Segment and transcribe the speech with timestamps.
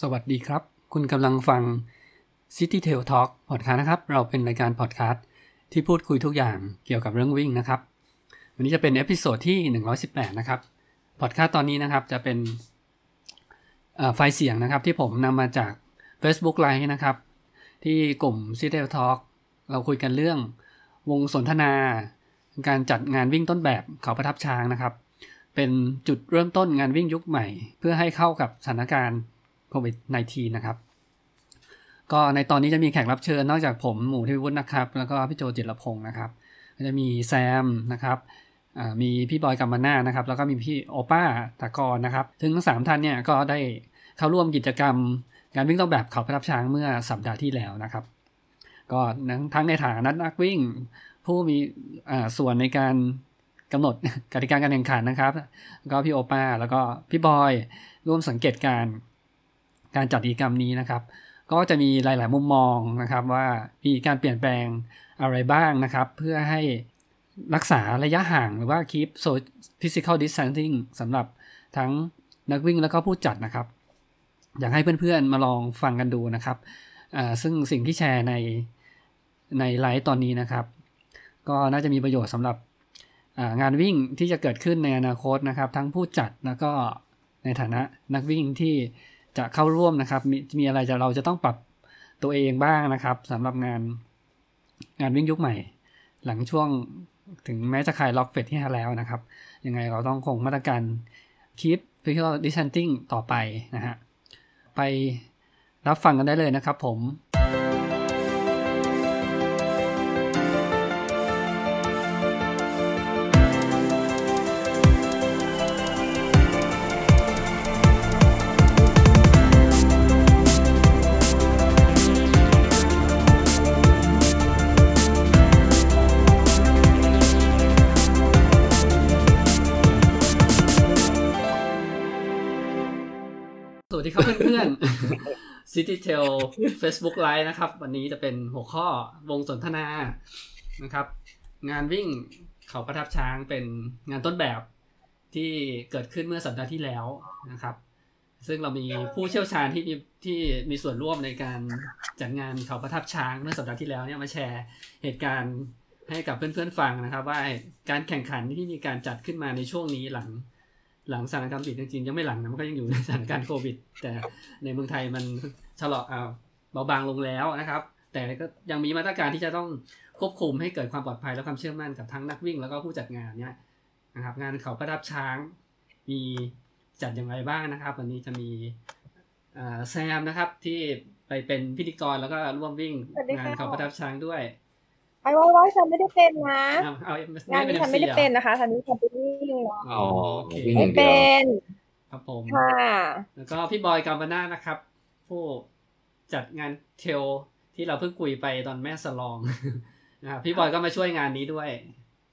[0.00, 0.62] สวัสดีครับ
[0.92, 1.62] คุณกำลังฟัง
[2.56, 5.22] City Trail Talk พอดคาสต์นะครับ เราเป็นรายการพอดคาสต์
[5.72, 7.80] ที่พูดคุยทุกอย่างเกี่ยวกับเรื่องวิ่งนะครับ
[8.54, 9.58] วันนี้จะเป็น episode ที่
[10.02, 10.60] 118 นะครับ
[11.20, 12.38] พอดคาสต์ตอนนี้นะครับจะเป็น
[14.14, 15.72] ไฟล์เสียงนะครับที่ผมนำมาจาก
[16.22, 17.16] Facebook Live นะครับ
[17.84, 19.18] ที่กลุ่ม City Trail Talk
[19.70, 20.38] เราคุยกันเรื่อง
[21.10, 21.72] วงสนทนา
[22.68, 24.92] การจัดงานวิ่งต้นแบบเขาประทับช้างนะครับ
[25.54, 25.70] เป็น
[26.08, 27.46] จุดเริ่มต้นงานวิ่งยุคใหม่
[27.78, 29.20] เพื่อให้เข้ากับสถานการณ์
[29.72, 29.94] โควิด
[30.24, 30.76] -19 นะครับ
[32.12, 36.30] ก็ในตอนนี้จะมีแขกรับเชิญนอกจากผมหมู่ทิวุฒินะครับ แล้วก็พี่โจจิตรพงศ์นะครับ
[36.76, 37.32] ก็จะมีแซ
[37.64, 38.18] มนะครับ
[39.02, 41.22] มีพี่บอยกัมมาน่านะครับ แล้วก็มีพี่โอป้า
[41.60, 43.58] ตะกรนะครับซึ่งทั้งสามท่านเนี่ยก็ได้
[44.18, 44.96] เข้าร่วมกิจกรรม
[45.56, 48.04] การวิ่งต้องแบบเขาประทับช้างเมื่อสัปดาห์ที่แล้วนะครับ
[48.92, 49.00] ก็
[49.54, 50.58] ทั้งในฐานะนักวิ่ง
[51.26, 51.56] ผู้มี
[52.38, 52.94] ส่วนในการ
[53.72, 53.94] กำหนด
[54.32, 55.32] กติกาการแข่งขันนะครับ
[55.90, 57.52] ก็พี่โอป้าแล้วก็พี่บอย
[58.08, 58.84] ร่วมสังเกตการ
[59.96, 61.02] การจัดกิจกรรมนี้นะครับ
[61.52, 63.46] ก็จะมีหลาย ๆ มุมมองนะครับว่า
[63.84, 64.66] มีการเปลี่ยนแปลง
[65.22, 66.60] อะไรบ้างนะครับ เพื่อให้
[67.54, 69.30] รักษาระยะห่างหรือว่า keep so
[69.80, 71.26] physical distancing สำหรับ
[71.76, 71.90] ทั้ง
[72.52, 73.66] นักวิ่งแล้วก็ผู้จัดนะครับ
[74.60, 76.56] อยากให้เพื่อนๆมาลองฟังกันดูนะครับ
[77.42, 78.34] ซึ่งสิ่งที่แชร์ใน
[79.58, 80.64] ในไลฟ์ตอนนี้นะครับ
[81.48, 82.56] ก็น่าจะมีประโยชน์สำหรับ
[83.60, 86.70] งานวิ่งที่จะเกิดขึ้นในอนาคตนะครับ ทั้งผู้จัดแล้วก็
[87.44, 87.80] ในฐานะ
[88.14, 88.74] นักวิ่งที่
[89.38, 91.56] จะเข้าร่วมนะครับ มีมีอะไรจะเราจะต้องปรับ
[92.22, 93.80] ตัวเองบ้างนะครับสำหรับงาน
[95.00, 95.54] งานวิ่งยุคใหม่
[96.24, 96.68] หลังช่วง
[97.46, 99.20] ถึงแม้จะคลายล็อกเฟสที่แล้วนะครับ
[99.66, 100.82] ยังไงเราต้องคงมาตรการ
[101.60, 103.34] คิด physical distancing ต่อไป
[103.76, 103.94] นะฮะ
[104.76, 104.80] ไป
[105.88, 106.98] รับฟังกันได้เลยนะครับผม
[135.74, 136.26] City Tail
[136.80, 138.86] Facebook Live นะครับ วันนี้จะเป็นหัวข้อ
[139.30, 139.86] วงสนทนา
[140.82, 141.06] นะครับ
[141.70, 142.06] งานวิ่ง
[142.68, 143.64] เขาประทับช้างเป็น
[144.10, 144.60] งานต้นแบบ
[145.34, 145.50] ที่
[145.90, 147.04] เกิดขึ้นเมื่อสัปดาห์ที่แล้ว
[147.52, 147.74] นะครับ
[148.46, 149.94] ซึ่งเรามีผู้เชี่ยวชาญที่มี
[150.24, 150.38] ที่
[150.70, 151.60] มีส่วนร่วมในการ
[152.20, 154.62] จัดงานเขาประทับช้างเมื่อสัปดาห์ที่แล้วเนี่ยมาแชร์
[155.02, 155.56] เหตุการณ์
[156.10, 157.38] ให้กับเพื่อนๆฟังนะครับ ว่า
[157.90, 160.28] การแข่งขันที่มีการจัดขึ้นมาในช่วงนี้หลัง
[161.10, 164.12] หลังสถานการณ์ปิดจริงๆยังไม่หลังนะมันก็ยังอยู่ในสถานการณ์โควิด แต่
[164.64, 165.24] ในเมืองไทยมัน
[165.82, 166.22] ชะลอเอา
[166.72, 167.82] เบาบางลงแล้วนะครับ
[168.12, 169.68] แต่ก็ยังมีมาตรการที่จะต้อง
[170.20, 173.54] ควบคุมให้เกิดความปลอดภัยและความเชื่อมั่นกับทั้งนักวิ่ง แล้วก็ผู้จัดงานเนี่ย
[174.16, 175.36] นะครับ งานเขาประดับช้าง
[176.10, 176.20] มี
[177.02, 178.50] จัดอย่างไรบ้างนะครับ วันนี้จะมี
[179.90, 180.80] แซมนะครับที่
[181.28, 182.94] ไปเป็นพิธีกรแล้วก็ร่วมวิ่ง
[183.38, 184.40] งานเขาประดับช้างด้วย
[185.22, 186.64] ไอ้ว่าว่าฉันไม่ได้เป็นนะ
[187.52, 189.54] งานนี้ฉันไม่ได้เป็นนะคะฉันนี้ฉันไปวิ่ง
[189.90, 190.04] อ๋อ
[190.76, 191.44] ไม่เป็น
[192.10, 192.72] ครับผมค่ะ
[193.36, 194.78] แล้วก็พี่บอยกาบาน่านะครับ
[195.28, 195.42] ผู้
[196.34, 196.70] จัดงาน
[197.00, 197.22] เทล
[197.74, 199.38] ที่เราเพิ่งคุยไปตอนแม่สลอง
[200.22, 201.68] นะครับพี่บอยก็มาช่วยงานนี้ด้วย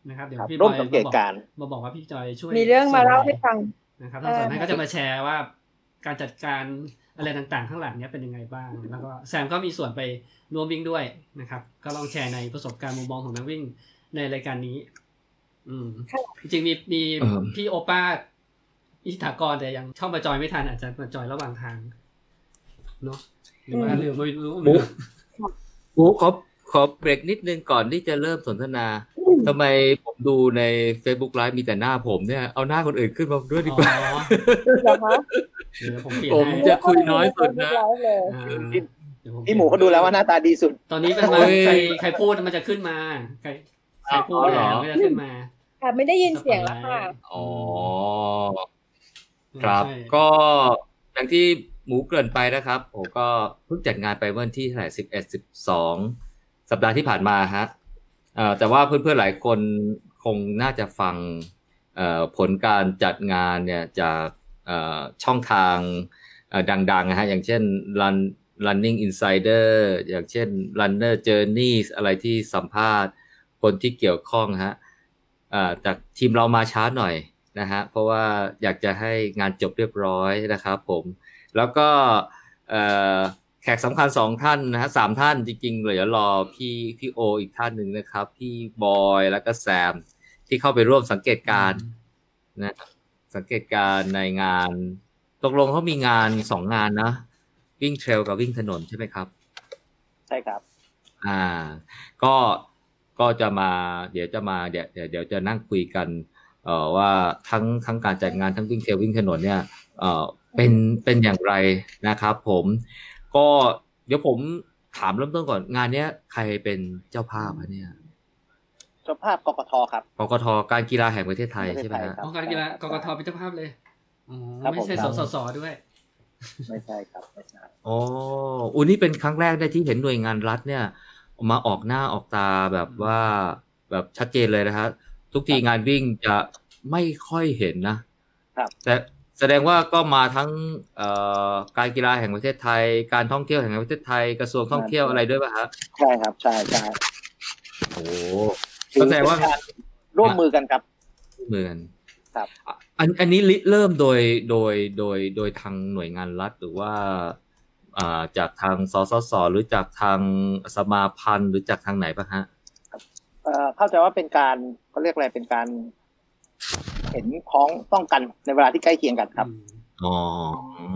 [0.10, 1.14] นะครับ เดี๋ยวพี่บอยมาบอก
[1.60, 3.58] มาบอกว่าพี่จอยช่วยมีเรื่องมาเล่าให้ฟัง
[4.04, 5.38] นะครับทั้งสองท่านก็จะมาแชร์ว่า
[6.06, 6.64] การจัดการ
[7.18, 10.02] อะไรต่างๆ ข้างหลังเนี้ยเป็นยังไงบ้าง แล้วก็แซมก็มีส่วนไป
[10.54, 11.04] ร่วมวิ่งด้วย
[11.40, 13.62] นะครับ ก็ลองแชร์ในประสบการณ์มุมมองของนักวิ่ง
[14.16, 14.78] ในรายการนี้
[15.70, 15.88] อืม
[16.42, 17.02] จริงมีมี
[17.56, 18.02] พี่โอป้า
[19.06, 21.78] อิทากรแต่ยังเข้ามาจอยไม่ทันอาจจะมาจอยระหว่างทาง
[23.04, 23.20] เนาะ
[23.70, 24.56] หรือว่าเรือไม่รู้
[25.98, 26.30] กูขอ
[26.72, 28.88] ขอเบรกนิดนึงก่อนที่จะเริ่มสนทนา
[29.48, 29.64] ทำไม
[30.04, 30.62] ผมดูใน
[31.04, 33.92] Facebook Live มีแต่หน้าผมเนี่ย เอาหน้าคนอื่นขึ้นมาด้วยดีกว่า
[36.34, 37.72] ผมจะคุยน้อยสุดนะ
[39.48, 42.98] พี่หมูเขาดูแล้วว่าหน้าตาดีสุด ตอนนี้เป็นมาใครใครพูดมันจะขึ้นมา
[43.42, 43.50] ใคร
[44.06, 45.32] ใครพูดแล้วไม่จะขึ้นมา
[45.82, 47.00] ค่ะไม่ได้ยินเสียงแล้วค่ะ
[47.34, 47.46] อ๋อ
[49.64, 50.26] ครับ ก็
[51.14, 51.46] อย่างที่
[51.90, 53.28] หมูเกินไปนะครับผมก็
[53.66, 55.96] เพิ่งจัดงานไปเมื่อที่เท่าไหร่สิบเอ็ดสิบสอง
[56.72, 57.66] สัปดาห์ที่ผ่านมาฮะ
[58.58, 59.60] แต่ว่าเพื่อนๆหลายคน
[60.24, 61.16] คงน่าจะฟัง
[62.38, 64.26] ผลการจัดงานเนี่ยจาก
[65.24, 65.78] ช่องทาง
[66.92, 67.62] ดังๆนะฮะอย่างเช่น
[68.02, 68.18] Run
[68.66, 69.68] Running Insider
[70.10, 70.48] อย่างเช่น
[70.80, 73.12] Runner Journey อะไรที่สัมภาษณ์
[73.62, 74.74] คนที่เกี่ยวข้องฮะ
[75.86, 77.16] จากทีมเรามาช้าหน่อย
[77.60, 78.24] นะฮะเพราะว่า
[78.62, 81.04] อยากจะให้งานจบเรียบร้อยนะครับผม
[81.58, 81.88] แล้วก็
[83.64, 88.54] แขกสำคัญสองท่านนะฮะสามท่านจริงๆเหลือรอพี่พี่โออีกท่านหนึ่งนะครับ พี่
[88.84, 89.94] บอยแล้วก็แซม
[90.48, 91.74] ที่เข้าไปร่วมสังเกตการ
[92.64, 92.76] นะ
[93.36, 94.72] สังเกตการในงาน
[95.44, 97.12] ตกลงเขามีงานสองงานนะ
[97.82, 99.28] วิ่งเทรลกับวิ่งถนนใช่ไหมครับ
[100.28, 100.62] ใช่ครับ
[101.26, 101.44] อ่า
[102.24, 102.36] ก็
[103.20, 103.72] ก็จะมา
[104.12, 106.08] เดี๋ยวจะมาเดี๋ยวเดี๋ยวเดี๋ยวจะนั่งคุยกัน
[106.66, 107.10] เอ่อว่า
[107.50, 109.62] ทั้งทั้งการจัดงานทั้งวิ่งเทรลวิ่งถนนเนี่ย
[110.00, 110.26] เอ่อ
[110.58, 110.72] เป็น
[111.04, 111.54] เป็นอย่างไร
[112.08, 112.66] นะครับผม
[113.36, 113.48] ก็
[114.08, 114.38] เดี๋ยวผม
[114.98, 116.80] ถามเริ่มต้นก่อนงานเนี้ยใครเป็น
[117.12, 117.90] เจ้าภาพอะเนี่ย
[119.04, 123.70] เจ้าภาพกกทครับกกทการกีฬาแห่งประเทศไทยใช่ไหมฮะครับอ๋อการกีฬากกทเป็นเจ้าภาพเลย
[124.30, 125.74] อ๋อครับไม่ใช่ผมสสสด้วย
[126.70, 127.98] ไม่ใช่ครับไม่ใช่อ๋อ
[128.74, 130.84] อุ้นี่เป็นครั้งแรกได้ที่เห็นหน่วยงานรัฐเนี่ย
[131.52, 133.20] มาออกหน้าออกตาแบบว่า
[133.92, 134.90] แบบชัดเจนเลยนะครับ
[135.34, 136.36] ทุกทีงานวิ่งจะ
[136.92, 137.98] ไม่ค่อยเห็นนะ
[138.58, 138.94] ครับแต่
[139.40, 140.50] แสดงว่าก็มาทั้ง
[140.98, 141.10] เอ่
[141.52, 142.84] อการกีฬาแห่งประเทศไทย
[143.14, 146.84] การท่องเที่ยวแห่งประเทศไทยกระทรวงท่องเที่ยวอะไรด้วยป่ะฮะใช่ครับใช่ใช่
[147.92, 148.04] โอ้
[148.94, 149.60] ถือก็แสดงว่าเป็นการ
[150.18, 150.82] ร่วมมือกันครับ
[151.48, 151.78] เหมือน
[152.36, 154.20] ครับอะอันอันนี้ริเริ่มโดย
[154.50, 156.94] โดยโดยโดยทางหน่วยงานรัฐหรือว่า
[157.98, 160.20] อ่าจากทางสสสหรือจากทาง
[160.76, 162.44] สมาพันธ์หรือจากทางไหนป่ะฮะ
[163.44, 164.58] เอ่อเข้าใจว่าเป็นการ
[164.90, 165.68] เขาเรียกอะไรเป็นการ
[167.12, 169.48] เห็นพ้องต้องกันในเวลาที่ใกล้เคียงกันครับ
[170.04, 170.16] อ๋อ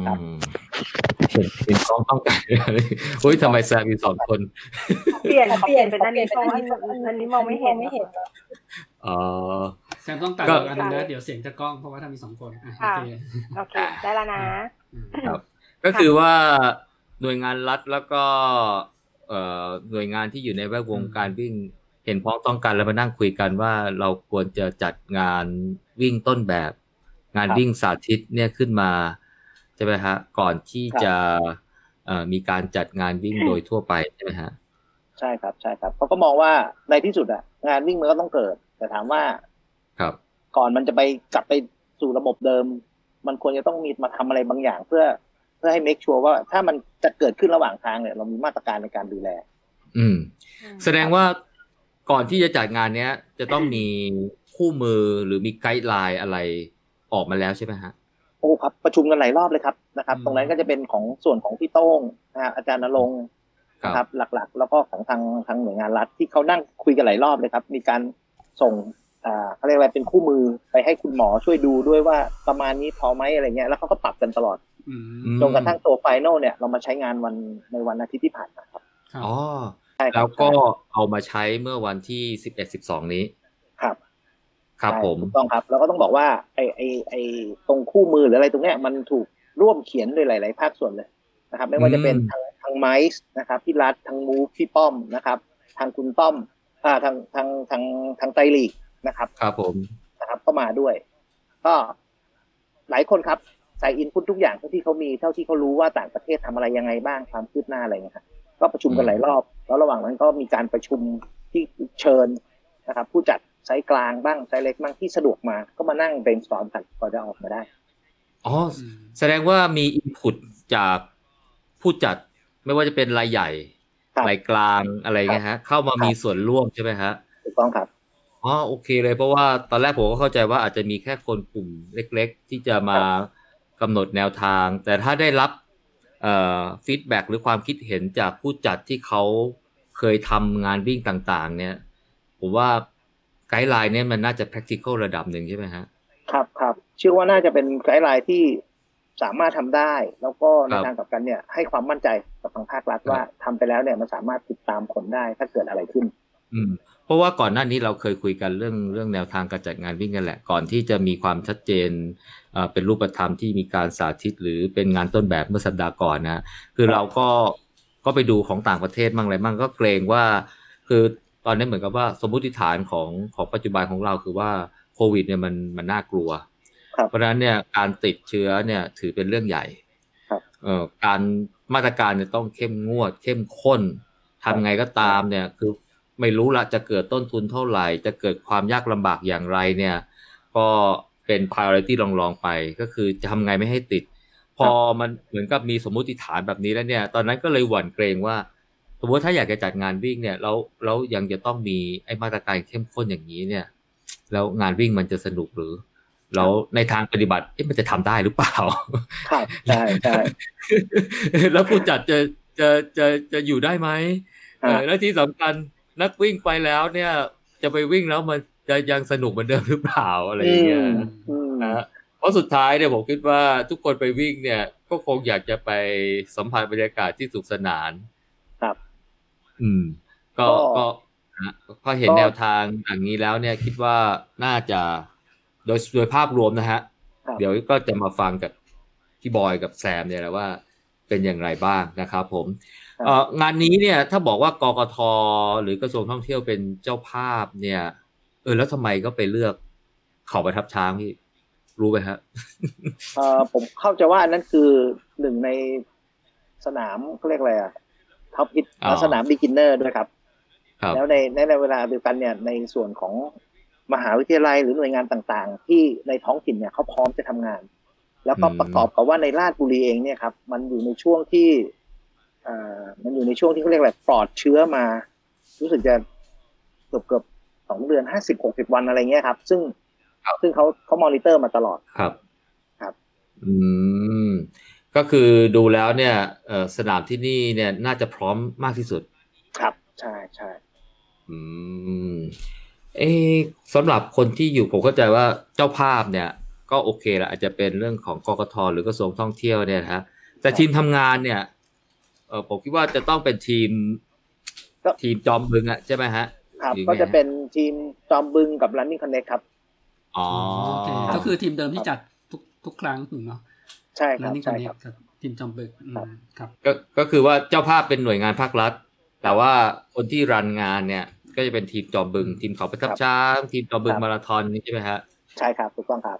[0.07, 0.17] ครับ
[1.31, 2.39] เห็นเห็นต้องต้องการ
[3.23, 4.39] อุ้ยทำไมแซมมีสองคน
[5.23, 6.55] เปลี่ยนเปลี่ยนเป็นอันนี้เพราะว่า
[7.07, 8.07] อันนี้มองไม่เห็นไม่เห็น
[9.05, 9.17] อ๋อ
[10.03, 13.09] แซมต้องตัดก็ออกอันนึงนะเดี๋ยวเสียงจะกล้องเพราะว่าถ้ามีสองคนอะโอเค
[13.57, 14.43] โอเคได้แล้วนะ
[14.93, 15.39] อืมครับ
[15.85, 16.31] ก็คือว่า
[17.21, 18.23] หน่วยงานรัฐแล้วก็
[19.29, 21.53] เอ่อหน่วยงานที่อยู่ในแวดวงการวิ่ง
[22.05, 25.45] เห็นพ้องต้องกันแล้วมานั่งคุยกันว่าเราควรจะจัดงาน
[26.01, 26.71] วิ่งต้นแบบ
[27.35, 28.91] งานครับวิ่งสาธิตเนี่ยขึ้นมา
[29.75, 31.13] ใช่ไหมฮะก่อนที่จะ
[32.05, 34.51] เอ่อมีการจัดงานวิ่งโดยทั่วไปใช่ไหมฮะ
[35.19, 36.51] ใช่ครับใช่ครับเขาก็มองว่า
[36.89, 39.21] ในที่สุดอะงานวิ่งมันก็ต้องเกิด แต่ถามว่า
[39.99, 40.13] ครับ
[40.57, 41.01] ก่อนมันจะไป
[41.33, 41.53] กลับไป
[42.01, 42.65] สู่ระบบเดิม
[43.27, 45.03] มันควรจะต้องมีมาทำอะไรบางอย่าง เพื่อ
[45.57, 49.29] เพื่อให้ make sure ว่าถ้ามันจะเกิดขึ้นระหว่างทางเนี่ย เรามีมาตรการในการดูแล
[49.97, 50.17] อืม
[50.83, 51.23] แสดงว่า
[52.11, 53.85] ก่อนที่จะจัดงานเนี้ย จะต้องมี
[54.55, 56.37] คู่มือหรือมีไกด์ไลน์อะไร
[57.13, 57.91] ออกมาแล้วใช่ไหมฮะ
[58.39, 61.99] โอ้ครับประชุมกันหลายรอบเลยครับนะครับอืมตรงนั้นก็จะเป็นของส่วนของพี่โต้ง
[62.33, 63.21] นะฮะอาจารย์นรงค์
[63.83, 68.01] ครับนะครับ หลักๆ แล้วก็ของทางทางหน่วยงานรัฐที่เขานั่งคุยกันหลายรอบเลยครับ มีการ
[68.61, 68.73] ส่ง
[69.25, 72.17] อ่าเขาเรียกอะไรเป็นคู่มือไปให้คุณหมอช่วยดูด้วยว่า
[72.47, 74.57] ประมาณนี้พอไหมอะไรเงี้ยแล้วเขาก็ปรับกันตลอด
[74.89, 77.35] อืมอืมจนกระทั่งตัวไฟนอลเนี่ยเรามาใช้งานวัน
[77.71, 78.83] ในวันอาทิตย์ที่ผ่านมาครับ
[79.13, 79.82] ครับอ๋อใช่ครั
[80.13, 80.49] แล้บวก็
[80.93, 83.23] เอามาใช้เมื่อวันที่สิบเอ็ดสิบสองนี้
[83.81, 83.95] ครับ
[84.81, 87.15] ครับใช่ผมถูกต้องครับแล้วก็ต้องบอกว่าไอไอไอ
[87.67, 89.25] ตรงคู่มือหรืออะไรตรงเนี้ยมันถูก
[89.61, 91.09] ร่วมเขียนโดยหลาย ๆ ภาคส่วนเลย
[91.51, 95.37] นะครับ ไม่ว่าจะเป็นทางทางไมซ์นะครับพี่รัฐทางมูฟพี่ป้อมนะครับ
[95.77, 96.35] ทางคุณต้อม
[96.85, 97.83] อ่าทางทางทาง
[98.19, 98.71] ทางไตรลีก
[99.07, 99.75] นะครับ ครับผม
[100.21, 100.93] นะครับก็มาด้วย
[101.65, 101.75] ก็
[102.91, 103.37] หลายคนครับ
[103.79, 108.25] ใส่ input ทุกอย่างเท่าที่เขามีเท่าที่เขารู้ว่าต่างประเทศทำอะไรยังไงบ้างความคืบหน้าอะไรเงี้ยครับ
[108.59, 110.99] ก็ประชุมกันหลายรอบ แล้วระหว่างนั้นก็มีการประชุม
[111.51, 111.63] ที่
[112.01, 112.27] เชิญ
[112.87, 117.61] นะครับ ผู้จัดไซส์กลางบ้างไซส์เล็กบ้างที่สะดวกมาก็มานั่ง brainstorm กันก็จะออกมาได้
[118.45, 120.35] อ๋ออืมแสดงว่ามี input
[120.75, 120.97] จาก
[121.81, 122.17] ผู้จัด
[122.65, 123.49] ไม่ว่าจะเป็นรายใหญ่
[124.15, 127.11] ครับรายกลางอะไรเงี้ยฮะ เข้ามามีส่วนร่วมใช่ไหมฮะ
[127.43, 127.87] ถูกต้องครับ
[128.43, 132.99] อ๋อโอเคเลยเพราะว่าตอนแรกผมก็เข้าใจว่าอาจจะมีแค่คนกลุ่มเล็ก ๆ ที่จะมา
[133.81, 135.62] กำหนดแนวทาง แต่ถ้าได้รับเอ่อ
[136.85, 139.23] feedback หรือความคิดเห็นจากผู้จัดที่เขา
[139.97, 141.75] เคยทำงานวิ่งต่าง ๆ เนี่ย
[142.39, 142.69] ผมว่า
[143.49, 145.85] guideline เนี่ยมันน่าจะ practical ระดับหนึ่งใช่ไหมฮะ
[146.31, 148.43] ครับครับเชื่อว่าน่าจะเป็น guideline ที่
[149.23, 152.07] สามารถทำได้ แล้วก็ในครับทางกลับกันเนี่ย ให้ความมั่นใจ
[152.41, 156.05] กับทางภาครัฐว่าทำไปแล้วเนี่ยมันสามารถติดตามผลได้ถ้าเกิดอะไรขึ้น
[156.53, 156.71] อืม
[157.05, 161.89] เพราะว่าก่อนหน้านี้เราเคยคุยกันเรื่องเรื่องแนวทางการจัดงานวิ่งกันแหละ ก่อนที่จะมีความชัดเจน
[162.53, 166.41] เอ่อเป็นรูปธรรมที่มีการสาธิต หรือเป็นงานต้นแบบเมื่อสัปดาห์ก่อนนะ
[166.75, 167.27] คือเราก็
[168.05, 170.23] ก็ไปดูของต่างประเทศมั่งอะไรมั่งก็เกรงว่า
[170.87, 171.03] คือ
[171.45, 174.51] ตอนนี้เหมือนกับว่าสมมุติฐานของของปัจจุบันของเราคือว่า
[174.95, 176.29] โควิดเนี่ยมันมันน่ากลัว
[176.95, 179.65] ครับเพราะฉะนั้นเนี่ยการติดเชื้อเนี่ยถือเป็นเรื่องใหญ่
[180.29, 181.19] ครับเอ่อการ
[181.73, 183.81] มาตรการเนี่ยต้องเข้มงวด เข้มข้น
[184.43, 185.71] ทำไงก็ตามเนี่ยคือ
[186.19, 189.95] ไม่รู้ละจะเกิดต้นทุนเท่าไหร่ จะเกิดความยากลำบากอย่างไรเนี่ย
[190.57, 190.67] ก็
[191.27, 192.47] เป็น priority รองๆไป
[192.79, 194.03] ก็คือจะทำไงไม่ให้ติด
[194.57, 198.37] พอมันเหมือนกับมีสมมุติฐานแบบนี้แล้วเนี่ย ตอนนั้นก็เลยหวั่นเกรงว่า
[199.01, 203.65] สมมติถ้าอยากจะจัดงานวิ่งเนี่ยแล้วแล้วยังจะต้องมีไอ้มาตรการเข้มข้นอย่างนี้เนี่ย
[204.33, 205.73] แล้วงานวิ่งมันจะสนุกหรือ
[206.35, 208.53] แล้วในทางปฏิบัติเอ๊ะมันจะทำได้หรือเปล่า
[209.29, 210.13] ครับใช่ใช่
[211.53, 212.17] แล้วผู้จัดจะ
[212.59, 213.89] จะจะจะอยู่ได้ไหม
[214.61, 215.53] เอออ่าแล้วที่สำคัญ
[216.01, 217.11] นักวิ่งไปแล้วเนี่ย
[217.63, 218.39] จะไปวิ่งแล้วมัน
[218.69, 220.83] จะยังสนุกเหมือนเดิมหรือเปล่าอะไรอย่างเงี้ย
[221.29, 221.85] อืมนะฮะ
[222.17, 225.71] เพราะสุดท้ายเนี่ยผมคิดว่าทุกคนไปวิ่งเนี่ยก็ก็คงอยากจะไป
[226.35, 227.91] สัมผัสบรรยากาศที่สุขสนาน
[228.61, 228.75] ครับ
[229.61, 229.83] อืม
[230.37, 230.85] ก็ก็ก็
[231.35, 231.53] นะ
[231.83, 233.97] พอเห็นก็แนวทางอย่างนี้แล้วเนี่ย คิดว่า
[234.43, 234.81] น่าจะ
[235.65, 236.79] โดยโดยภาพรวมนะฮะ
[237.25, 238.51] ครับเดี๋ยวก็จะมาฟังจาก
[239.19, 240.47] พี่บอยกับแซมเนี่ยแหละว่า
[241.07, 242.45] เป็นอย่างไรบ้างนะครับผม
[242.99, 244.97] ครับเอ่องานนี้เนี่ยถ้าบอกว่ากกท
[245.61, 247.81] หรือกระทรวงท่องเที่ยวเป็นเจ้าภาพเนี่ย
[248.43, 249.53] เออแล้วทำไมก็ไปเลือก
[250.29, 251.11] เขาประทับช้างพี่
[251.81, 252.17] รู้ไหมฮะ
[253.15, 254.69] เอ่อผมเข้าใจว่าอันนั้นคือ
[255.21, 255.49] หนึ่งใน
[256.65, 257.71] สนามเขาเรียกอะไรอะ
[258.35, 260.07] top hit อ๋อสนาม beginner ด้วยครับ
[260.81, 263.13] ครับแล้วในในในเวลาเดียวกันเนี่ยในส่วนของ
[263.93, 267.61] มหาวิทยาลัยหรือหน่วยงานต่างๆ ที่ในท้องถิ่นเนี่ยเขาพร้อมจะทำงาน
[268.25, 271.49] แล้วก็อืมประกอบกับว่าในราชบุรีเองเนี่ยครับ มันอยู่ในช่วงที่
[272.43, 274.85] เอ่อมันอยู่ในช่วงที่เขาเรียกอะไรปลอดเชื้อมา
[275.61, 275.95] รู้สึกจะ
[276.89, 277.23] เกือบเกือบ
[277.69, 279.59] สองเดือนห้าสิบหกสิบวันอะไรเงี้ยครับ ซึ่ง
[280.41, 282.11] ซึ่งเขาเขามอนิเตอร์มาตลอดครับ
[282.81, 282.93] ครับ
[283.43, 283.53] อื
[284.27, 284.29] ม
[284.95, 286.15] ก็คือดูแล้วเนี่ย
[286.47, 289.01] เอ่อสนามที่นี่เนี่ยน่าจะพร้อมมากที่สุด
[289.59, 290.49] ครับ ใช่ใช่
[291.29, 291.37] อื
[292.13, 292.15] ม
[292.97, 293.37] เอะ
[293.73, 296.29] สำหรับคนที่อยู่ผมเข้าใจว่าเจ้าภาพเนี่ย
[296.71, 300.01] ก็โอเคละอาจจะเป็นเรื่องของกกทหรือกระทรวงท่องเที่ยวเนี่ยนะฮะ
[300.41, 301.41] แต่ทีมทำงานเนี่ย
[302.29, 303.69] เออผมคิดว่าจะต้องเป็นทีม
[305.01, 306.25] ทีมจอมบึงอะใช่ไหมฮะ
[306.63, 307.73] ครับหรือไงก็จะเป็นทีม
[308.09, 309.41] จอมบึงกับ Running Connect ครับ
[310.17, 310.27] อ๋อ
[310.65, 311.97] โอเคก็คือทีมเดิมที่จัด
[312.31, 313.39] ทุกทุกครั้งถูกเนาะ
[313.97, 318.73] ใช่คแล้รัวบนี่คใช่นนี้ครับกับทีมจอมบึกอืมครับครับก็ก็คือว่าเจ้าภาพเป็นหน่วยงานภาครัฐ
[319.23, 319.51] แต่ว่า
[319.95, 321.05] คนที่รันงานเนี่ย
[321.35, 324.99] ก็จะเป็นทีมจอมบึง ทีมเขาประทับช้างทีมจอมบึงมาราธอนนี่ใช่ไหมฮะ
[325.39, 326.19] ใช่ครับถูกต้องครับ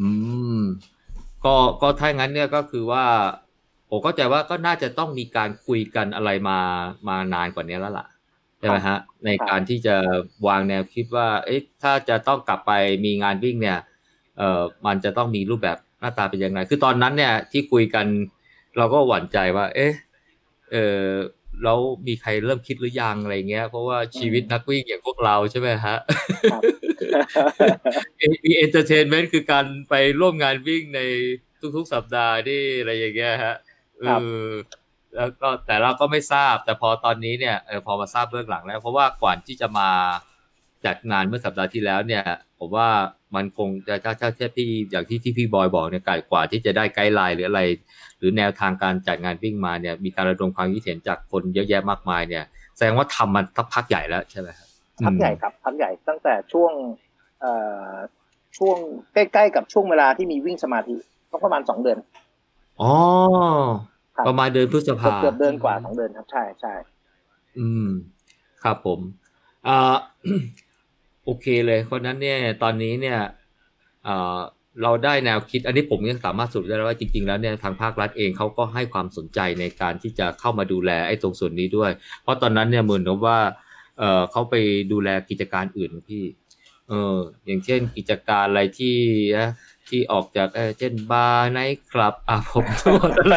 [0.00, 0.08] อื
[0.58, 0.60] ม
[1.44, 3.04] ก็ก็ถ้างั้นเนี่ยก็คือว่า
[3.90, 6.58] ผมเข้าใจว่าก็น่าจะต้องมีการคุยกันอะไรมา
[7.08, 8.06] มานานกว่านี้แล้วล่ะ
[8.60, 9.96] ใช่ไหมฮะในการที่จะ
[10.46, 12.72] วางแนวคิดว่า เอ๊ะถ้าจะต้องกลับไป
[13.04, 13.78] มีงานวิ่งเนี่ย
[14.38, 18.06] เอ่อมันจะต้องมีรูปแบบหน้าตาเป็นยังไง คือตอนนั้นเนี่ยที่คุยกัน
[18.76, 19.92] เราก็หวั่นใจว่า เอ๊ะ
[20.72, 21.04] เออ
[21.64, 25.96] แล้วมีใครเริ่มคิดหรือยังอะไรเงี้ย เพราะว่าชีวิตนักวิ่งอย่างพวกเราใช่ไหมฮะ
[26.50, 26.62] ครับ
[28.44, 31.00] มี entertainment คือการไปร่วมงานวิ่งใน
[31.76, 33.56] ทุกๆสัปดาห์ที่อะไรอย่างเงี้ยฮะ
[33.98, 34.24] เอครับอ
[35.16, 39.88] แล้วก็แต่เราก็ไม่ทราบ แต่พอตอนนี้เนี่ยเออพอมาทราบเบื้องหลังแล้ว เพราะว่าก่อนที่จะมา
[40.86, 42.22] จัดงานเมื่อสัปดาห์ที่แล้วเนี่ย
[42.58, 42.88] ผมว่า
[43.34, 47.60] มันคงจะถ้าถ้าเทียบที่อย่างที่ที่พี่บอยบอกเนี่ยกว่าที่จะได้ guideline หรืออะไร
[48.18, 52.44] หรือแนวทางการจัดงานวิ่งมาเนี่ยมีการระดมความคิดเห็นจากคนเยอะแยะมากมายเนี่ย
[52.76, 54.68] แสดงว่าทำมันสักพักใหญ่แล้วใช่ไหมครับ
[55.06, 56.72] พักใหญ่ครับพักใหญ่ตั้งแต่ช่วง
[57.40, 57.52] เอ่
[57.90, 57.92] อ
[58.58, 58.76] ช่วง
[59.14, 60.96] ใกล้ๆกับช่วงเวลาที่มีวิ่งสมาธิ
[61.30, 61.98] ต้องประมาณสองเดือน
[62.80, 62.92] อ๋อ
[63.66, 63.89] ครับ
[64.26, 66.74] ประมาณเดือนพฤษเกือบภาเกือบเดือนกว่าสองเดือนครับ ใช่ใช่
[67.58, 67.88] อืม
[68.62, 69.00] ครับผม
[69.66, 69.96] อ่า
[71.24, 73.18] โอเคเลยเพราะฉะนั้นเนี่ย ตอนนี้เนี่ย
[74.06, 74.38] อ่า
[74.82, 81.90] เราได้แนวคิดอันนี้ผมยังสามารถสรุปได้แล้วว่าจริง ๆ แล้วเนี่ยทางภาครัฐเองเขาก็ให้ความสนใจในการที่จะเข้ามาดูแลไอ้ตรงส่วนนี้ด้วย
[82.22, 83.38] เพราะตอนนั้นเนี่ยเหมือนกับว่า
[83.98, 84.54] เออเขาไป
[84.92, 86.24] ดูแลกิจการอื่นพี่
[86.88, 88.96] เอออย่างเช่นกิจการอะไรที่
[89.38, 89.50] นะ
[89.90, 93.36] ที่ออกจากเออเช่นบาร์ไนท์คลับอาบผมนวดอะไร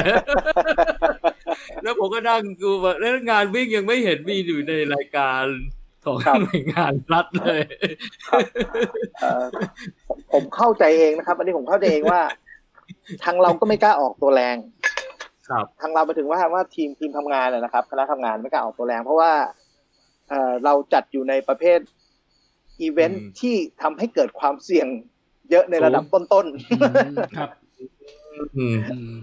[1.84, 5.44] แล้วผมก็นั่งดูว่าแล้วงานวิ่งยังไม่เห็นมีอยู่ในรายการ
[6.06, 7.62] ของครับหน่วยงานรัฐเลย
[9.22, 9.46] เอ่อ
[10.08, 12.22] ผมผมเข้าใจเองนะครับ อันนี้ผมเข้าใจเองว่า
[13.24, 14.56] ทางเราก็ไม่กล้าออกตัวแรง
[15.50, 19.34] ครับทางเราไปถึงว่าว่าทีมทีมทำงานนะนะครับคณะทำงานไม่กล้าออกตัวแรง เพราะว่า
[20.30, 21.80] เอ่อเราจัดอยู่ในประเภท
[22.82, 24.88] อีเวนท์อืมที่ทำให้เกิดความเสี่ยง
[25.54, 26.46] เยอะในระดับต้น
[27.06, 27.50] อืมครับ
[28.58, 29.14] อืมอืม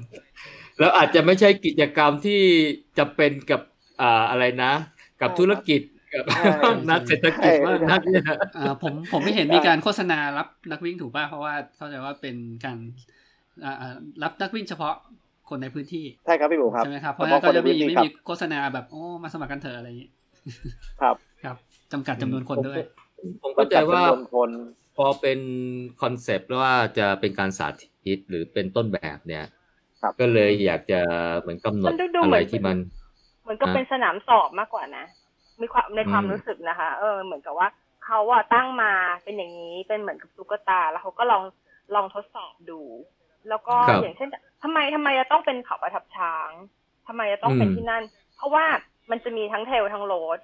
[0.78, 2.40] แล้วอาจจะไม่ใช่กิจกรรมที่
[2.98, 3.60] จะเป็นกับ
[4.00, 4.72] อ่าอะไรนะ
[5.20, 5.80] กับธุรกิจ
[6.14, 6.44] กับใช่
[6.90, 8.24] นักเศรษฐกิจมากนักเนี่ย
[8.58, 12.78] อ่าผมผมไม่เห็นมีการโฆษณารับนักวิ่งถูกป่ะเพราะว่าเข้าใจว่าเป็นการ
[13.64, 14.94] อ่าอ่ารับนักวิ่งเฉพาะ
[15.48, 20.08] คนในพื้นที่ๆใช่ครับพี่บูครับใช่ไหมครับเพราะฉะนั้นก็จะไม่เฉพาะคนในพื้นที่ไม่ครับมีโฆษณาแบบโอ้มาสมัครกันเถอะอะไรอย่างนี้
[21.00, 21.56] ครับ ครับ
[21.92, 22.78] จำกัดจำนวนคนด้วย
[23.42, 25.40] ผมเข้าใจว่าจำนวนคนพ อเป็น
[26.02, 27.66] คอนเซปต์ว่าจะเป็นการสา
[28.04, 29.44] ธิตหรือเป็นต้นแบบเนี่ย
[30.02, 31.00] ครับก็เลยอยากจะ
[31.40, 32.76] เหมือนกำหนดมันดูดูอะเหมืไรอนที่มัน
[33.42, 35.04] เหมือนกับอะเป็นสนามสอบมากกว่านะ
[35.60, 37.68] มีความในความอืมรู้สึกนะคะ เออ เหมือนกับว่า
[38.04, 38.92] เขาอะตั้งมา
[39.24, 41.42] เป็นอย่างนี้เป็นเหมือนกับตุ๊กตา แล้วเขาก็ลอง
[41.94, 42.80] ลองทดสอบดู
[43.48, 44.28] แล้วก็อย่างเช่น
[44.62, 46.50] ทำไมทำไมจะต้องเป็นเขาประทับช้าง
[47.06, 48.02] ทำไมจะต้องเป็นที่นั่น
[48.36, 48.64] เพราะว่า
[49.10, 50.38] มันจะมีทั้งเทลทั้งโรด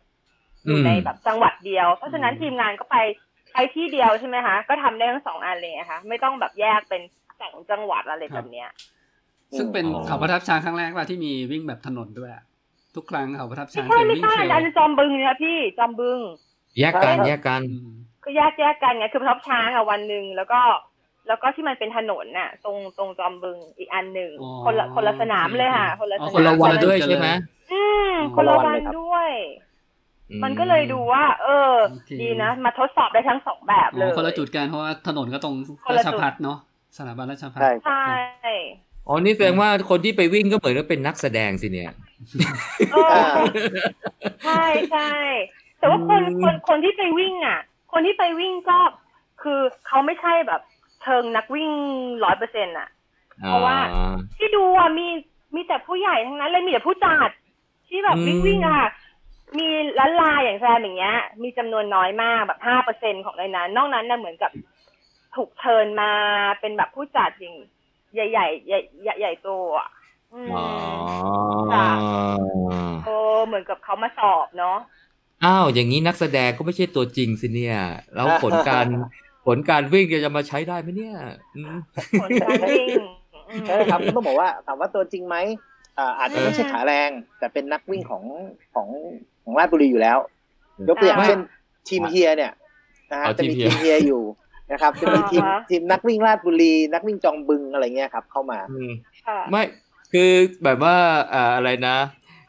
[0.67, 2.97] อยู่ในแบบจังหวัดเดียว เพราะฉะนั้นทีมงานก็ไป
[3.57, 7.03] ไปที่เดียวใช่ไหมคะก็ทำได้ทั้งสองอันเลยนะคะไม่ต้องแบบแยกเป็น
[7.41, 8.69] สองจังหวัดอะไรแบบเนี้ย
[9.59, 12.45] ซึ่งเป็นอ๋อเขาประทับช้างครั้งแรกว่าที่มีวิ่งแบบถนนด้วยอะ
[12.97, 16.21] ทุกครั้งเขาประทับไม่ช้างใช่จะไม่วิ่งใช่เทรลอันนนจอมบึงเนี่ยพี่จอมบึง
[16.81, 20.61] แยกกันใช่แยกกันอืมก็แยกแยกกันไงคือประทับช้างอะวันหนึ่งแล้วก็
[21.29, 24.31] แล้วก็ที่มันเป็นถนนน่ะ ตรงตรงจอมบึงอีกอันหนึ่ง
[24.65, 27.29] คนละคนละสนามเลยค่ะ คนละสคนนาละมวันละด้วยใช่ไหม
[27.73, 29.31] อืมคนละวันด้วย
[30.45, 31.73] มันก็เลยดูว่า เออ
[32.21, 35.55] ดีนะ มาทดสอบได้ทั้งสองแบบเลอ๋อยคนละจุดกันเพราะว่าถนนก็ตรง
[35.87, 36.59] คนราละชจุดพัฒเนาะ
[36.97, 38.09] สถาบันราชพัฒใช่ใช่
[39.09, 41.93] อ๋อนี่แสดงว่าคนที่ไปวิ่งก็เหมือนกับเป็นนักแสดงสิเนี่ย
[42.93, 42.97] เอ
[43.31, 43.33] อ
[44.45, 45.11] ใช่ใช่
[45.79, 47.61] แต่ว่าคนคนคนที่ไปวิ่งอะ
[47.93, 48.79] คนที่ไปวิ่งก็
[49.43, 50.61] คือเขาไม่ใช่แบบ
[51.03, 51.71] เชิงนักวิ่ง
[52.25, 52.89] ร้อยเปอร์เซ็นต์อะ
[53.45, 53.77] เพราะว่า
[54.37, 55.09] ที่ดูอะมี
[55.55, 57.31] มีแต่ผู้ใหญ่ทั้งนั้นเลยมีแต่ผู้จัด
[57.89, 58.89] ที่แบบวิ่งวิ่งอะค่ะ
[59.59, 64.51] มีล้านลาอย่างแซมอย่างเงี้ย มีจำนวนน้อยมากแบบห้าเปอร์เซ็นของในนั้น นอกนั้นน่ะเหมือนกับ
[65.37, 66.11] ถูกเชิญมา
[66.61, 67.57] เป็นแบบผู้จัดอย่าง
[68.15, 69.49] ใหญ่ใหญ่ใหญ่ใหญ่ใหญ่โต
[69.79, 69.89] อะ
[70.33, 70.67] อืมอ๋อ
[71.73, 71.89] ค่ะ
[73.05, 74.79] โอ้เหมือนกับเขามาสอบเนาะ
[75.45, 77.79] อ้าวอย่างนี้นักแสดงก็ไม่ใช่ตัวจริงสิเนี่ย
[78.15, 78.87] แล้วผลการ
[79.47, 81.17] ผลการวิ่งจะมาใช้ได้ไหมเนี่ย
[81.57, 81.77] อืม
[82.23, 82.89] ผลการวิ่ง
[83.49, 85.37] อืมใช่ครับต้องบอกว่าถามว่าตัวจริงไหม
[85.99, 88.23] อ่าอาจจะไม่ใช่อืมขาแรง แต่เป็นนักวิ่งของ
[88.75, 88.89] ของ
[89.47, 90.19] ของราชบุรีอยู่แล้ว
[90.89, 91.41] ยกตัวอย่างอ่าเช่น
[91.89, 92.53] ทีมเฮียเนี่ย
[93.11, 94.23] นะฮะอ๋อจะมีทีมเฮียทีมเฮียอยู่
[94.73, 98.91] นะครับจะมีทีมอ่าฮะทีมนักวิ่งราชบุรี นักวิ่งจอมบึงอะไรเงี้ยครับ เข้ามาอืม
[99.27, 99.63] ค่ะไม่
[100.13, 100.31] คือ
[100.65, 100.97] แบบว่า
[101.35, 101.97] อ่าอะไรนะ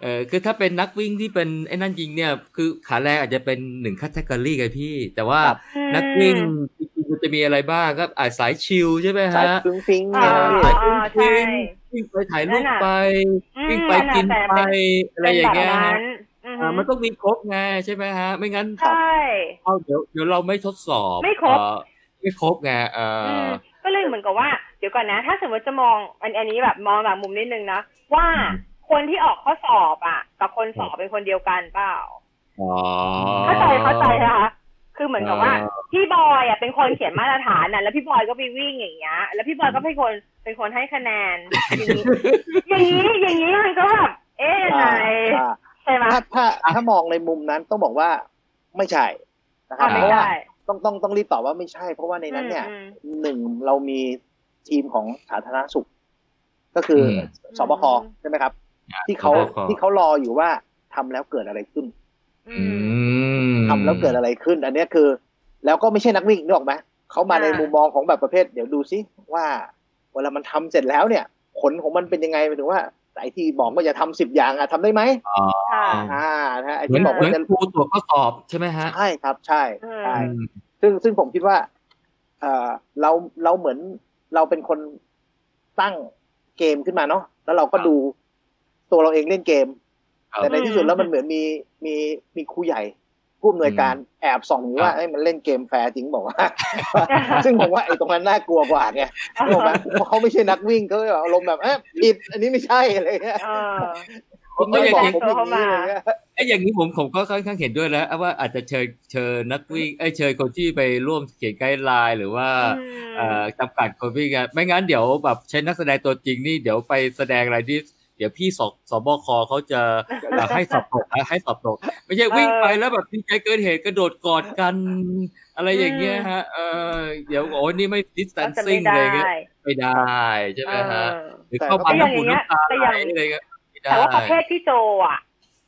[0.02, 5.58] เออคือถ้าเป็นนักวิ่งที่เป็นไอ้นั่นจริงเนี่ย คือขาแรงอาจจะเป็นหนึ่ง category ไงพี่ แต่ว่าครับ
[5.96, 6.36] นักวิ่ง
[6.78, 11.28] จริงๆมันจะมีอะไรบ้างก็อ่าสาย chillใช่ไหมสายฮะฟรุ้งฟริ้งอ่าเนี่ยสายอ่าใช่
[11.94, 12.88] วิ่งไปถ่ายรูปไป
[13.58, 14.60] อืมวิ่งไปนั่นน่ะกินแต่ไป
[15.12, 15.72] เป็นอะไรอย่างเงี้ย
[16.58, 19.12] เป็นแบบฮะนั้นอือฮึอ่ามันต้องมีครบไงใช่ไหมฮะ ไม่งั้นใช่
[19.64, 21.76] เอาเดี๋ยวเดี๋ยวเราไม่ทดสอบไม่ครบเอ่อ
[22.22, 23.50] ไม่ครบไงเอออือม
[23.84, 24.50] ก็เลยเหมือนกับว่า
[24.80, 27.80] เดี๋ยวก่อนนะ ถ้าสมมติจะมองอันอันนี้แบบมองแบบมุมนิดนึงนะ
[28.16, 28.28] ว่า
[28.90, 31.96] คนที่ออกข้อสอบอะ กับคนสอบเป็นคนเดียวกันเปล่า
[32.60, 32.72] อ๋อ
[33.46, 34.48] เข้าใจเข้าใจนะคะ
[34.98, 41.38] คือเหมือนกับว่าอ่าพี่บอยอะเป็นคนเขียนมาตรฐานน่ะแล้วพี่บอยก็ไปวิ่งอย่างเงี้ยแล้วพี่บอยก็เป็นคนเป็นคนให้คะแนน
[41.78, 42.06] อย่างนี้
[42.70, 44.10] อย่างนี้อย่างนี้มันก็แบบ
[44.40, 44.88] เอ๊ะยังไง
[45.40, 45.54] อ่า
[45.88, 48.10] ใช่ไหมถ้าถ้าถ้ามองในมุมนั้นต้องบอกว่า
[48.78, 49.06] ไม่ใช่
[49.70, 50.30] นะครับอะเพไม่ราะว่าได้
[50.68, 52.86] ต้องต้องต้องรีบตอบว่าไม่ใช่ เพราะว่าในนั้นเนี่ยอืม
[53.22, 54.00] หนึ่งเรามี
[54.70, 55.88] ทีมของสาธารณสุข
[56.76, 57.12] ก็คืออม
[57.58, 57.84] สบค
[58.20, 58.54] ใช่ไหมครับ
[59.08, 60.50] ที่เขาสบคที่เขารออยู่ว่า
[60.96, 61.86] ทำแล้วเกิดอะไรขึ้น
[62.50, 65.08] อือืมมทำแล้วเกิดอะไรขึ้น อันเนี้ยคือ
[65.66, 66.74] แล้วก็ไม่ใช่นักวิ่งนึกออกไหม
[67.12, 69.00] เขามาอ่าในมุมมองของแบบประเภท เดี๋ยวดูซิ
[69.34, 69.46] ว่า
[70.14, 71.24] เวลามันทำเสร็จแล้วเนี่ย
[71.60, 72.82] ผลของมันเป็นยังไงหมายถึงว่า
[73.20, 75.02] ไอ้ที่บอกว่าจะทำสิบอย่างอะทำได้ไหม
[75.72, 76.30] ค่ะอ่า
[76.62, 80.48] นะฮะไอ้เหมือนที่บอกเหมืว่าอนจะครูตรวจข้อสอบใช่ไหมฮะใช่ครับใช่อืมใช่อืม
[80.82, 81.58] ซึ่งซึ่งผมคิดว่า
[82.42, 82.70] เออ
[83.02, 83.12] เรา
[83.44, 83.78] เราเหมือน
[84.36, 84.80] เราเป็นคน
[85.82, 85.96] ตั้ง
[86.58, 87.96] เกมขึ้นมาเนาะแล้วเราก็ดู
[88.92, 89.68] ตัวเราเองเล่นเกม
[90.32, 91.42] ครับแต่ในที่สุดแล้วมันเหมือนมี
[91.86, 91.96] มี
[92.36, 92.82] มีครูใหญ่
[93.42, 96.38] ผู้อำนวยการแอบส่องอยู่ว่าครับไอ้ยมันเล่นเกมแฟร์จริงบอกว่า
[97.46, 99.04] ซึ่งผมว่าไอ้ตรงนั้นน่ากลัวกว่าไง
[99.46, 103.78] นึกออกไหมเพราะเขาไม่ใช่นักวิ่งเขาแบบอารมณ์แบบเอ๊ะผิดอันนี้ไม่ใช่อะไรเงี้ยเออ
[104.58, 106.04] คุณไม่บอกผมอย่างเข้ามานี้อะไรเงี้ย
[106.36, 112.48] ไอ้อย่างนี้ผมผมก็ค่อนข้างเห็นด้วยแล้วว่าอาจจะเชิญเชิญนักวิ่งไอ้ยเชิญคนที่ไปร่วมเขียน guideline หรือว่า
[112.80, 117.80] อืมเอ่อจำกัดคนวิ่งอะไม่งั้นเดี๋ยวแบบใช้นักแสดงตัวจริงนี่เดี๋ยวไปแสดงอะไรที่
[118.18, 119.82] เดี๋ยวพี่สอบสบคเขาจะ
[120.32, 124.76] เอ่อให้สอบตกนะให้สอบตก ไม่ใช่วิ่งไปแล้วแบบดีใจเกินเหตุกระโดดกอดกัน
[125.56, 126.58] อะไรอย่างเงี้ยฮะเอ
[126.98, 128.00] อเดี๋ยวโอ้ยนี่ไม่
[128.38, 129.26] ก็จะไม่ distancing ได้เลยเงี้ย
[129.64, 130.18] ไม่ได้
[130.56, 134.72] ใช่ไหมฮะเออหรือเข้ามาแต่อย่างน้ำหูเงี้ยน้ำตาแต่ไหอลย่างอะไรเงี้ยไม่ได้แต่ว่าประเภทที่โจ
[135.06, 135.20] อะ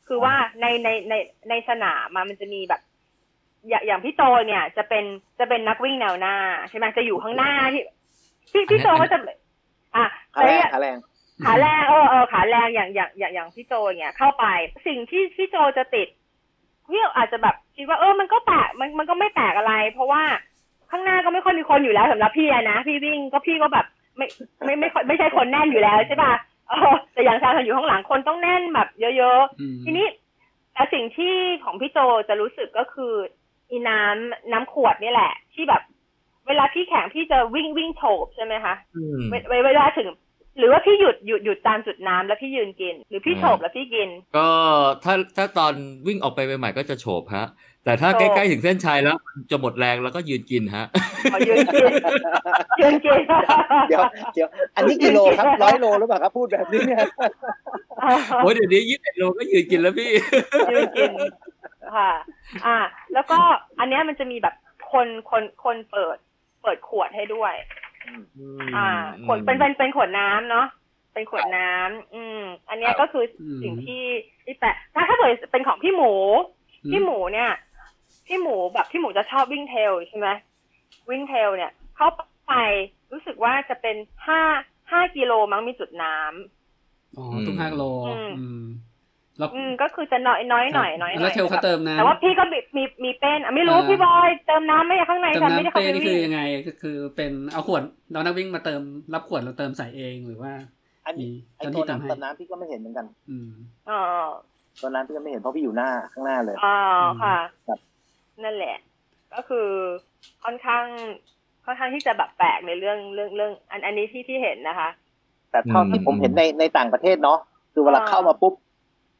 [0.08, 1.14] คือว่าในในใน
[1.48, 2.80] ในสนามอะมันจะมีแบบ
[3.68, 5.04] อย่างอย่างพี่โจเนี่ยจะเป็น
[5.38, 6.36] จะเป็นนักวิ่งแนวหน้า
[6.68, 7.82] ใช่ไหมจะอยู่ข้างหน้าที่
[8.52, 9.18] พี่พี่โจก็จะ
[9.96, 10.96] อะขาแล้วแรงอย่างขาแรง
[11.44, 14.44] ขาแรงเออเออขาแรงอย่างอย่างอย่างอย่างพี่โจเนี่ยเข้าไป
[14.86, 16.08] สิ่งที่พี่โจจะติด
[16.90, 20.22] พี่อาจจะแบบคิดว่าเออมันก็แปลกมันมันก็ไม่แปลกอะไร เพราะว่า
[20.90, 24.26] ข้างหน้าก็ไม่ค่อยมีคนอยู่แล้วสำหรับพี่อะนะพี่วิ่งก็พี่ก็แบบไม่
[24.64, 26.32] ไม่ไม่ค่อยไม่ใช่คนแน่นอยู่แล้วใช่ป่ะ
[26.68, 30.06] เออแต่อย่างชาญอยู่ข้างหลังคนต้องแน่นแบบ เยอะๆอืมทีนี้
[30.74, 31.98] แต่สิ่งที่ของพี่โจ
[32.28, 33.12] จะรู้สึกก็คือ
[33.70, 35.82] อีน้ำน้ำขวดนี่แหละ ที่แบบ
[36.46, 40.08] เวลาพี่แข่งพี่จะวิ่งวิ่งโฉบใช่ไหมคะอืมเวเวเวลาถึง
[40.60, 44.48] หรือว่าพี่หยุดหยุดหยุดตามจุดน้ำแล้วพี่ยืนกิน หรือพี่อ่าโฉบแล้วพี่กิน ก็
[45.04, 45.72] ถ้าถ้าตอน
[46.06, 47.46] วิ่งออกไปใหม่ๆก็จะโฉบฮะ
[47.84, 49.16] แต่ถ้าโฉใกบล้ๆถึงเส้นชัยแล้ว
[49.50, 50.86] จะหมดแรงแล้วก็ยืนกินฮะ
[51.32, 51.90] ขอยืนกิน
[52.80, 53.20] ยืนกิน
[53.88, 54.02] เดี๋ยว
[54.34, 57.00] เดี๋ยวอันนี้กิโลครับร้อยโลหรือเปล่าครับพูดแบบนี้เนี่ย
[58.42, 60.10] โอ้ยเดี๋ยวนี้ยี่สิบโลก็ยืนกินแล้วพี่
[60.72, 61.10] ยืนกิน
[61.94, 62.10] ค่ะ
[62.66, 62.78] อ่า
[63.14, 63.38] แล้วก็
[63.78, 64.54] อันเนี้ยมันจะมีแบบ
[64.92, 66.16] คนคนคนเปิด
[66.62, 67.54] เปิดขวดให้ด้วย
[68.76, 68.88] อ่า
[69.26, 70.66] ขวดเป็นเป็นเป็นขวดน้ำเนาะ
[71.14, 74.04] เป็นขวดน้ำอืม อันเนี้ยครับก็คืออมสิ่งที่
[74.44, 76.12] ที่แปลกถ้าถ้าเกิดเป็นของพี่หมู
[76.84, 77.50] อืมพี่หมูเนี่ย
[78.26, 80.28] พี่หมูแบบพี่หมูจะชอบวิ่งเทรลใช่ไหม
[81.10, 82.08] วิ่งเทรลเนี่ยเข้า
[82.48, 82.54] ไป
[83.12, 83.96] รู้สึกว่าจะเป็น
[84.26, 84.40] ห้า
[84.90, 88.64] ห้ากิโลมั้งมีจุดน้ำอ๋อทุกห้าโลอืม
[89.40, 98.82] แล้วอืมก็คือจะน้อยน้อยหน่อยน้อยแล้วเทลเขาเติมน้ำแต่ว่าพี่ก็มีมีมีเป็นไม่รู้พี่บอยเติมน้ำไม่ข้างในฉันไม่ได้เข้าไปนี่คือยังไงก็คือเป็นเอาขวดน้องนักวิ่งมาเติม
[99.14, 100.52] รับขวดเราเติมใส่เองหรือว่า
[101.06, 103.50] อันนี้ไอ้ตัวน้ำเติมน้ำพี่ก็ไม่เห็นเหมือนกัน อืม
[103.90, 104.00] อ๋อ
[104.80, 106.76] ตัวน้ำพี่ก็ไม่เห็นเพราะพี่อยู่หน้าข้างหน้าเลยอ๋อ
[107.22, 107.36] ค่ะ
[108.44, 108.76] นั่นแหละ
[109.34, 109.68] ก็คือ
[110.44, 110.84] ค่อนข้าง
[111.64, 114.88] ค่อนข้างที่จะแบบแปลกในเรื่องเรื่องเรื่อง อันอันนี้ที่ที่เห็นนะคะ
[115.50, 117.38] แต่เท่าที่ผมเห็นในในต่างประเทศเนาะ
[117.72, 118.54] คือเวลาเข้ามาปุ๊บ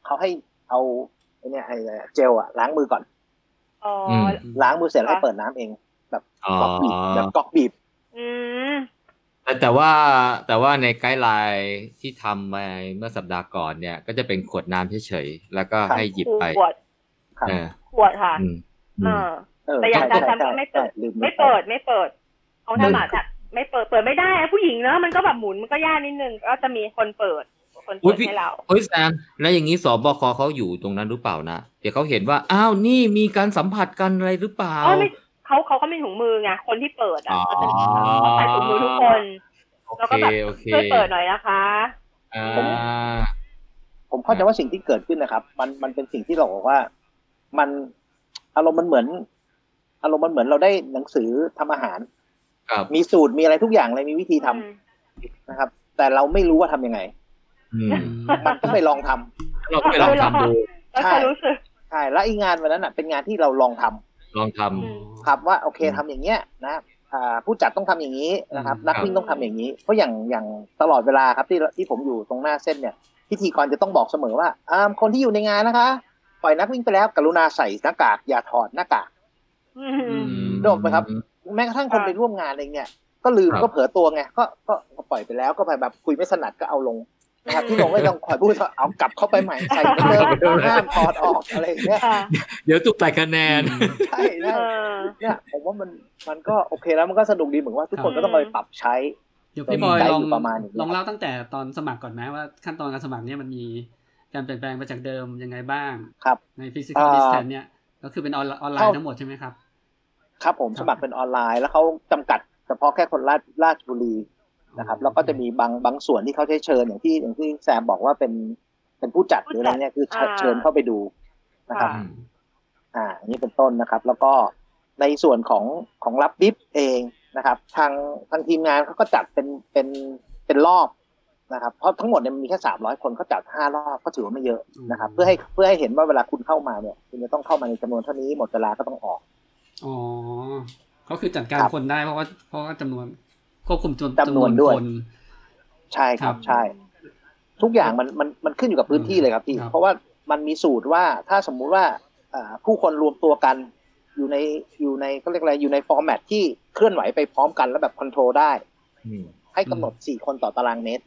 [0.05, 0.29] เขาให้
[0.69, 0.79] เอา
[1.37, 1.71] ไอเนี่ยไอ
[2.15, 3.03] เจลอะล้างมือก่อน
[3.85, 3.87] อ
[4.61, 5.69] ล้างมือเสร็จแล้วเปิดน้ำเอง
[6.11, 6.23] แบบ
[6.61, 7.71] ก๊อกบีบแบบก๊อกบีบ
[8.17, 8.25] อื
[8.71, 8.73] ม
[9.43, 9.91] แต่แต่ว่า
[10.47, 12.65] แต่ว่าในไกด์ไลน์ที่ทำมา
[12.97, 16.73] เมื่อสัปดาห์ก่อนเนี่ย ก็จะเป็นขวดน้ำเฉยๆแล้วก็ให้หยิบไปขวด
[17.91, 18.33] ขวดค่ะ
[19.81, 20.89] แต่อย่างการทำไม่เปิด
[21.21, 22.09] ไม่เปิดไม่เปิด
[22.65, 23.21] ของธรรมะจะ
[23.53, 27.43] ไม่เปิดเปิดไม่ได้ผู้หญิงเนอะมันก็แบบหมุนมันก็ยากนิดนึงก็จะมีคนเปิด
[27.91, 29.09] คนเปิดให้เราเฮ้ยแซม
[29.41, 34.77] แล้วอย่างนี้สบคเขาอยู่ตรงนั้นหรือเปล่านะเดี๋ยวเขาเห็นว่าอ้าวนี่มีการสัมผัสกันอะไรหรือเปล่า
[35.47, 37.67] เขาเขาก็มีถุงมือไงคนที่เปิดอะก็จะ
[38.37, 39.21] ใส่ถุงมือทุกคน
[39.97, 40.31] แล้วก็แบบ
[40.73, 41.61] ช่วยเปิดหน่อยนะคะ
[42.57, 42.65] ผม
[44.11, 46.77] ผมเข้าใจว่าสิ่งที่เกิดขึ้นนะครับ มันมันเป็นสิ่งที่เราบอกว่า
[47.59, 47.69] มัน
[48.55, 49.05] อารมณ์มันเหมือน
[50.03, 51.99] อารมณ์มันเหมือนเราได้หนังสือทำอาหาร
[52.93, 56.99] มีสูตรมีอะไรทุกอย่างเลยมีวิธีทำนะครับ แต่เราไม่รู้ว่าทํำยังไง
[58.45, 60.49] มันต้องไปลองทำเราไปลองทำดู
[61.03, 61.13] ใช่
[61.89, 66.75] ใช่แล้วอีงานวันนั้นอะเป็นงานที่เราลองทำลองทำ ครับว่าโอเคทำอย่างเงี้ยนะ
[67.45, 70.45] ผู้จัดต้องทำอย่างนี้นะครับ นักวิ่งต้องทำอย่างนี้ เพราะอย่างอย่าง
[70.81, 72.95] ตลอดเวลาครับที่ที่ผมอยู่ตรงหน้าเส้นเนี่ย
[73.29, 75.87] พิธีกรจะต้องบอกเสมอว่าอ่าคนที่อยู่ในงานนะคะ
[76.43, 79.09] ปล่อยนักวิ่งไปแล้ว กรุณาใส่หน้ากากอย่าถอดหน้ากาก
[80.61, 81.03] โดนไหมครับ
[81.55, 82.87] แม้กระทั่งคนไปร่วมงานเองเนี่ย
[83.23, 86.97] ก็ลืมก็เผลอตัวไงก็ก็ปล่อยไปแล้วก็ไปแบบคุยไม่สนัดก็เอาลง
[87.45, 89.81] นะครับที่ลงไม่ต้องคอยพูดเอากลับเข้าไปใหม่ใส่
[90.41, 91.99] เดิมห้ามถอดออกอะไรเงี้ย
[92.65, 93.61] เดี๋ยวตุกแต่คะแนน
[94.09, 95.89] ใช่เนี่ยผมว่ามัน
[96.29, 98.95] มันก็โอเคแล้วมันก็สนุกดีเหมือนว่าทุกคนก็ต้องไปปรับใช้
[99.53, 103.65] เดี๋ยวพี่บอยลองประมาณลองเล่าตั้งแต่ตอนสมัครก่อนไหมว่าขั้นตอนการสมัครเนี่ยมันมี
[104.33, 105.93] การเปลี่ยนแปลงไปจากเดิมยังไงบ้าง
[106.25, 107.65] ครับใน physical distance เนี่ย
[108.03, 109.53] ก็คือเป็นออนไลน์ทั้งหมดใช่ไหมครับ
[110.43, 114.15] ครับผมสมัครเป็นออนไลน์แล้วเขาจำกัดเฉพาะแค่คนราชราชบุรี
[114.79, 118.33] นะครับ แล้วก็จะมีบางบางส่วนที่เขาใช้เชิญอย่างที่อย่างที่แซมบอกว่าเป็น
[118.99, 120.05] เป็นผู้จัดหรืออะไรเนี่ยคือ
[120.39, 120.97] เชิญเข้าไปดู
[121.69, 121.89] นะครับ
[122.95, 124.33] อ่าอันนี้เป็นต้นนะครับ แล้วก็
[125.01, 125.65] ในส่วนของ
[126.03, 126.99] ของรับบิฟเอง
[127.37, 127.91] นะครับ ทาง
[128.31, 129.87] ทางทีมงานเขาก็จัดเป็นเป็น
[130.45, 130.87] เป็นรอบ
[131.53, 139.19] นะครับเพราะทั้งหมดเนี่ยมีแค่สามร้อยคนเขาจัดห้ารอบก็ถือว่าไม่เยอะนะครับ เพื่อให้เพื่อให้เห็นว่าเวลาคุณเข้ามาเนี่ย คุณจะต้องเข้ามาในจำนวนเท่านี้หมดเวลาก็ต้องออก
[139.85, 139.95] อ๋อ
[141.09, 143.05] ก็คือจัดการคนได้เพราะว่าเพราะว่าจำนวน
[143.71, 144.73] ควบคุมจำนวนด้วย
[145.93, 146.61] ใช่ครับใช่
[147.61, 149.91] ทุกอย่างมันมันมันขึ้นอยู่กับพื้นที่เลยครับพี่ เพราะว่า
[150.31, 151.85] มันมีสูตรว่าถ้าสมมุติว่า
[152.65, 153.55] ผู้คนรวมตัวกัน
[154.15, 154.37] อยู่ใน
[154.81, 156.43] อยู่ในก็เรียกอะไรอยู่ในฟอร์แมตที่
[156.75, 158.51] เคลื่อนไหวไปพร้อมกันแล้วแบบคอนโทรลได้
[159.55, 161.03] ให้กำหนดสี่คนต่อตารางเมตร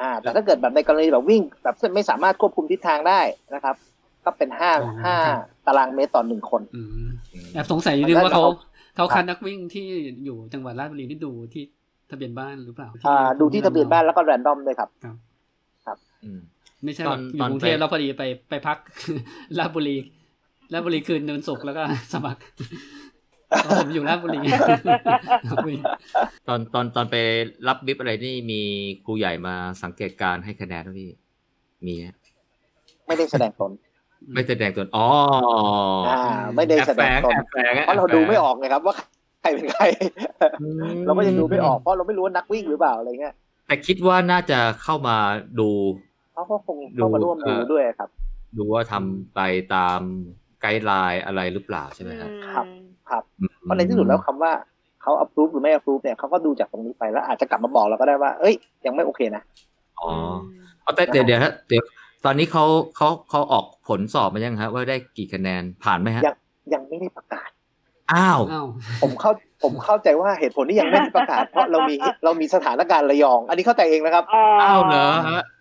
[0.00, 3.20] อ่า แต่ถ้าเกิดแบบในกรณีแบบวิ่ง แบบไม่สามารถควบคุมทิศทางได้
[3.54, 3.76] นะครับ
[4.24, 4.72] ก็เป็นห้า
[5.04, 5.16] ห้า
[5.66, 6.62] ตารางเมตรต่อหนึ่งคน
[7.52, 8.44] แอบสงสัยนิดนึงว่าเขา
[8.96, 9.86] เขาคัดนักวิ่งที่
[10.24, 11.64] อยู่จังหวัดราชบุรีที่ดูที่
[12.10, 15.16] ทะเบียนบ้านหรือเปล่าอ่าดูที่ทะเบียนบ้านแล้วก็แรนดอมเลยครับ ครับ
[15.86, 15.98] ครับ
[16.84, 18.78] ไม่ใช่อยู่กรุงเทพแล้วพอดีไปไปพัก
[19.58, 19.96] ราชบุรี
[20.72, 22.40] ราชบุรีคืนเนินสุกแล้วก็สมัคร
[23.78, 24.38] ผมอยู่ราชบุรี
[26.48, 27.16] ตอนตอนตอนไป
[27.68, 28.60] รับบิบอะไรนี่มี
[29.04, 31.10] ครูใหญ่มาสังเกตการให้คะแนนพี่
[31.86, 31.94] มี
[33.06, 33.70] ไม่ได้แสดงตน
[34.32, 35.06] ไม่แสดงตนอ๋อ
[36.08, 36.18] อ่า
[36.56, 37.34] ไม่ได้แสดงตน
[37.86, 38.94] เพราะเราดูไม่ออกไงครับว่า
[39.40, 39.84] ใครเป็นใคร
[41.06, 43.34] เราก็ยังดูไม่ออกเพราะเราไม่รู้ว่านักวิ่งหรือเปล่าอะไรเงี้ย
[43.66, 45.16] แต่คิดว่าน่าจะเข้ามา
[45.60, 45.68] ดู
[46.34, 48.08] เขาก็คงเข้ามาร่วมดูด้วยครับ
[48.56, 49.40] ดูว่าทำไป
[49.74, 50.00] ตาม
[50.60, 52.66] ไกด์ไลน์อะไรหรือเปล่าใช่ไหมครับครับ
[53.10, 53.22] ครับ
[53.62, 54.52] เพราะในที่สุดแล้วคำว่า
[55.02, 58.54] เขาอัพรูฟหรือไม่อัพรูฟเนี่ยเขาก็ดูจากตรงนี้ไปแล้วอาจจะกลับมาบอกเราก็ได้ว่า เอ้ย
[58.86, 59.42] ยังไม่โอเคนะ
[60.00, 60.10] อ๋อ
[60.82, 61.82] เอาแต่เดี๋ยวเดี๋ยวเดี๋ยว
[62.24, 62.64] ตอนนี้เขา
[62.96, 66.36] เขาเขาออกผลสอบมายังฮะว่าได้กี่คะแนนผ่านไหมฮะยัง
[66.74, 67.48] ยังไม่ได้ประกาศ
[68.12, 68.40] อ้าว
[69.02, 69.30] ผมเข้า
[69.62, 74.24] ผมเข้าใจว่าเหตุผลที่ยังไม่ได้ประกาศ เพราะเรามีเรามีสถานการณ์ระยอง อันนี้เข้าใจเองนะครับ
[74.62, 75.08] อ้าวเหรอ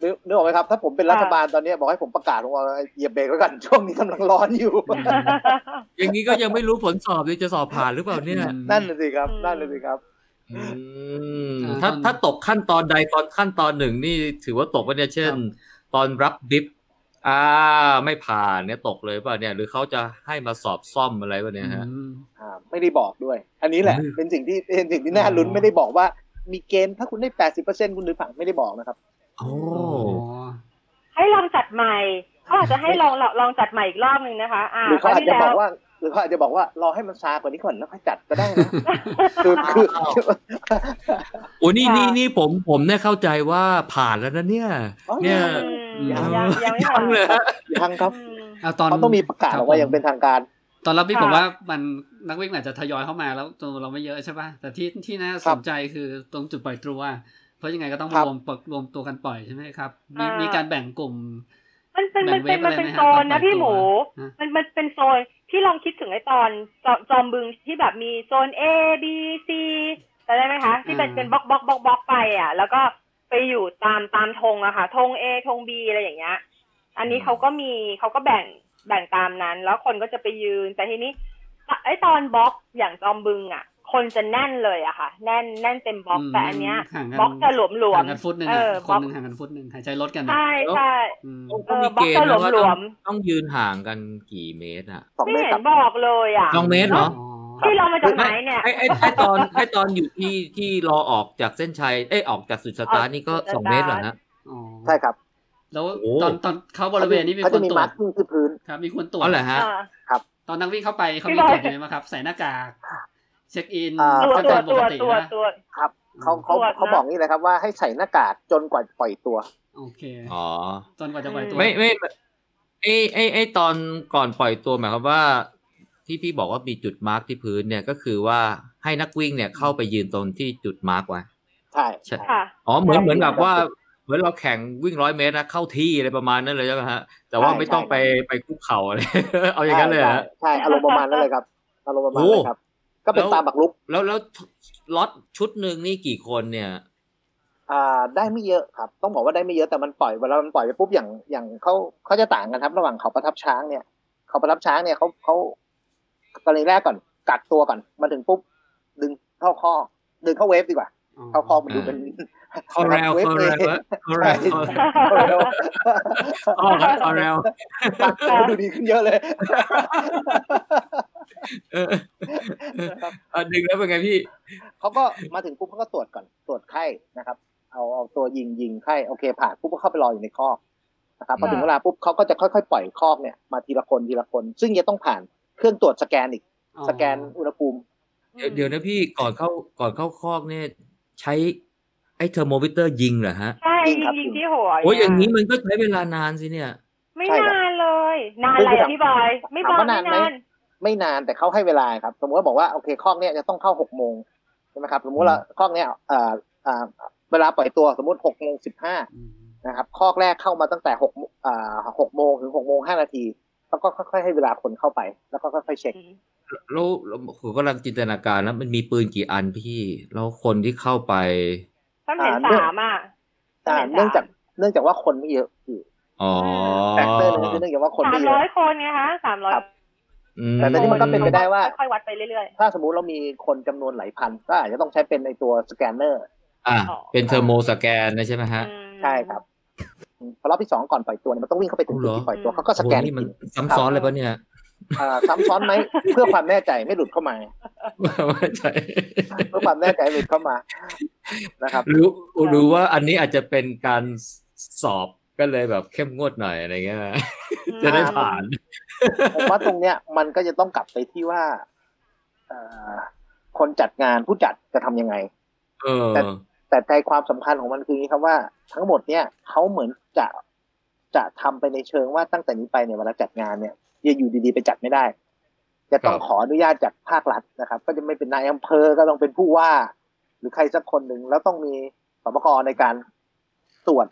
[0.02, 2.64] นึกออกไหมครับ ถ้าผมเป็นรัฐบาลตอนนี้บอกให้ผมประกาศว่า
[2.96, 4.74] เหยียบเบรกแล้วกันช่วงนี้กำลังร้อนอยู่
[5.98, 8.38] อย่างนี้ก็ยังไม่รู้ผลสอบเลยจะสอบผ่านหรือเปล่าเนี่ย
[8.72, 9.98] นั่นเลยสิครับ นั่นเลยสิครับ
[11.82, 15.34] ถ้าถ้าตกขั้นตอนใดตอนขั้นตอนหนึ่งนี่ถือว่าตกไปเนี่ยเช่น
[15.96, 16.66] ตอนรับดิฟ
[17.28, 17.40] อ่า
[18.06, 21.86] ไม่ผ่านเนี่ยตกเลยป่ะเนี่ย หรือเขาจะให้มาสอบซ่อมอะไรป่ะเนี่ยฮะ
[22.72, 26.06] ไม่ได้บอกด้วย อันนี้แหละอืมเป็นสิ่งที่เป็นสิ่งที่น่าลุ้นอ๋อไม่ได้บอกว่า
[26.52, 28.98] มีเกณฑ์ถ้าคุณได้แปดสิบเปอร์เซ็นคุณหรือผ่านไม่ได้บอกนะครับ
[29.40, 29.52] โอ้
[31.16, 31.96] ให้ลองจัดใหม่
[32.46, 38.70] เขาอาจจะให้ลองลองลองจัดใหม่อีกรอบหนึ่งนะคะ อ่าหรือเขาอาจจะครบวอกที่แล้วว่าหรือเขาอาจจะบอกว่ารอให้มันซากว่านี้ก่อนแล้วค่อยจัดก็ได้นะ
[39.44, 39.86] คือคือ
[41.60, 44.70] โอ้นี่ค่ะนี่นี่ผมผมเนี่ยเข้าใจว่าผ่านแล้วนะเนี่ย
[45.10, 45.42] อ๋อเนี่ย
[46.02, 50.40] อืมยัยังงยังไม่ยัผ่างนเลยฮะยังครับอืมเอาตอนเขาต้องมีประกาศออกมาอย่างเป็นทางการ
[50.86, 51.82] ตอนรับวิ่งค่ะผมว่ามัน
[52.28, 57.02] นักวิ่งอาจจะทยอยเข้ามาแล้วตัวเราไม่เยอะใช่ป่ะแต่ที่ที่น่าสนใจคือตรงจุดปล่อยตัว
[57.58, 61.14] เพราะยังไงก็ต้องครับรวมปกรวมตัวกันปล่อยใช่ไหมครับมีอ่ามีมีการแบ่งกลุ่ม
[61.96, 63.78] มันเป็นมันเป็นแบ่มันงเวฟเป็นอะไรไหมฮะโซนนะตอนปล่อยพี่หมูตัว
[64.22, 66.50] ฮะมันมันเป็นโซนพี่ลองคิดถึงไอ้ตอน
[66.86, 68.64] จอจอมบึงที่แบบมีโซน A
[69.04, 69.06] B
[69.48, 69.50] C
[70.28, 72.82] จำได้ไหมคะที่เป็นอ่าเป็นบล็อกบล็อกบล็อกบล็อกไปอะ แล้วก็
[73.32, 76.38] ไปอยู่ตามตามธงอะค่ะธง A ธง B อะไรอย่างเงี้ย
[76.98, 78.46] อันนี้เขาก็มีเขาก็แบ่ง
[78.88, 81.12] แบ่งตามนั้น แล้วคนก็จะไปยืน แต่ทีนี้
[81.86, 93.98] ไอ้ตอนบล็อกอย่างจอมบึงอะคนจะแน่นเลยอะค่ะ แน่นแน่นเต็มบล็อกมแต่อันเนี้ยห่างกันบล็อกจะหลวมหลวห่ามงกันฟุตหนึ่งเออะอคบล็นอกหนึ่งห่างกันฟุตหนึ่งหายใจลดกันอะใช่ใช่อืมต้องมีเกณฑ์นะว่าหลต้อวงมต้องยืนห่างกัน
[94.32, 104.16] กี่เมตรอะสองไม่เมตรเห็ครันบบอกเลยอะสองเมตรเหรออ๋อ ที่เรามาจากไหนเนี่ยไอ้ไอ้ไอ้ตอนไอ้ตอนอยู่ที่ที่รอออกจากเส้นชัยเอ้ยออกจากสุดสตาร์ทนี่ก็ออกจากสองเมตรเหรอฮะ
[104.50, 105.16] อ๋อใช่ครับ
[105.74, 112.70] แล้วโอ้ตอนตอนเขาบริเวณนี้มีเขาคจะนมีตรวมาจร์กิ้งที่พื้นครับ มีคนตรวจอ๋อเหรอฮะอ่าตอนนักวิ่งเข้าไปเขาพี่มีบอยตรวจยังไงบ้างครับ ใส่หน้ากาก
[113.52, 115.46] เช็คอินอ่าตัวขั้นตัตวอนปตัวกติตัวนะตัว
[115.78, 119.38] ครับเขาเขาตรวจนะเขาบอกนี่เลยครับว่าให้ใส่หน้ากากจนกว่าปล่อยตัว
[119.78, 120.02] โอเค
[120.34, 120.46] อ๋อ
[121.00, 121.90] จนกว่าจะปล่อยตัวไม่ไม่
[122.84, 123.76] ไอ้ไอ้ไอ้ตอน
[124.16, 125.22] ก่อนปล่อยตัวหมายความว่า
[126.12, 128.40] ที่พี่บอกว่ามีจุดมาร์กที่พื้นเนี่ยก็คือว่า
[128.84, 131.22] ให้นักวิ่งเนี่ยเข้าไปยืนตรงที่จุดมาร์กไว้
[131.74, 133.54] ใช่ใช่ค่ะอ๋อเหมือนครับเหมือนแบบว่า
[134.04, 137.96] เหมือนเราแข่งวิ่งร้อยเมตรนะเข้าที่อะไรประมาณนั้นเลยใช่ไหมฮะแต่ว่าใช่ไม่ต้องใช่ไป
[138.28, 139.00] ไปคุกเข่าอะไร
[139.56, 141.44] เอาอย่างนั้นเลยเหรอฮะใช่ใช่อารมณ์ประมาณนั้นเลยครับ
[141.88, 142.58] อารมณ์ประมาณนั้นเลยครับ
[143.06, 144.20] ก็เป็นแล้วตามบักลุกแล้วแล้ว
[144.96, 146.72] ล็อตชุดหนึ่งนี่กี่คนเนี่ย
[147.72, 151.74] อ่าได้ไม่เยอะครับ ต้องบอกว่าได้ไม่เยอะแต่มันปล่อยเวลามันปล่อยไปปุ๊บอย่างอย่างเขา
[152.06, 153.84] เขาจะต่างกันครับ ระหว่างเขาประทับช้างเนี่ย
[154.30, 155.36] เขาประทับช้างเนี่ยเขาเขา
[156.46, 156.98] กรณีแรกก่อน
[157.30, 158.40] กักตัวก่อนมาถึงปุ๊บ
[159.02, 159.74] ดึงเข้าคอก
[160.26, 160.90] ดึงเข้า wave ดีกว่า
[161.32, 161.98] เข้าคอกมันดูเป็น
[162.74, 163.72] corral wave corral
[164.06, 165.40] corral เข้าเร็ว
[166.60, 167.36] อ๋อครับ corral
[168.02, 169.18] ปักตัวดูดีขึ้นเยอะเลย
[171.74, 171.88] เออ
[173.32, 174.18] เออดึงแล้วเป็นไงพี่
[174.80, 176.86] เขาก็มาถึงปุ๊บเขาก็ตรวจก่อนตรวจไข้
[177.18, 177.38] นะครับ
[177.74, 180.58] เอาเอาตัวยิงยิงไข้โอเคผ่านปุ๊บก็เข้าไปรออยู่ในคอก
[181.20, 185.22] นะครับพอถึงเวลาปุ๊บเขาก็จะค่อยๆ ปล่อยคอกเนี่ยมาทีละคนทีละคน ซึ่งจะต้องผ่าน
[185.62, 186.44] เครื่องตรวจสแกนอีก
[186.78, 187.78] อ๋อสแกนอุณหภูมิ
[188.36, 190.66] เดี๋ยวเดี๋ยวนะพี่ก่อนเข้าก่อนเข้าคอกเนี่ย
[191.22, 191.34] ใช้
[192.18, 196.70] ไอ้เทอร์โมมิเตอร์ยิงเหรอฮะใช่จริยิงงครับยิงที่หัวโอ้ยอย่างนี้มันก็ใช้เวลานานสิเนี่ย
[197.18, 200.32] ไม่ใช่ครับนานเลย นานอะไรอะพี่บอยไม่บอถามยว่าไม่นานไหมนาน
[200.84, 204.14] ไม่นานแต่เขาให้เวลาครับ สมมติว่าบอกว่าโอเคคอกเนี่ยจะต้องเข้าหกโมง
[204.72, 206.32] ใช่ไหมครับสมมติว่าคอกเนี่ยเอ่อ
[206.64, 206.84] เอ่อ
[207.32, 209.32] เวลาปล่อยตัวสมมติหกโมงสิบห้าอืม
[209.68, 211.12] นะครับ คอกแรกเข้ามาตั้งแต่หก
[211.46, 213.24] อ่าหกโมงถึงหกโมงห้านาที
[213.72, 215.96] แล้วก็ค่อยๆให้เวลาคนเข้าไป แล้วก็ค่อยๆเช็ค
[216.74, 219.82] แล้วแล้วผมกำลังจินตนาการนะมันมีปืนกี่อันพี่
[220.14, 221.14] แล้วคนที่เข้าไป
[222.08, 222.94] ต้องเห็นอ่าสามอะ
[223.68, 224.24] อ่าเนื่องจาก
[224.60, 225.80] เนื่องจากว่าคนไม่เยอะคือ
[226.22, 226.32] อ๋อ
[226.94, 229.66] แฟกเตอร์หนึงคือเนื่องจากว่าคนสาไม่มเยร้อยอะคนไงคะสามร้อยครับ
[230.40, 236.30] อืมแต่ตอนนี้มันก็เป็นไปได้ว่าค่อยๆวัดไปเรื่อยถ้าสมมุติเรามีคนจำนวนหลายพันก็อาจจะต้องใช้เป็นในตัวสแกนเนอร์ อะ
[236.68, 239.42] อ๋อเป็นเทอร์โมสแกนนะใช่ไหมๆฮะอืมใช่ครับ
[239.80, 240.11] อืม
[240.42, 244.34] พอรอบที่สองก่อนปล่อยตัวเนี่ยมันต้องวิ่งเข้าไปถึงอ๋อเหรจุดอที่ปล่อยตัวเขาก็สโอ้แกนนี่มันอีกซ้ำซ้อนเลยปะเนี่ย
[245.00, 245.74] อ่าซ้ำซ้อนไหม
[246.14, 247.36] เพื่อความแน่ใจไม่หลุดเข้ามา
[248.30, 248.72] ไม่ใช่
[249.50, 250.56] เพื่อความแน่ใจหลุดเข้ามา
[251.64, 252.08] นะครับหรือ
[252.50, 254.04] หรือว่าอันนี้อาจจะเป็นการ
[254.84, 255.08] สอบ
[255.40, 257.16] ก็เลยแบบเข้มงวดหน่อยอะไรเงี้ยนะ
[257.84, 258.42] จะได้ผ่าน
[259.36, 261.44] ผมว่าตรงเนี้ย มันก็จะต้องกลับไปที่ว่า
[262.48, 262.60] เอ่
[262.92, 262.96] อ
[263.60, 265.16] คนจัดงานผู้จัดจะทำยังไง
[265.84, 266.22] เออแต่
[266.72, 268.36] แต่ใจความสำคัญของมันคืออย่างนี้ครับว่า
[268.74, 270.28] ทั้งหมดเนี่ยเขาเหมือนจะ
[271.16, 273.74] จะทำไปในเชิงว่าตั้งแต่นี้ไปเนี่ยเวลาจัดงานเนี่ย
[274.06, 275.04] จะอยู่ดีๆไปจัดไม่ได้
[275.92, 279.72] จะต้องครับขออนุญาตจากภาครัฐนะครับ ก็จะไม่เป็นนายอำเภอก็ต้องเป็นผู้ว่า
[280.40, 281.74] หรือใครสักคนหนึ่งแล้วต้องมี
[282.24, 282.96] ศบคในการ
[283.88, 284.08] ตรวจ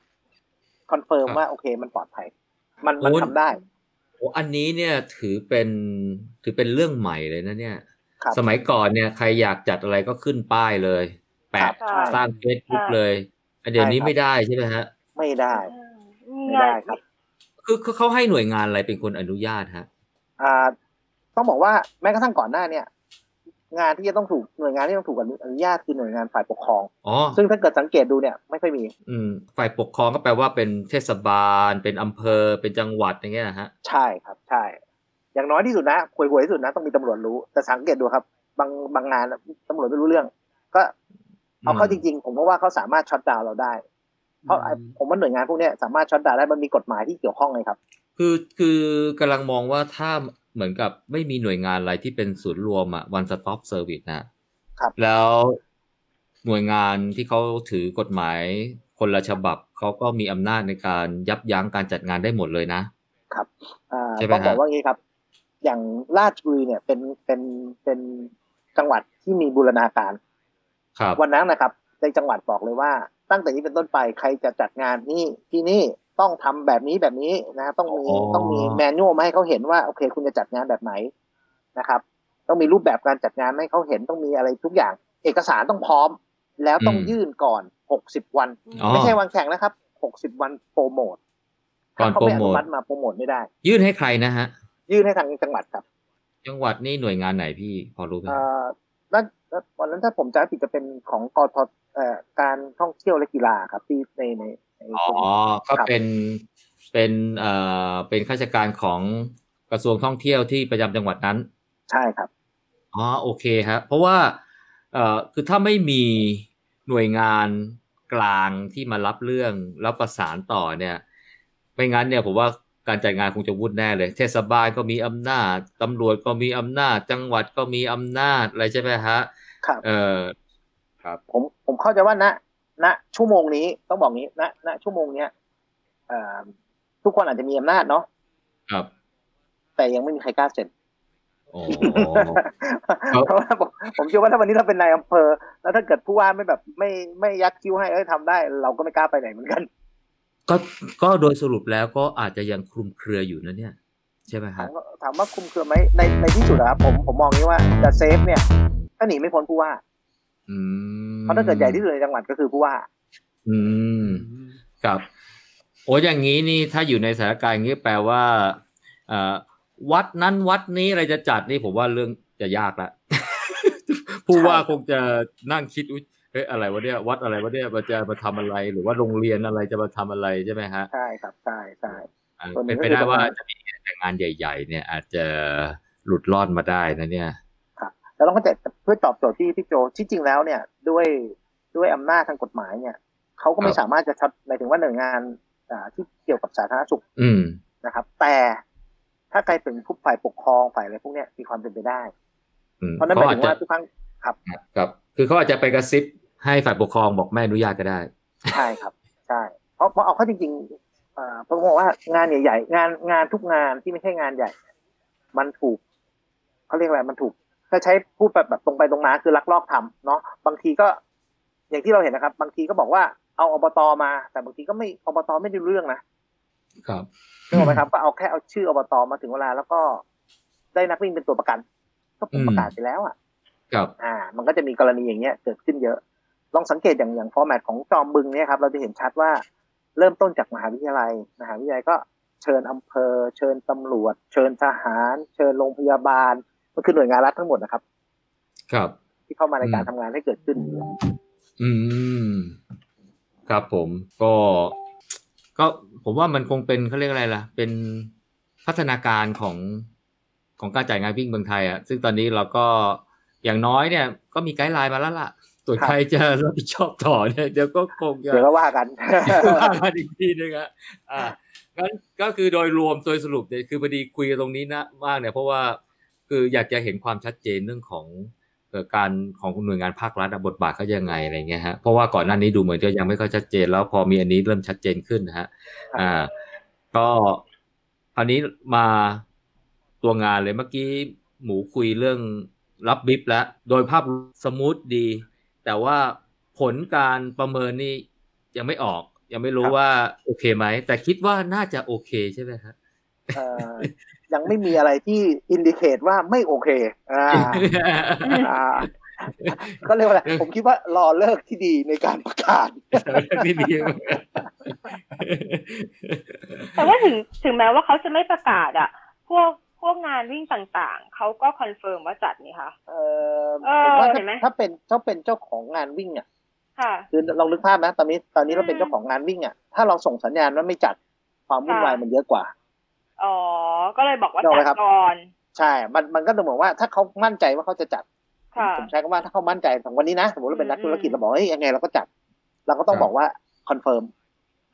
[0.92, 2.28] confirm ว่าโอเค มันปลอดภัย
[2.86, 3.50] มันมันทำได้
[4.16, 5.70] โอ้อันนี้เนี่ยถือเป็น
[6.44, 7.78] ถือเป็นเรื่องใหม่เลยนะเนี่ย
[8.24, 11.04] ครับสมัยก่อนเนี่ยใครอยากจัดอะไรก็ขึ้นป้ายเลย
[11.52, 11.74] แปะครับ
[12.16, 13.14] สร้างเฟซบุ๊กเลย
[13.64, 14.84] อันเดี๋ยวนี้ใช่ครับไม่ได้ใช่ไหมฮะ
[15.18, 15.56] ไม่ได้
[16.28, 16.98] อืไม่ได้ครับ
[17.66, 19.86] คือคือเขาให้หน่วยงานอะไรเป็นคนอนุญาตฮะ
[20.42, 20.68] อ่า
[21.36, 22.86] ต้องบอกว่าแม้กระทั่งก่อนหน้าเนี่ย
[23.80, 34.64] งานที่จะต้องถูกหน่วยงานที่ต้องถูกอนุญาตคือหน่วยงานฝ่ายปกครองอ๋อซึ่งถ้าเกิดสังเกตดูเนี่ย ไม่ค่อยมี อืม ฝ่ายปกครองก็แปลว่าเป็นเทศบาล เป็นอำเภอ เป็นจังหวัดอย่างเงี้ยนะฮะ ใช่ครับ ใช่
[35.34, 38.24] อย่างน้อยที่สุดนะหวยหวยที่สุดนะต้องมีตำรวจรู้ แต่สังเกตดูครับ
[38.60, 39.26] บางบางงาน
[39.70, 40.26] ตำรวจไม่รู้เรื่อง
[40.76, 40.82] ก็
[41.64, 43.74] เอาเข้าจริงๆ ผมก็ว่าเขาสามารถช็อตดาวน์เราได้
[44.46, 44.60] เพราะ
[44.98, 47.78] ผมว่าหน่วยงานพวกนี้สามารถช็อตดาวน์ได้มันมีกฎหมายที่เกี่ยวข้องเลยครับ
[48.18, 48.80] คือคือ
[49.20, 50.12] กำลังมองว่าถ้า
[50.54, 54.22] เหมือนกับไม่มีหน่วยงานอะไรที่เป็นศูนย์รวมอะ one stop service นะ
[54.80, 55.28] ครับ แล้ว
[56.46, 58.40] หน่วยงานที่เขาถือกฎหมาย
[59.00, 62.82] คนละฉบับเขาก็มีอำนาจในการยับยั้งการจัดงานได้หมดเลยนะ
[63.34, 63.48] ครับ
[63.94, 64.98] อ่าใช่ไหมต้องบอกฮะว่างี้ครับ
[65.64, 65.80] อย่าง
[66.18, 67.42] ราชบุรีเนี่ยเป็นเป็น
[67.84, 68.00] เป็น
[68.78, 70.29] จังหวัดที่มีบูรณาการครับ
[71.22, 72.92] วันนั้นนะครับ ในจังหวัดบอกเลยว่า
[73.32, 75.82] ตั้งแต่นี้เป็นต้นไปใครจะจัดงานนี่ที่นี่
[76.20, 80.94] ต้องทำแบบนี้แบบนี้นะ ต้องมีอ๋อต้องมีแมนนวลมาให้เขาเห็นว่าโอเค คุณจะจัดงานแบบไหน
[81.80, 82.00] นะครับ
[82.48, 86.10] ต้องมีรูปแบบการจัดงานให้เขาเห็นต้องมีอะไรทุกอย่าง เอกสารต้องพร้อม
[86.64, 88.50] แล้วต้องยื่นก่อนหกสิบวัน
[88.82, 91.18] อ๋อไม่ใช่วันแข่งนะครับหกสิบวันโปรโมท
[92.00, 94.46] ก่อนถ้าเขาไม่อโปรโมนุทมัติมาโปรโมทไม่ได้ ยื่นให้ใครนะฮะ
[94.92, 95.84] ยื่นให้ทางจังหวัดครับ
[96.48, 98.62] จังหวัดนี่หน่วยงานไหนพี่พอรู้ไหมเอ่อ
[99.14, 99.26] นั่น
[99.80, 101.58] วันนั้นถ้าผมจำไม่ผิดจะเป็นของกท
[101.96, 104.44] เอ่อการท่องเที่ยวและกีฬาครับที่ในใน
[104.78, 105.20] ในอ๋อส่วน
[105.70, 106.04] ก็ครับเป็น
[106.94, 107.52] เป็นเอ่
[107.92, 109.02] อเป็นข้าราชการของ
[109.72, 111.38] กระทรวงท่องเที่ยวที่ประจำจังหวัดนั้น
[111.92, 112.30] ใช่ครับ
[112.96, 114.18] อ๋อโอเคครับเพราะว่า
[114.94, 116.04] เอ่อคือถ้าไม่มี
[116.90, 117.48] หน่วยงาน
[118.14, 120.96] กลางที่มารับเรื่องแล้วประสานต่อเนี่ย
[121.76, 122.48] ไม่งั้นเนี่ยผมว่า
[122.90, 129.20] การจัดงานคงจะวุ่นแน่เลย เทศบาลก็มีอำนาจตำรวจก็มีอำนาจ จังหวัดก็มีอำนาจอะไรใช่ไหมฮะ
[129.68, 130.20] ครับเออ
[131.04, 132.26] ครับ ผมผมเข้าใจว่าณ
[132.84, 135.30] ณชั่วโมงนี้ต้องบอกงี้ณณชั่วโมงเนี้ย
[136.08, 136.42] เอ่อ
[137.04, 138.04] ทุกคนอาจจะมีอำนาจเนาะ
[138.72, 138.86] ครับ
[139.76, 140.68] แต่ยังไม่มีใครกล้าเซ็น
[141.52, 141.62] โอ้
[143.14, 145.28] ครับเพราะว่าผมผมเชื่อว่าถ้าวันนี้เราเป็นนายอำเภอ
[145.62, 149.62] แล้วถ้าเกิดผู้ว่าไม่แบบไม่ไม่ยักคิ้วให้เอ้ยทำได้ เราก็ไม่กล้าไปไหนเหมือนกัน
[150.50, 150.56] ก็
[151.02, 153.74] ก็โดยสรุปแล้วก็อาจจะยังคลุมเครืออยู่นะเนี่ย
[154.30, 158.42] ใช่ไหมถาฮะมว่าถามว่าคุมเครือไหมในในที่สุดอะครับผมผมมองนี้ว่าจะเซฟเนี่ย
[159.00, 159.72] ก็หนีไม่พ้นผู้ว่า
[160.50, 160.58] อื
[161.20, 162.74] มเพราะถ้าเกิดใหญ่ที่สุดในจังหวัดก็คือผู้ว่า
[163.50, 163.58] อื
[164.04, 164.06] ม
[164.84, 165.00] ครับ
[165.86, 168.24] โอ้อย่างนี้นี่ถ้าอยู่ในสถานการณ์อย่างนี้แปลว่า
[169.08, 169.36] เอ่อ
[169.92, 172.10] วัดนั้นวัดนี้อะไรจะจัดนี่ผมว่าเรื่อง
[172.42, 172.90] จะยากละ
[174.28, 175.00] ผู้ว่าคงจะ
[175.52, 181.96] นั่งคิดอุ๊ย เฮ้ยอะไรวะเนี่ยวัดอะไรวะเนี่ยมันจะมาทำอะไร หรือว่าโรงเรียนอะไรจะมาทำอะไรใช่ไหมฮะใช่ครับใช่ใช่
[182.40, 185.26] อ่าส่วนหนึ่เป็นงไปก็คือได้ว่าประมาณจะมีแต่งานใหญ่ ๆ เนี่ย อาจจะ
[186.06, 187.30] หลุดรอดมาได้นะเนี่ย
[188.16, 188.50] แล้วต้องเข้าใจ
[188.84, 191.06] เพื่อตอบโจทย์ที่พี่โจที่จริงแล้วเนี่ยด้วย
[191.78, 192.96] ด้วยอำนาจทางกฎหมายเนี่ย
[193.40, 195.20] เขาก็ไม่ครับสามารถจะชัดหมายถึงว่าหน่วยงาน
[195.72, 197.42] อ่าที่เกี่ยวกับสาธารณสุขอืม
[197.86, 198.36] นะครับ แต่
[199.32, 202.02] ถ้าใครเป็นผู้ฝ่ายปกครองฝ่ายอะไรพวกเนี้ยมีความเป็นไปได้
[202.82, 203.84] อืมเพราะนั้นหเขามายอาจถึงจะว่าทุกครั้ง
[204.24, 204.36] ครับ
[204.76, 206.04] ครับ คือเขาอาจจะไปกระซิบ
[206.46, 208.00] ให้ฝ่ายปกครองบอกไม่อนุญาตก็ได้
[208.54, 208.94] ใช่ครับ
[209.28, 209.42] ใช่
[209.76, 214.50] เพราะเพราะเอาเข้าจริงๆอ่าผมบอกว่างานใหญ่ๆงานงานทุกงานที่ไม่ใช่งานใหญ่
[215.38, 215.78] มันถูก
[216.68, 217.34] เขาเรียกอะไรมันถูก
[217.70, 220.88] ถ้าใช้พูดแบบแบบตรงไปตรงมาคือลักลอบทำเนาะบางทีก็
[221.70, 223.04] อย่างที่เราเห็นนะครับ บางทีก็บอกว่า
[223.38, 226.00] เอาอบตมา แต่บางทีก็ไม่อบตไม่ได้รู้เรื่องนะ
[226.88, 227.04] ครับ
[227.48, 229.80] นึกออกไหมครับ ก็เอาแค่เอาชื่ออบตมาถึงเวลา แล้วก็
[230.76, 231.58] ได้นักวิ่งเป็นตัวประกัน
[232.20, 233.16] ก็ผมประกาศไปแล้วอะ
[233.74, 235.98] ครับ อ่า มันก็จะมีกรณีอย่างเงี้ยเกิดขึ้นเยอะ
[236.56, 239.32] ลองสังเกตอย่างอย่างฟอร์แมตของจอมบึงเนี่ยครับเราจะเห็นชัดว่า
[239.98, 241.96] เริ่มต้นจากมหาวิทยาลัยมหาวิทยาลัยก็
[242.44, 246.34] เชิญอำเภอ เชิญตำรวจ เชิญทหาร เชิญโรงพยาบาล
[246.74, 247.82] มันคือหน่วยงานรัฐทั้งหมดนะครับ
[248.74, 248.90] ครับ
[249.26, 250.58] ที่เข้ามาในการอืมทำงานให้เกิดขึ้น
[251.62, 251.70] อื
[252.24, 252.28] ม
[253.50, 253.90] ครับผม
[254.22, 254.34] ก็
[255.60, 255.66] ก็
[256.04, 257.72] ผมว่ามันคงเป็นเขาเรียกอะไรล่ะ เป็น
[258.66, 259.56] พัฒนาการของ
[260.60, 262.66] ของการจ่ายงานวิ่งเมืองไทยอะซึ่งตอนนี้เราก็
[263.44, 265.30] อย่างน้อยเนี่ย ก็มีไกด์ไลน์มาแล้วล่ะ
[265.66, 268.88] ส่วนครับใครจะรับผิดชอบต่อเนี่ยเดี๋ยวก็คงจะเดี๋ยวก็ว่ากัน
[269.58, 270.70] ว่ากันอีกทีนึงอะ
[271.12, 271.22] อ่า
[271.78, 271.92] งั้น
[272.22, 275.62] ก็คือโดยรวมโดยสรุปเนี่ยคือพอดีคุยกันตรงนี้นะมากเนี่ยเพราะว่า
[276.30, 278.06] คืออยากจะเห็นความชัดเจนเรื่องของ
[278.70, 285.48] เอ่อการของหน่วยงานภาครัฐอะบทบาทเขายังไงอะไรเงี้ยฮะเพราะว่าก่อนหน้านี้ดูเหมือนจะยังไม่ค่อยชัดเจน แล้วพอมีอันนี้เริ่มชัดเจนขึ้นนะฮะ
[286.00, 286.22] อ่า
[286.96, 287.08] ก็
[288.16, 288.40] คราวนี้
[288.76, 288.86] มา
[290.04, 290.90] ตัวงานเลยเมื่อกี้
[291.44, 292.20] หมูคุยเรื่อง
[292.88, 294.04] รับบิฟแล้ว โดยภาพ
[294.44, 295.06] สมูทดี
[295.70, 295.98] แต่ว่า
[296.60, 297.96] ผลการประเมินนี่
[298.58, 299.04] ยังไม่ออก
[299.34, 299.90] ยังไม่รู้ครับว่า
[300.26, 302.76] โอเคไหม แต่คิดว่าน่าจะโอเคใช่ไหมครับ
[303.36, 303.76] เอ่อ
[304.34, 306.70] ยังไม่มีอะไรที่ indicate ว่าไม่โอเค
[307.12, 307.28] อ่า
[308.50, 308.78] อ่า
[309.88, 312.70] ก็เรียกว่าอะไรผมคิดว่ารอฤกษ์ที่ดีในการประกาศ
[313.46, 313.96] นี่ดีมาก
[316.76, 318.90] แต่ว่าถึงถึงแม้ว่าเขาจะไม่ประกาศอะ
[319.30, 319.50] พวก
[319.82, 322.94] พวกงานวิ่งต่างๆ เขาก็ confirm ว่าจัดนี่ค่ะเอ
[323.46, 326.28] อเออผมว่าเห็ถ้านไหมถ้าเป็นถ้าเป็นเจ้าของงานวิ่งอะ
[326.80, 330.96] ค่ะ คือลองนึกภาพนะตอนนี้ตอนนี้เราเป็นอืมเจ้าของงานวิ่งอะถ้าเราส่งสัญญาณว่าไม่จัด
[331.48, 332.44] ความวุ่นวายค่ะมันเยอะกว่า
[333.24, 333.36] อ๋อ
[333.98, 335.16] ก็เลยบอกว่านึกออกไหมจัดครับก่อน
[335.58, 338.04] ใช่ มันมันก็จะเหมือนว่าถ้าเขามั่นใจว่าเขาจะจัด
[338.58, 342.06] ค่ะผมใช้คำว่าถ้าเขามั่นใจของวันนี้นะสมมติเราเป็นนักธุรกิจอืมเราบอกเฮ้ยยังไงเราก็จัด
[342.68, 343.26] เราก็ต้องครับบอกว่า
[343.70, 344.04] confirm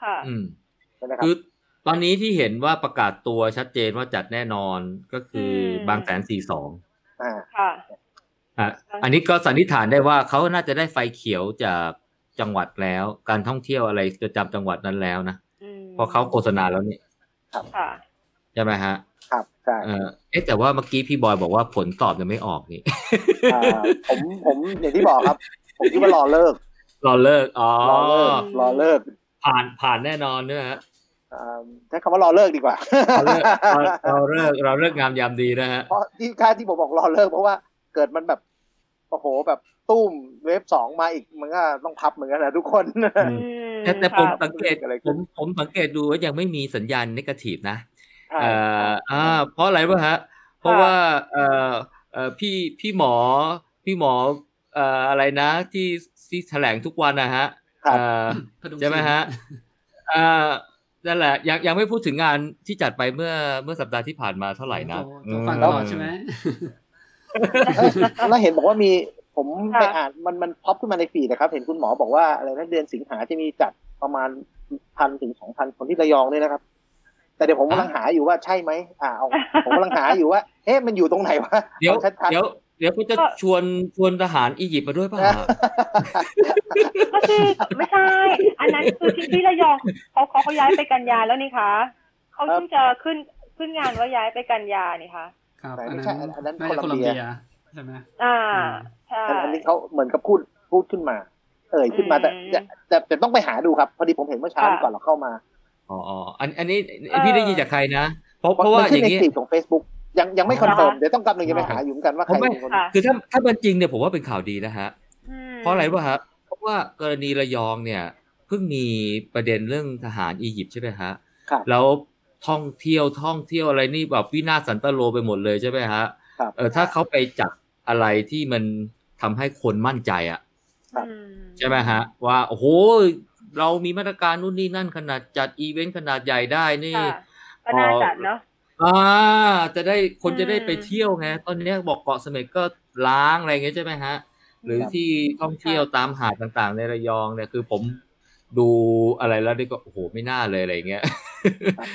[0.03, 0.43] ค่ะอืม
[0.97, 1.35] ใช่ไหมครับคือ
[1.87, 4.79] ตอนนี้ที่เห็นว่าประกาศตัวชัดเจนว่าจัดแน่นอน
[5.13, 6.69] ก็คืออมบางแสนสี่สอง
[7.21, 7.69] อ่าค่ะ
[8.59, 8.67] อะ
[9.03, 11.89] อันนี้ก็สันนิษฐานได้ว่าเขาน่าจะได้ไฟเขียวจาก
[12.39, 16.97] จังหวัดแล้ว การท่องเที่ยวอะไรประจำจังหวัดนั้นแล้วนะอืมเพราะเขาโฆษณาแล้วนี่
[17.75, 17.89] ค่ะ
[18.53, 18.95] ใช่ไหมฮะ
[19.31, 22.81] ครับใช่เออเอ๊ะแต่ว่าเมื่อกี้พี่บอยบอกว่าผลตอบยังไม่ออกนี่
[23.53, 23.61] อ่า
[24.09, 25.37] ผมผมอย่างที่บอกครับ
[25.79, 26.53] ผมคิดว่ารอเลิก
[27.05, 28.99] รอเลิกอ๋อรอเลิกรอเลิก
[29.43, 30.94] ผ่านผ่านแน่นอนเนี่ยฮะอ่า
[31.89, 32.75] ใช้คำว่ารอเลิกดีกว่า
[33.15, 33.43] เราเลิก
[34.05, 37.55] เราเราเลิกเราเลิกงามยามดีนะฮะเพราะที่ค่าที่ผมบอกรอเลิกเพราะว่า
[37.95, 38.39] เกิดมันแบบ
[39.09, 39.59] โอ้โหแบบ
[39.89, 40.11] ตุ้ม
[40.45, 42.85] เวฟสองมาอีกมันก็ต้องพับเหมือนกันนะทุกคน
[43.27, 43.35] อื
[43.79, 47.77] มแต่แต่ผมครับสังเกตอะไรขึ้ผนมผมสังเกตดูว่ายังไม่มีสัญญาณนกาทีฟนะ
[48.29, 48.51] ใช่เอ่
[48.91, 49.23] ออ่า
[49.53, 50.17] เพราะอะไรวะฮะ
[50.59, 50.93] เพราะว่า
[51.33, 51.71] เอ่อ
[52.13, 53.13] เอ่อพี่พี่หมอ
[53.85, 54.13] พี่หมอ
[54.73, 55.87] เอ่ออะไรนะที่
[56.29, 57.45] ที่แถลงทุกวันนะฮะ
[57.85, 58.25] ครับเอ่อ
[58.79, 59.19] ใช่ไหมฮะ
[60.11, 60.47] อ่า
[61.07, 62.37] นั่นแหละยังยังไม่พูดถึงงาน
[62.67, 63.33] ที่จัดไปเมื่อ
[63.63, 66.05] เมื่อสัปดาห์ที่ผ่านมาเท่าไหร่นะตัวตัวฟังตลอดใช่ไหม
[67.77, 67.89] เอ้ย
[68.29, 68.91] แล้วเห็นบอกว่ามี
[69.35, 74.29] ผมค่ะไปอ่านมันมันพ็อปขึ้นมาในฟีดนะครับ เห็นคุณหมอบอกว่าอะไรนะเดือนสิงหาจะมีจัดประมาณ
[74.97, 76.61] พันถึงสองพันคนที่ระยองด้วยนะครับ
[77.37, 79.27] แต่เดี๋ยวผมกำลังหาอยู่ว่าใช่ไหมอ่าเอา
[79.65, 82.45] ผมกำลังหาอยู่ว่าเอ๊ะมันอยู่ตรงไหนวะเดี๋ยวอาชัดๆเดี๋ยว
[82.79, 83.63] เดี๋ยวเขาจะชวน
[83.95, 85.45] ชวนทหารอียิปต์มาด้วยป่ะฮะ
[87.13, 87.43] ก็คือ
[87.77, 88.05] ไม่ใช่
[88.59, 89.77] อันนั้นคือที่ที่ระยอง
[90.13, 91.69] เขาเขาเขาย้ายไปกันยาแล้วนี่คะ
[92.33, 93.17] เขาเพิ่งจะขึ้น
[93.57, 95.25] ขึ้นงานว่าย้ายไปกันยานี่คะ
[95.61, 97.25] ครับแต่อันไม่นั้นใช่อันนั้นน่าจะโคโคลัลัมมเบียเบีย
[97.73, 97.91] ใช่ไหม
[98.23, 98.71] อ่าอืม
[99.09, 100.39] ใช่อันอันนี้เขาเหมือนกับพูด
[100.71, 101.17] พูดขึ้นมา
[101.71, 105.31] เอ่ยขึ้นมาแต่อืมแต่แต่แต่ต้องไปหาดูครับ พอดีผมเห็นเมื่อเช้าค่ะก่อนเราเข้ามา
[105.89, 108.03] อ๋ออ๋ออันอันนี้เออพี่ได้ยินจากใครนะ
[108.39, 109.83] เพราะเพราะว่ามันอขึ้นย่างในนี้ฟีดของ Facebook
[110.19, 114.87] ยังยังไม่อ๋อ confirm เดี๋ยวต้องกำลังจะไปหาอยู่เหมือนกันว่าใครผมไม่เป็นคนค่ะคือถ้าถ้ามันจริงเนี่ยผมว่าเป็นข่าวดีนะฮะ
[115.29, 118.03] อืมเพราะอะไรวะครับเพราะว่ากรณีระยองเนี่ย
[118.47, 118.85] เพิ่งมี
[119.33, 121.11] ประเด็นเรื่องทหารอียิปต์ใช่ไหมฮะ
[121.49, 121.85] ครับแล้ว
[122.47, 126.03] ท่องเที่ยวท่องเที่ยวอะไรนี่แบบวินาศสันตโลไปหมดเลยใช่ไหมฮะ
[126.39, 127.51] ครับเออถ้าเขาไปจัด
[127.87, 128.63] อะไรที่มัน
[129.21, 130.39] ทำให้คนมั่นใจอะ
[130.93, 132.65] ครับอืมใช่ไหมฮะ ว่าโอ้โห
[133.59, 137.17] เรามีมาตรการนู่นนี่นั่นขนาดจัดอีเวนต์ขนาดใหญ่ได้นี่ค่ะ
[137.65, 138.37] ก็น่าจัดเนาะ
[138.81, 138.95] อ่า
[139.75, 142.63] จะได้คนจะได้อืมไปเที่ยวไง ตอนเนี้ยบอกเกาะเสม็ดก็
[143.07, 144.15] ล้าง อะไรเงี้ย ใช่ไหมฮะ
[144.65, 145.09] หรือครับ ที่
[145.41, 147.81] ท่องเที่ยวตามหาดต่าง ๆ ในระยองเนี่ย คือผม
[148.57, 148.69] ดู
[149.19, 151.03] อะไรแล้วนี่ก็ โอ้โหไม่น่าเลย อะไรเงี้ย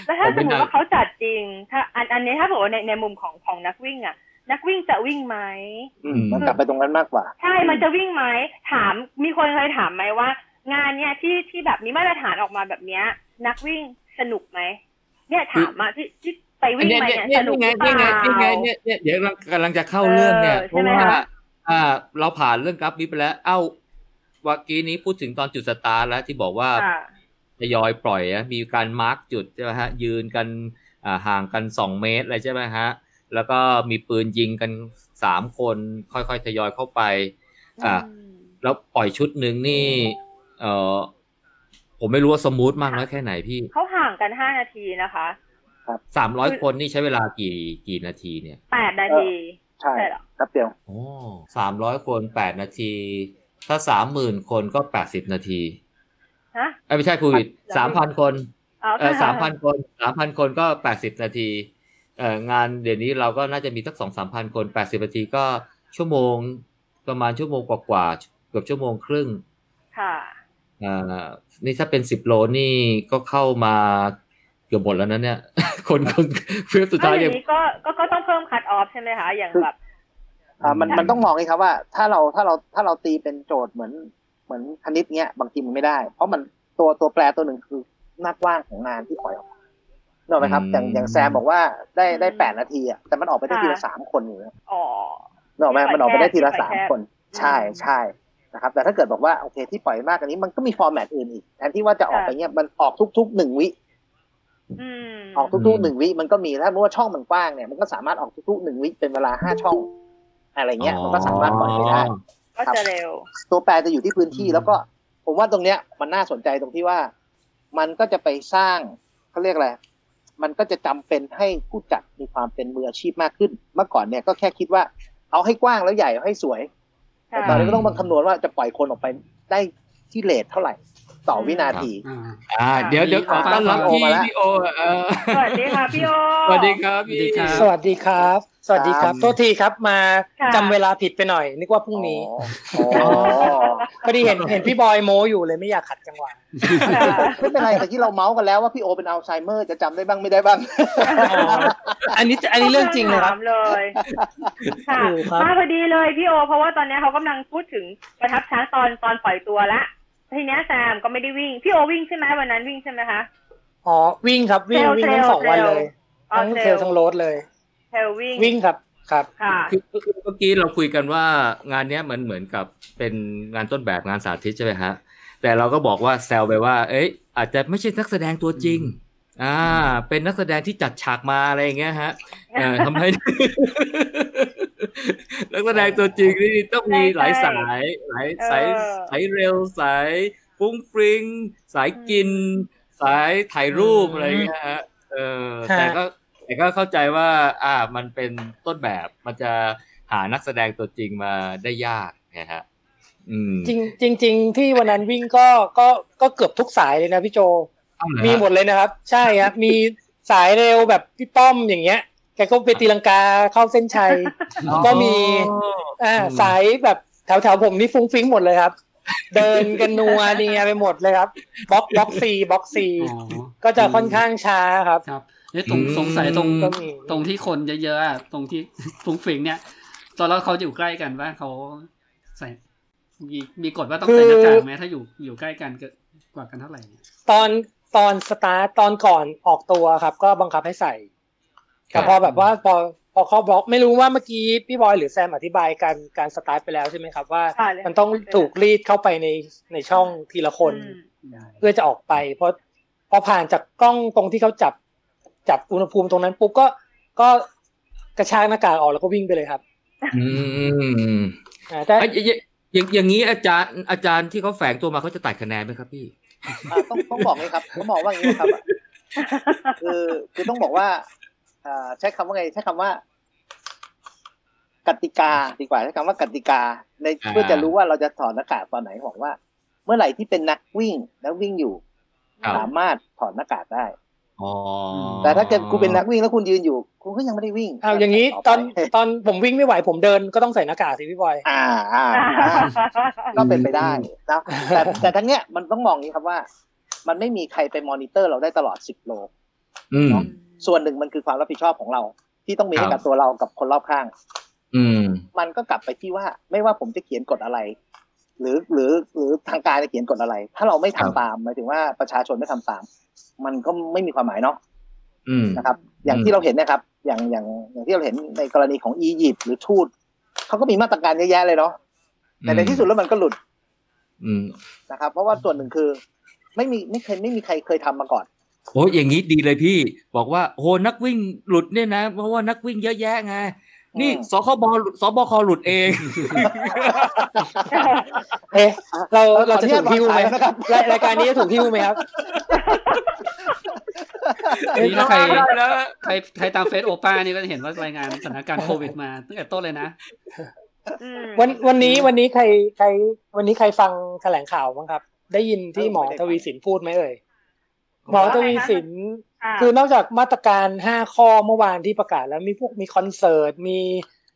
[0.07, 4.17] แล้วถ้าผมสไม่มมติน่าว่าเขาจัดจริง ถ้า อัน อันนี้ถ้าบอกว่าใน ในมุมของ ของนักวิ่งอะ
[4.51, 5.39] นักวิ่งจะวิ่งไหม
[6.05, 8.25] อืม มันกลับไปตรงนั้นมากกว่า ใช่มันจะวิ่งไหม
[8.73, 10.29] ถาม มีคนเคยถามไหมว่า
[10.73, 13.05] งานเนี้ยที่ ที่แบบมีมาตรฐานออกมาแบบเนี้ย
[13.47, 13.83] นักวิ่ง
[14.19, 14.61] สนุกไหม
[15.29, 21.23] เนี่ยถามมาที่ ที่ ไปวิ่งเนี่ยมาเนี่ยเนี่ยเนี่ยสนุกนี่หไงรือเปนี่ไงล่านี่ไงเนี่ยเนี่ยเดี๋ยวกำลังกำลังจะเข้าเรื่องเนี่ยเออเพใช่ไหมราะว่าคะ
[21.69, 21.81] อ่า
[22.21, 23.59] เราผ่านเรื่องกราฟนี้ไปแล้ว เอ้า
[24.43, 27.01] เมื่อกี้นี้พูดถึงตอนจุดสตาร์ทแล้วที่บอกว่าค่ะ
[27.61, 30.47] ทยอยปล่อยอะมีการมาร์กจุดใช่ไหมฮะ ยืนกัน
[31.05, 32.89] อ่าห่างกันสองเมตรอะไรใช่ไหมฮะ
[33.35, 33.59] แล้วก็
[33.91, 34.71] มีปืนยิงกัน
[35.25, 35.77] สามคน
[36.13, 37.01] ค่อยๆทยอยเข้าไป
[37.85, 37.95] อ่า
[38.63, 39.87] แล้วปล่อยชุดหนึ่งนี่
[40.61, 40.65] เอ
[40.97, 40.99] อ
[42.01, 45.27] ผมไม่รู้ว่าสมูทมากน้อยแค่ไหนพี่ เขาห่างกันห้านาทีนะคะ
[46.17, 47.55] สามร้อยคนนี่ใช้เวลากี่
[47.89, 49.29] กี่นาทีเนี่ยแปดนาที
[49.81, 51.01] ใช่ใช่เหรอครับเดียวโอ้
[51.57, 52.93] สามร้อยคนแปดนาที
[53.69, 55.61] ถ้าสามหมื่นคนก็แปดสิบนาที
[56.59, 57.31] ฮะเอ้ยไม่ใช่พูด
[57.77, 58.35] สามพันคน
[58.83, 61.49] เอาเออสามพันคนสามพันคนก็แปดสิบนาที
[62.19, 65.45] เอ่องานเดี๋ยวนี้เราก็น่าจะมีสักสองสามพันคนแปดสิบนาทีก็
[65.97, 66.35] ชั่วโมง
[67.09, 69.29] ประมาณชั่วโมงกว่าๆเกือบชั่วโมงครึ่ง
[69.99, 70.15] ค่ะ
[70.85, 71.27] อ่า
[71.65, 72.75] นี่ถ้าเป็นสิบโลนี่
[73.11, 73.77] ก็เข้ามา
[74.71, 75.39] เกือบหมดแล้วนะเนี่ย
[75.89, 76.27] คนคน
[76.69, 79.75] เพื่อสุดถ้าท้ายอยัย่างงนี้ก็ก็ก็ต้องเพิ่มคัตออฟใช่ไหมคะ อย่างแบบ
[80.63, 83.93] อ่ามันมันต้องมองไงครับว่า ถ้าเราถ้าเราถ้าเราตีเป็นโจทย์เหมือน
[84.45, 86.41] เหมือนคณิตเนี้ยบางทีมันไม่ได้ เพราะมัน
[86.79, 87.81] ตัวตัวแปรตัวหนึ่งคือ
[88.21, 89.61] หน้ากว้างของงานที่ปล่อยออกมา
[90.29, 91.61] เนกอะไหมครับ อย่างอย่างแซมบอกว่า
[91.97, 94.83] ได้ได้แปดนาทีอะแต่มันออกไปได้ทีละสามคนอยู่นะอ๋อ
[95.57, 97.01] เนกอะไหมที่ปล่อยมันออกไปได้ทีละแคบสามที่ปล่อยแคบคน
[97.39, 97.99] ใช่อืมใช่
[98.55, 103.69] นะครับแต่ถ้าเกิดบอกว่าโอเคที่ปล่อยมากกว่านี้มันก็มีฟอร์แมตอื่นอีกแทนที่ว่าจะออกไปเนี้ยมันออกทุกๆหนึ่งวิ
[104.81, 109.77] อืมออกทุกๆหนึ่งวิมันก็มีถ้ารู้ว่าช่องมันกว้างเนี่ยมันก็สามารถออกทุกๆหนึ่งวิเป็นเวลาห้าช่อง
[110.57, 112.03] อะไรเงี้ยมันก็สามารถปล่อยไปได้
[112.59, 113.11] ก็จะเร็ว
[113.51, 114.75] ตัวแปรจะอยู่ที่พื้นที่อืมแล้วก็
[115.25, 116.99] ผมว่าตรงเนี้ย มันน่าสนใจตรงที่ว่า
[117.79, 118.79] มันก็จะไปสร้าง
[119.31, 119.69] เขาเรียกอะไร
[120.43, 124.83] มันก็จะจำเป็นให้ผู้จัดมีความเป็นมืออาชีพมากขึ้น เมื่อก่อนเนี่ยก็แค่คิดว่า
[125.33, 126.61] เอาให้กว้างแล้วใหญ่เอาให้สวย
[127.29, 129.07] แต่ตอนนี้ก็ต้องมาคำนวณว่าจะปล่อยคนออกไป
[129.51, 129.61] ได้
[130.13, 130.75] ที่เลทเท่าไหร่
[131.31, 132.19] ต่อวินาทีอ่า
[132.61, 134.41] อ่าเดี๋ยวเดี๋ยวขอต้อนรับพี่พี่โอมาแล้วพี่โอ
[134.77, 135.03] เออ
[135.37, 136.11] สวัสดีค่ะพี่โอ
[136.49, 137.29] สวัสดีครับพี่
[137.61, 139.99] สวัสดีครับ สวัสดีครับ โทษทีครับมา
[140.41, 143.11] ค่ะจำเวลาผิดไปหน่อย นึกว่าพรุ่งนี้อ๋ออ๋อ
[144.05, 146.31] พอดีเห็นเห็นพี่บอยโมอยู่เลยไม่อยากขัดจังหวะ
[147.39, 150.59] ไม่เป็นไรแต่ที่เราเมาส์กันแล้วว่าพี่โอเป็นอัลไซเมอร์จะจำได้บ้างไม่ได้บ้าง
[152.19, 153.83] อันนี้อันนี้เรื่องจริงเลยครับถามเลย
[154.89, 157.85] ค่ะถูกครับมาพอดีเลยพี่โอ เพราะว่าตอนนี้เขากำลังพูดถึง
[158.21, 159.81] ประทับช้างตอนตอนปล่อยตัวละ
[160.35, 163.21] ทีเนี้ยแซมก็ไม่ได้วิ่ง พี่โอวิ่งใช่ไหมวันนั้นวิ่งใช่ไหมคะ
[163.87, 165.83] อ๋อ วิ่งครับวิ่งเทรลวิ่งทั้งสองเทรลวันเลย
[166.33, 167.37] อ๋อทั้งเทรลเทรลทั้งโรดเลย
[167.91, 168.77] เทลวิ่งวิ่งครับ
[169.11, 171.25] ครับ ค่ะ คือคือเมื่อกี้เราคุยกันว่า
[171.73, 172.65] งานเนี้ยมันเหมือนกับ
[172.99, 173.13] เป็น
[173.55, 174.93] งานต้นแบบงานสาธิตใช่ไหมฮะ
[175.43, 178.81] แต่เราก็บอกว่าแซวไปว่า เอ้ยอาจจะไม่ใช่นักแสดงตัวจริง
[179.43, 179.57] อ่า
[180.09, 182.13] เป็นนักแสดงที่จัดฉากมาอะไรอย่างเงี้ยฮะ
[182.55, 183.09] เออทำให้
[185.53, 190.11] นักแสดงตัวจริงนี่ต้องมีหลายสายหลายสายเออสายเร็วสาย
[190.59, 191.23] ฟุ้งฟริง
[191.75, 192.31] สายกิน
[193.01, 194.81] สายถ่ายรูปอืมอะไรอย่างเงี้ยฮะ
[195.13, 196.03] เออฮะแต่ก็
[196.45, 197.29] แต่ก็เข้าใจว่า
[197.65, 198.31] อ่ามันเป็น
[198.67, 199.53] ต้นแบบมันจะ
[200.13, 201.33] หานักแสดงตัวจริงมา
[201.63, 202.63] ได้ยากนะฮะ
[203.31, 203.71] อืมจ
[204.03, 205.47] ริงจริงๆที่วันนั้นวิ่งก็
[205.79, 205.89] ก็
[206.21, 207.39] ก็เกือบทุกสายเลยนะพี่โจ
[207.99, 209.73] เอาเหรอฮะมีหมดเลยนะครับ ใช่ครับมี
[210.31, 213.21] สายเร็วแบบพี่ป้อมอย่างเงี้ยแกก็ไปตีลังกา
[213.53, 214.13] เข้าเส้นชัย
[214.87, 215.15] ก็มี
[216.05, 218.73] อ่าอืมสายแบบแถวแถวๆผมนี่ฟุ้งฟิ้งหมดเลยครับ
[219.37, 221.29] เดินกันนัวเนียไปหมดเลยครับ
[221.71, 223.19] block block C block C อ๋อ
[223.65, 225.23] ก็จะค่อนข้างช้าครับครับ
[225.53, 228.61] เนี่ยตรงอืมสงสัยตรงก็มีตรงที่คนเยอะๆอะตรงที่
[229.05, 229.59] ฟุ้งฟิงเนี่ย
[230.19, 231.51] ตอนแล้วเขาอยู่ใกล้กันว่าเขา
[232.39, 232.49] ใส่
[233.31, 235.93] มีมีกฎว่าต้องใส่หน้ากากไหมถ้าอยู่อยู่ใกล้กันเกิน
[236.35, 237.49] กว่ากันเท่าไหร่เนี่ยตอน
[237.97, 240.95] ตอนสตาร์ตตอนก่อนออกตัวครับ ก็บังคับให้ใส่
[241.91, 242.75] แต่พอแบบว่าพอ
[243.15, 249.29] พอเขาบล็อกไม่รู้ว่าเมื่อกี้พี่บอยหรือแซมอธิบายการการสตาร์ทไปแล้วใช่ไหมครับว่าใช่เลยมันต้องถูกรีดเข้าไปใน
[249.73, 250.75] ในช่องทีละคน
[251.59, 252.55] เพื่อจะออกไป เพราะ
[253.11, 254.75] พอผ่านจากกล้องตรงที่เขาจับ
[255.49, 256.67] จับอุณหภูมิตรงนั้นปุ๊บก็
[257.21, 257.29] ก็
[258.19, 259.61] กระชากหน้ากากออกแล้วก็วิ่งไปเลยครับ
[260.17, 260.27] อื
[261.19, 261.21] ม
[261.73, 262.39] อ่าแต่เอ้ยอย่าง
[262.75, 266.05] อย่างอย่างนี้อาจารย์อาจารย์ที่เขาแฝงตัวมาเขาจะตัดคะแนนไหมครับพี่
[266.71, 268.63] อ่าต้องต้องบอกเลยครับต้องบอกว่าอย่างนี้ครับอะ
[269.83, 270.03] คือ
[270.35, 271.20] คือต้องบอกว่าอ่า
[271.99, 272.91] ใช้คำว่าไงใช้คำว่า
[274.89, 276.61] กติกาดีกว่าใช้คำว่ากติกา
[277.03, 279.31] ในอ่าเพื่อจะรู้ว่าเราจะถอดหน้ากากตอนไหนบอกว่า
[279.85, 281.75] เมื่อไหร่ที่เป็นนักวิ่งแล้ววิ่งอยู่
[282.43, 283.85] ครับสามารถถอดหน้ากากได้
[284.43, 284.53] อ๋อ
[285.23, 288.59] แต่ถ้าเกิดคุณเป็นนักวิ่งแล้วคุณยืนอยู่คุณก็ยังไม่ได้วิ่งเอาอย่างนี้ไปตอน
[288.95, 291.63] ตอนผมวิ่งไม่ไหวผมเดินก็ต้องใส่หน้ากากสิพี่บอยอ่า
[291.95, 292.05] อ่า
[292.43, 292.53] อ่า
[293.37, 293.91] ก็เป็นไปได้
[294.31, 296.39] นะแต่แต่ทั้งเนี้ยมันต้องมองอย่างนี้ครับว่า
[297.09, 299.13] มันไม่มีใครไปมอนิเตอร์เราได้ตลอดสิบโล
[299.95, 300.13] อืม
[300.67, 302.03] ส่วนหนึ่งมันคือความรับผิดชอบของเรา
[302.47, 304.07] ที่ต้องมีครัให้บกับตัวเรากับคนรอบข้าง
[304.75, 305.03] อืม
[305.39, 307.59] มันก็กลับไปที่ว่าไม่ว่าผมจะเขียนกฎอะไร
[308.41, 312.83] หรือหรือหรือทางการจะเขียนกฎอะไร ถ้าเราไม่ทำครับตามหมายถึงว่าประชาชนไม่ทำตาม
[313.45, 314.57] มันก็ไม่มีความหมายเนาะ
[315.29, 319.87] อืมนะครับ อย่างอืมที่เราเห็นนะครับ อย่างอย่างอย่างที่เราเห็นในกรณีของอียิปต์หรือทูต
[320.49, 321.73] เขาก็มีมาตรการเยอะแยะเลยเนาะ
[322.41, 323.35] แต่ในที่สุดแล้วมันก็หลุด
[324.25, 324.45] อืม
[324.93, 325.89] นะครับ เพราะว่าส่วนหนึ่งคือ
[326.57, 328.25] ไม่มีไม่เคยไม่มีใครเคยทำมาก่อน
[328.73, 329.79] โอ้ยอย่างนี้ดีเลยพี่
[330.17, 333.37] บอกว่าโอ้นักวิ่งหลุดเนี่ยนะ เพราะว่านักวิ่งเยอะแยะไง
[334.01, 334.65] นี่อืมสคบ
[335.01, 335.89] สบคหลุดเอง
[338.55, 338.71] เอ๊ะ
[339.13, 341.97] เราเออเราจะขออนุถูญาตกพิ้วไหมวางสายนะครับรายรายการนี้จะถูกพิ้วไหมครับ
[344.77, 345.17] นี่ถ้าใคร
[345.57, 345.69] แล้ว
[346.05, 349.89] ใครใครตามเฟซโอป้านี่ก็จะเห็นว่ารายงานสถานการณ์โควิดมาตั้งแต่ต้นเลยนะ
[351.03, 352.43] อืมวันวันนี้วันนี้ใคร
[352.79, 352.87] ใคร
[353.37, 353.93] วันนี้ใครฟัง
[354.23, 355.03] แถลงข่าวบ้างครับ
[355.35, 357.13] ได้ยินที่หมอทวีสินพูดไหมเอ่ย
[358.13, 358.89] หมอทวีสิน
[359.43, 363.79] ค่ะคือนอกจากมาตรการห้าข้อเมื่อวานที่ประกาศแล้วมีพวกมีคอนเสิร์ตมี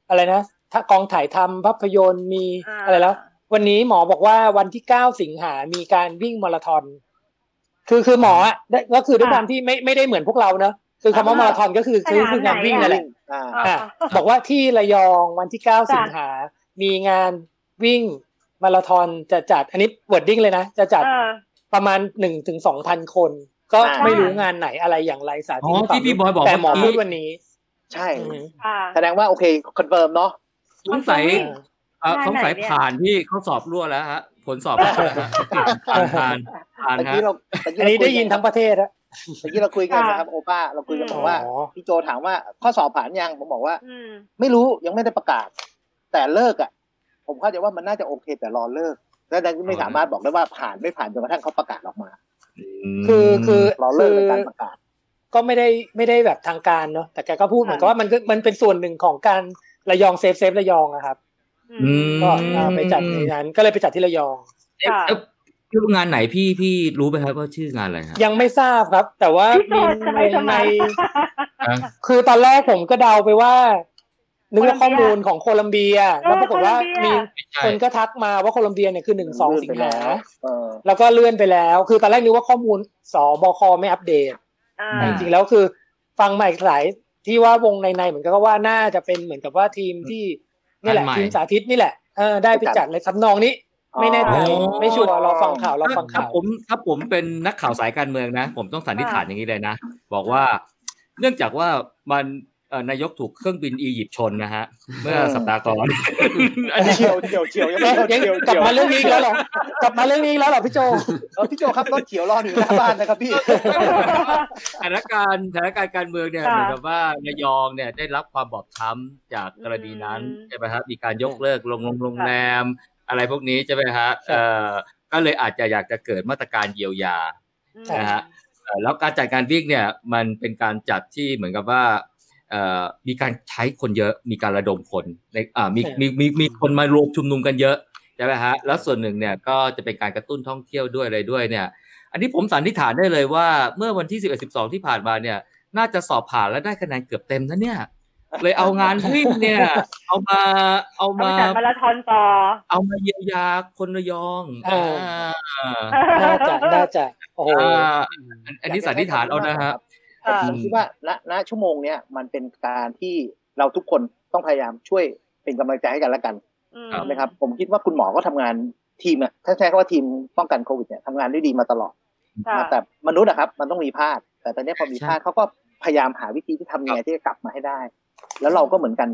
[0.08, 2.44] อะไรนะถ้ากองถ่ายทำภาพยนตร์มี
[2.84, 3.14] อะไรแล้ว
[3.52, 6.84] วันนี้หมอบอกว่าวันที่เก้าสิงหามีการวิ่งมาราธอน
[7.88, 13.76] คือคือหมออะได้ก็คือด้วยความที่ไม่ไม่ได้เหมือนพวกเราเนอะคือคำว่ามาราธอนก็คือคือคืองานวิ่งนั่นแหละอ่าอะ
[14.16, 16.28] บอกว่าที่ระยองวันที่เก้าสิงหา
[16.82, 17.32] มีงาน
[17.84, 18.02] วิ่ง
[18.62, 21.28] มาราธอนจะจัดอันนี้ wording เลยนะ จะจัดเออ
[21.74, 23.32] ประมาณหนึ่งถึงสองพันคน
[23.74, 27.28] ก็อ่าไม่รู้งานไหนอะไรอย่างไรสาธิตอ๋อที่พี่บอยบอกแต่หมอเมื่อกี้พูดวันนี้
[27.94, 29.44] ใช่อืมค่ะแสดงว่าโอเค
[29.78, 30.30] confirm เนาะ
[30.88, 31.44] สงสัยวิ่ง
[32.02, 35.28] เอ่อได้สงสัยไหนเนี่ยผ่านที่เขาสอบรั่วแล้วฮะ ผลสอบรั่วแล้วฮะ
[35.90, 36.36] ผ่านผ่าน
[36.84, 38.90] ผ่านเมื่อฮะกี้เราเมื่อันนี้ได้ยินทั้งเประเทศอะ
[39.42, 44.08] มื่อกี้เราคุยกันนะครับโอป้าเราคุยกันบอกว่าอ๋อพี่โจถามว่าข้อสอบผ่านยังผมบอกว่าอืม
[44.40, 45.48] ไม่รู้ยังไม่ได้ประกาศ
[46.12, 46.70] แต่เลิกอะ
[47.26, 48.94] ผมเข้าใจว่ามันน่าจะโอเคแต่รอเลิก
[49.30, 52.10] และดังไม่สามารถบอกได้ว่าผ่านไม่ผ่านจนกระทั่งเขาประกาศออกมา
[53.06, 54.76] คือคือรอเลิคืกอในการประกาศ
[55.34, 59.42] ก็ไม่ได้ไม่ได้แบบทางการเนาะแต่แกก็พูดเหมือนกับว่ามันก็มันเป็นส่วนหนึ่งของการ
[59.90, 61.16] ระยองเซฟเซฟระยองนะครับ
[61.70, 64.36] อือืมมก็อ่าไปจัดในนั้นก็เลยไปจัดที่ระยอง
[64.80, 65.18] เอ๊ะค่ะเอ๊ะ
[65.72, 70.54] ชื่องานไหนพี่พี่รู้ไหมครับว่าชื่องานอะไรครับยังไม่ทราบครับ แต่ว่าพี่โจมีทำไมในทำไม
[71.66, 71.70] ใน
[72.06, 73.54] คือตอนแรกผมก็เดาไปว่า
[74.54, 76.74] นึกว่าข้อมูลของโคลัมเบีย แล้วปรากฏว่า
[77.04, 79.92] มีไม่ใช่คนก็ทักมาว่าโคลัมเบียเนี่ยคือหนึ่งสองสิงหา
[80.42, 82.78] เออแล้วก็เลื่อนไปแล้ว คือตอนแรกนึกว่าข้อมูล
[83.14, 84.32] สบคไม่อัปเดต
[84.80, 85.64] อ่าแต่จริงๆแล้วคือ
[86.20, 86.82] ฟังมาอีกหลาย
[87.26, 90.24] ที่ว่าวงในๆเหมือนกับว่าน่าจะเป็นเหมือนกับว่าทีมที่
[90.84, 93.52] นี่แหละอันใหม่ทีมสาธิตนี่แหละเออได้ไปจัดเลยทำนองนี้
[94.00, 99.74] ไม่แน่ใจอ๋อไม่ชัวร์รอฟังข่าวรอฟังถ้าข่าวผมถ้าผมเป็นนักข่าวสายการเมืองนะ ผมต้องสันนิษฐานอย่างนี้เลยนะ
[100.14, 100.42] บอกว่า
[101.20, 101.68] เนื่องจากว่า
[102.12, 102.53] มันเอ่อ
[102.90, 104.64] นายกถูกเครื่องบินอียิปต์ชนนะฮะ
[105.02, 105.86] เมื่อสัปดาห์ก่อน
[106.74, 109.34] อันนี้เฉียวเฉียวเฉียวยังไม่ยังเฉียวกลับเฉียวมาเรื่องนี้อีกแล้วเหรอ
[109.82, 110.78] กลับมาเรื่องนี้อีกแล้วเหรอพี่โจ
[111.34, 113.32] เออพี่โจครับรถเขียวรออยู่หน้าบ้านนะครับพี่
[114.72, 122.64] สถานการณ์สถานการณ์การเมืองเนี่ยเหมือนกับว่านายองเนี่ยได้รับความบอบช้ำจากกรณีนั้นใช่ไหมครับมีการยกเลิกโรงโรงโรงแรม
[123.08, 124.70] อะไรพวกนี้ใช่ไหมฮะเอ่อ
[125.12, 127.16] ก็เลยอาจจะอยากจะเกิดมาตรการเยียวยา
[127.86, 128.22] ใช่นะฮะ
[128.64, 132.13] เอ่อแล้วการจัดการวิ่งเนี่ยมันเป็นการจัดที่เหมือนกับว่าเอ่อ
[133.08, 137.76] มีการใช้คนเยอะมีการระดมคนในอ่ามีมีมีมีคนมารวมชุมนุมกันเยอะ
[138.16, 141.66] ใช่ไหมฮะแล้วส่วนหนึ่งเนี่ยก็จะเป็นการกระตุ้นท่องเที่ยวด้วยอะไรด้วยเนี่ย
[142.12, 143.46] อันนี้ผมสันนิษฐานได้เลยว่า
[143.76, 145.38] เมื่อวันที่11 12ที่ผ่านมาเนี่ย
[145.78, 147.78] น่าจะสอบผ่านและได้คะแนนเกือบเต็มนะเนี่ย
[148.42, 149.60] เลยเอางานวิ่งเนี่ย
[150.08, 150.40] เอามา
[150.98, 152.22] เอาเอาไปมาจัดมาราธอนต่อ
[152.70, 153.46] เอามาเยียวยา
[153.78, 155.76] คนระยองเอออ่า
[156.24, 157.04] น่าจะน่าจะ
[157.36, 158.00] โอ้โหอ่า
[158.46, 159.72] อันอันนี้สันนิษฐานเอานะฮะ
[160.24, 163.14] ค่ะผมคิดว่าณณชั่วโมงเนี้ยมันเป็นการที่
[163.58, 164.00] เราทุกคน
[164.32, 165.04] ต้องพยายามช่วย
[165.44, 166.34] เป็นกำลังใจให้กันและกัน
[166.76, 168.54] อืมนะครับ ผมคิดว่าคุณหมอก็ทำงาน
[169.02, 170.04] ทีมอะถ้าใช้คำว่าทีม
[170.38, 171.92] ป้องกันโควิดเนี่ยทำงานได้ดีมาตลอด
[172.46, 175.42] ค่ะนะแต่มนุษย์อะครับ มันต้องมีพลาด แต่ตอนนี้พอมีใช่พลาดเขาก็
[175.84, 177.78] พยายามหาวิธีที่ทำยังไงที่จะกลับมาให้ได้
[178.40, 179.08] แล้วเราก็เหมือนกัน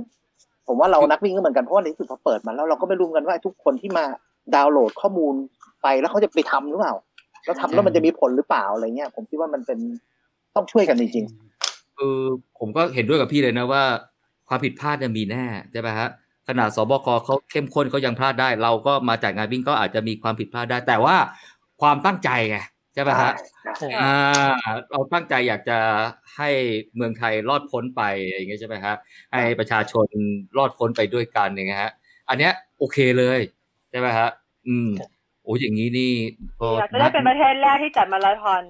[0.66, 4.04] ผมว่าเรานักวิ่งก็เหมือนกันเพราะว่าในที่สุดพอเปิดมาแล้วเราก็ไม่รู้กันว่าทุกคนที่มา
[4.54, 5.34] ดาวน์โหลดข้อมูล
[5.82, 6.94] ไปแล้วเขาจะไปทำหรือเปล่า
[7.44, 9.78] แล้วทำแล้วมันจะมีผลหรือเปล่าอะไรเงี้ยผมคิดว่ามันเป็น
[10.56, 11.26] ต้องช่วยกันจริง
[11.96, 12.18] คือ
[12.58, 13.84] ผมก็เห็นด้วยกับพี่เลยนะว่า
[14.48, 16.08] ความผิดพลาดเนี่ยมีแน่ใช่ไหมฮะ
[16.48, 21.16] ขนาดสบคเขาเข้มข้นเขายังพลาดได้ เราก็มาจากงานวิ่งก็อาจจะมีความผิดพลาดได้ แต่ว่า
[21.80, 22.58] ความตั้งใจไง
[22.94, 23.32] ใช่ไหมฮะ
[23.78, 24.14] ใช่อ่า
[24.90, 25.78] เราตั้งใจอยากจะ
[26.36, 26.50] ให้
[26.94, 28.94] เมืองไทยรอดพ้นไปอย่างเงี้ยใช่ไหมฮะ
[29.32, 30.06] ให้ประชาชน
[30.58, 31.92] รอดพ้นไปด้วยกันอย่างเงี้ยฮะ
[32.28, 33.40] อันเนี้ยโอเคเลย
[33.90, 34.28] ใช่ไหมฮะ
[34.68, 34.88] อืม
[35.44, 36.12] โอ้ยอย่างนี้นี่
[36.60, 38.62] ก็อยากจะได้เป็นประเทศแรกที่จัดมาราธอน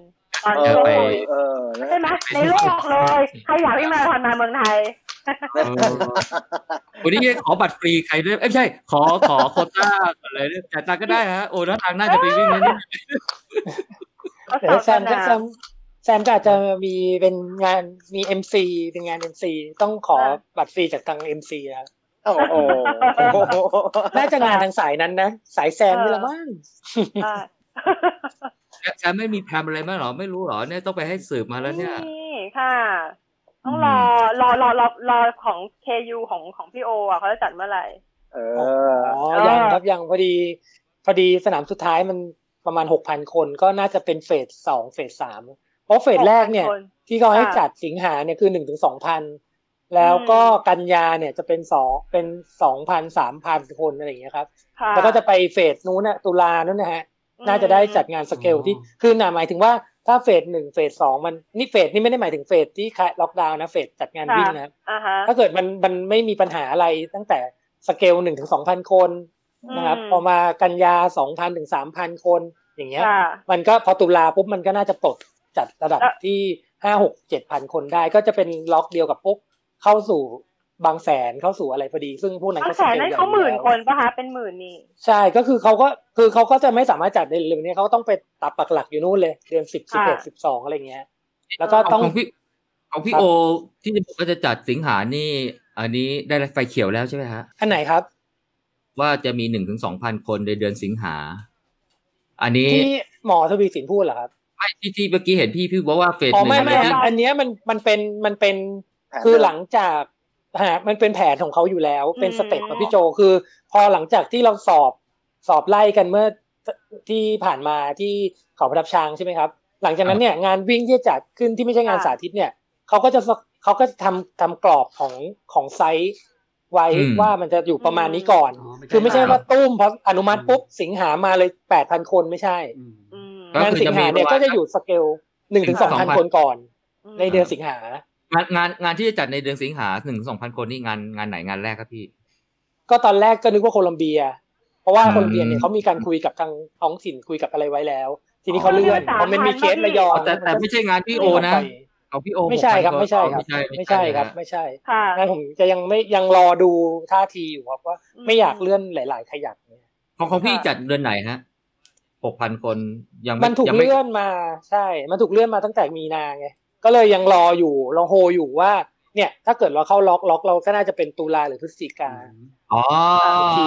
[0.44, 4.78] ตอนๆเอช่วงอโคไปวิดเออนะใช่ไหมในโลกเลยใครอยากวิ่งมาราธอนมาเมืองไทย
[5.54, 5.84] เออ
[7.02, 9.90] วันนี้ขอบัตรฟรีใครด้วยเอ้ยไม่ใช่ ขอขอโควต้า
[10.24, 12.78] อะไรด้วยจ่ายตังค์ก็ได้ฮะโอ้ท่าทางน่าจะไปวิ่งนะเนี่ย
[14.48, 15.40] ก็เดี๋ยวแซมสก็นามแซม
[16.04, 17.34] แซมก็อาจจะมีเป็น
[17.64, 17.82] งาน
[18.14, 20.18] มี MC เป็นงาน MC ต้องขอ
[20.58, 21.86] บัตรฟรีจากทาง MC นะ
[22.24, 22.54] โอ้โห
[24.18, 26.46] น่าจะงานทางสายนั้นนะ สายแซมนี่ละมั้ง
[27.24, 27.34] อ่า
[28.98, 32.74] แซมไม่มี plan อะไรมั้งเหรอไม่รู้เหรอเนี่ยต้องไปให้สืบมาแล้วเนี่ยนี่ค่ะ
[33.64, 33.96] ต้องรอ
[34.40, 37.84] รอรอรอรอของ KU ของของพี่โออะเขาจะจัดเมื่อไหร่
[38.34, 38.66] เออ๋อ
[39.44, 40.32] อยังครับยังพอดี
[41.04, 42.18] พอดีสนามสุดท้ายมัน
[42.66, 45.40] ประมาณหกพันคนก็น่าจะเป็น phase สอง phase สาม
[45.84, 49.22] เพราะ phase แรกเนี่ย6,000คนที่เขาให้ค่ะจัดสิงหาเนี่ยคือหนึ่งถึงสองพัน
[49.94, 52.26] แล้วก็กันยาเนี่ยจะเป็นสองเป็น
[52.62, 54.46] สองพันสามพันคนอะไรอย่างเงี้ยครับ
[54.80, 57.09] ค่ะแล้วก็จะไปเฟสนู้นน่ะตุลานู้นนะฮะอืม
[57.48, 59.72] น่าจะได้จัดงานสเกลที่อ๋อคือหน่าหมายถึงว่า
[60.06, 62.86] ถ้าเฟสหนึ่งเฟสสองมันนี่เฟสนี่ไม่ได้หมายถึงเฟสที่
[63.20, 67.40] ล็อกดาวน์นะเฟสจัดงานวิ่งนะอ่าฮะถ้าเกิดมันมันไม่มีปัญหาอะไรตั้งแต่
[67.88, 69.10] สเกลหนึ่งถึงสองพันคน
[69.76, 72.42] นะครับอืมพอมากันยาสองพันถึงสามพันคน
[72.76, 75.16] อย่างเงี้ยค่ะมันก็พอตุลาปุ๊บมันก็น่าจะปลด
[75.56, 76.38] จัดระดับแล้วที่
[76.84, 79.38] ห้าหกเจ็ดพันคนได้ ก็จะเป็นล็อกเดียวกับปุ๊บ
[79.82, 80.22] เข้าสู่
[80.84, 88.10] บางแสนเข้าสู่อะไรพอดี ซึ่งพวกนั้นบางก็แสนสกลนั้นใญ่เขาหมื่นอยู่คแล้วนปะคะเป็นหมื่นนี่ใช่ก็คือเขาก็คือเขาก็จะไม่สามารถจัดได้เร็วนี้เขาก็ต้องไป
[88.42, 91.04] ตับปักหลักอยู่นู่นเลย เดือนสิบสิบเอ็ดค่ะสิบสองอะไรเงี้ย
[91.58, 92.26] แล้วก็ต้องของพี่
[92.92, 93.24] ของพี่ครับโอ
[93.82, 95.28] ที่จะบอกว่าจะจัดสิงหานี่
[95.78, 98.02] อันนี้ได้ไฟเขียวแล้วใช่ไหมฮะอันไหนครับ
[99.00, 101.16] ว่าจะมีหนึ่งถึงสองพันคนในเดือนสิงหา
[102.42, 102.94] อันนี้ที่
[103.26, 108.56] หมอทวีสินพูดเหรอครับไม่ที่ที่เมื่อกี้เห็นพี่พี่บอกว่าเฟสอ๋อหนึ่งไม่ไม่ที่อันเนี้ยมันมันเป็นมันเป็น
[109.10, 110.00] แผนคือเดิมหลังจาก
[110.64, 113.32] ฮะมันเป็นแผนของเขาอยู่แล้ว เป็นอืม step ของพี่โจคือ
[113.72, 114.92] พอหลังจากที่เราสอบ
[115.48, 116.26] สอบไล่กันเมื่อ
[117.08, 118.12] ที่ผ่านมาที่
[118.56, 119.50] เขาประดับช้างใช่ไหมครับ
[119.82, 122.50] หลังจากนั้นเนี่ยงานวิ่งที่จะจัดขึ้นที่ไม่ใช่งานสาธิตเนี่ย
[122.88, 123.20] เขาก็จะ
[123.62, 125.12] เขาก็จะทำทำกรอบของ
[125.52, 126.14] ของไซส์
[126.72, 126.86] ไว้
[127.20, 128.52] ว่ามันจะอยู่ประมาณนี้ก่อน
[128.90, 135.04] คือไม่ใช่ว่าตุ้มพออนุมัติปุ๊บสิงหามาเลยแปดพันคนไม่ใช่อืมอืมก็งานคือสิงจะหามีเนี่ยก็จะอยู่สเกล
[135.52, 136.56] หนึ่งถึงสองพันคนก่อน
[137.18, 137.76] ในเดือนสิงหา
[138.34, 142.04] งานงานงานที่จะจัดในเดือนสิงหาหนึ่งสองพันคนนี่งานงานไหนงานแรกครับพี่
[142.90, 144.20] ก็ตอนแรกก็นึกว่าโคลัมเบีย
[144.82, 148.08] เพราะราะว่าคนเรียนเนี่ยเขามีการคุยกับทางท้องถิ่นคุยกับอะไรไว้แล้ว
[148.44, 151.54] ทีนี้เขาเลื่อนเพราะมันมีเคสระยองแต่แต่ไม่ใช่งานพี่โอนะ
[152.12, 156.70] ของพี่โอไม่ใช่ครับไม่ใช่ครับไม่ใช่ไม่ใช่ครับ ไม่ใช่ค่ะงั้นผมจะยังไม่ยังรอดู
[157.12, 159.80] ท่าทีอยู่ครับว่าไม่อยากเลื่อนหลาย ๆ ขยักเนี่ย
[160.18, 161.38] ของของพี่จัดเดือนไหนฮะ
[162.24, 162.78] หกพันคน
[163.26, 164.28] ยังมันถูกยังไม่เลื่อนมา
[164.70, 166.46] ใช่ มันถูกเลื่อนมาตั้งแต่มีนาไง
[166.84, 168.72] ก็เลยยังรออยู่รอโฮอยู่ว่า
[169.16, 172.12] เนี่ย ถ้าเกิดเราเข้าล็อกล็อกเราก็น่าจะเป็นตุลาหรือพฤศจิกา
[172.72, 172.82] อ๋อ
[173.36, 173.58] โอเค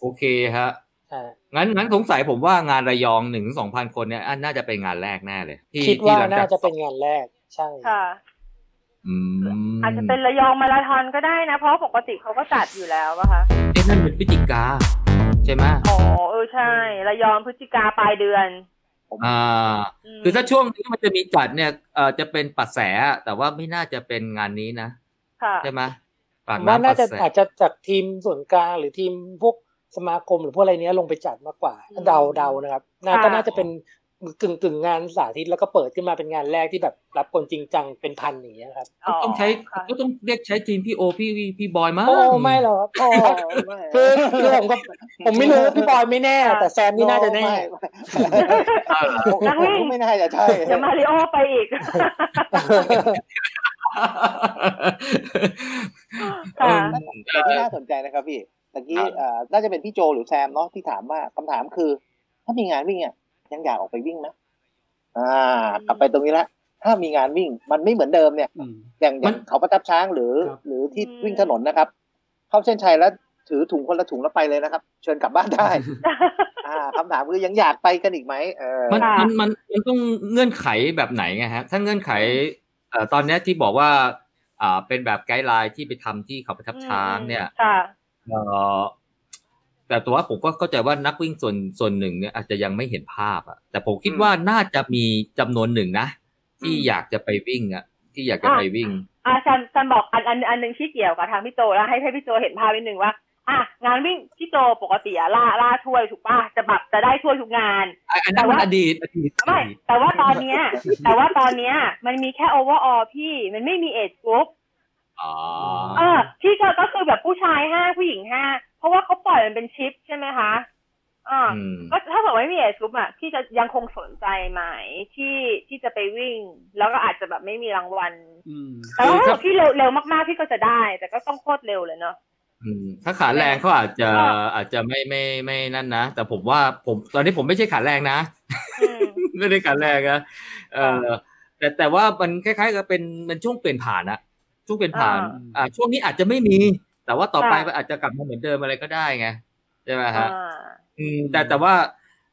[0.00, 0.22] โอเค
[0.56, 0.70] ฮะ
[1.12, 8.02] อ่างั้นงั้นสงสัยผมว่างานระยองหนึ่งสองพันคนเนี่ยอันน่าจะเป็นงานแรกแน่เลยที่คิดว่าที่หลังจน่ากจะเป็นงานแรกใช่ค่ะ
[9.06, 13.42] อืมอาจจะเป็นระยองมาราธอนก็ได้นะ เพราะปกติเขาก็จัดอยู่แล้วป่ะคะ
[13.72, 14.64] เอ๊ะนั่นเป็นพฤศจิกา
[15.44, 15.98] ใช่ไหมอ๋อ
[16.30, 16.70] เออใช่
[17.08, 18.48] ระยองพฤศจิกาปลายเดือน
[19.24, 22.78] อ่ามคือถ้าช่วงนี้มันจะมีจัดเนี่ยเอ่อจะเป็นปัดแส
[23.24, 24.88] แต่ว่าไม่น่าจะเป็นงานนี้นะ
[25.42, 25.82] ค่ะใช่ไหม
[26.46, 29.56] ปากผมว่าน้ำน่าปัดจะแสอาจจะจากทีมส่วนกลางหรือทีมพวก
[29.96, 33.68] สมาคมหรือพวกอะไรเนี้ยลงไปจัดมากกว่าถ้าเดาเดานะครับน่าค่ะก็น่าจะเป็น
[34.40, 38.86] กึ่งกึ่งงานสาธิตแล้วก็เปิดขึ้นมาเป็นงานแรกที่แบบรับคนจริงจังเป็นพันอย่างเงี้ยครับ
[39.24, 43.08] ต้องใช้ค่ะก็ต้องเรียกใช้ทีมพี่โอพี่พี่บอยมั้งโอ้ไม่หรอกครับโอ้
[43.94, 44.76] คือคือผมก็
[45.24, 47.46] ผมไม่รู้พี่บอยไม่แน่ แต่แซมนี่น่าจะแน่
[49.46, 51.68] นักวิ่งไม่น่าจะใช่เดี๋ยวมาริโอไปอีก
[56.58, 56.80] เออ
[57.26, 58.40] แต่ที่น่าสนใจนะครับพี่
[58.74, 61.90] ตะกี้เอ่อน่าจะเป็นพี่โจหรือแซมเนาะที่ถามว่าคำถามคือ
[62.44, 63.14] ถ้ามีงานวิ่งอะ
[63.52, 64.28] ยังอยากออกไปวิ่งไหม
[65.16, 66.46] อ่ากลับไปตรงนี้ละ
[66.84, 71.88] ถ้ามีงานวิ่งมันไม่เหมือนเดิมเนี่ยอืมอย่างอมัย่านงเขาประทับช้างหรือครับหรือที่อืมวิ่งถนนนะครับ
[72.48, 73.10] เข้าเส้นชัยแล้ว
[73.48, 75.68] ถือถุงคนละถุงแล้วไปเลยนะครับ เชิญกลับบ้านได้
[76.66, 79.98] อ่าคำถามคือยังอยากไปกันอีกไหมเออมันค่ะมันมันมันต้อง
[80.32, 82.12] เงื่อนไขแบบไหนไงฮะ ถ้าเงื่อนไข
[82.90, 83.90] เอ่อตอนเนี้ยที่บอกว่า
[84.62, 87.76] อ่าเป็นแบบไกด์ไลน์ที่ไปทำที่เขาประทับช้างเนี่ยค่ะ
[88.26, 88.40] เอ่
[88.76, 88.80] อ
[89.88, 95.04] แต่ตัวว่าผมก็เข้าใจว่านักวิ่งส่วนส่วนหนึ่งเนี่ยอาจจะยังไม่เห็นภาพอะแต่ผมคิดว่าน่าจะมี
[95.38, 96.06] จำนวนหนึ่งนะ
[96.60, 97.84] ที่อยากจะไปวิ่งอะ
[98.14, 98.88] ที่อยากจะไปวิ่ง
[99.26, 103.12] อ่าซันซันบอกอันอันอันหนึ่งที่เกี่ยวกับทางพี่โจแล้วให้ให้พี่โจเห็นภาพนิดนึงว่า
[103.48, 110.60] อะงานวิ่งพี่โจปกติอะล่าล่าถ้วยถูกป่ะจะแบบจะได้ถ้วยทุกงานอันนั้นมันอดีตอดีตไม่แต่ว่าตอนเนี้ย
[111.04, 111.74] แต่ว่าตอนเนี้ย
[112.06, 114.46] มันมีแค่ overall พี่มันไม่มี age group
[115.20, 115.34] อ๋อ
[115.98, 118.44] เออที่ก็ก็คือแบบผู้ชายห้าผู้หญิงห้า
[118.78, 120.52] เพราะว่าเขาปล่อยมันเป็นชิปใช่ไหมคะ
[121.30, 124.62] อ่าอืมก็ถ้าเกิดไม่มีเอจกรุ๊ปอะพี่จะยังคงสนใจไหม
[125.14, 125.36] ที่
[125.68, 126.38] ที่จะไปวิ่ง
[126.78, 128.12] แล้วก็อาจจะแบบไม่มีรางวัล
[128.48, 132.16] อืมแต่ว่าถ้าเกิดพี่เร็วเร็วมากๆพี่ก็จะได้ แต่ก็ต้องโคตรเร็วเลยเนาะ
[132.64, 138.18] อืมถ้าขาแรงเขาอาจจะก็อาจจะไม่ไม่ไม่นั่นนะ แต่ผมว่าผมตอนนี้ผมไม่ใช่ขาแรงนะ
[138.80, 139.00] อืม
[139.38, 140.20] ไม่ได้ขาแรงนะ
[140.74, 141.04] เออ
[141.58, 144.20] แต่แต่ว่ามันคล้ายๆกับเป็นเป็นช่วงเปลี่ยนผ่านอะ
[144.66, 146.56] ช่วงเปลี่ยนผ่าน อ่าอ่าช่วงนี้อาจจะไม่มี
[147.08, 149.28] แต่ว่าต่อไปค่ะมันอาจจะกลับมาเหมือนเดิมอะไรก็ได้ไง
[149.84, 150.58] ใช่ไหมฮะอ่า
[150.98, 151.74] อืมแต่แต่ว่า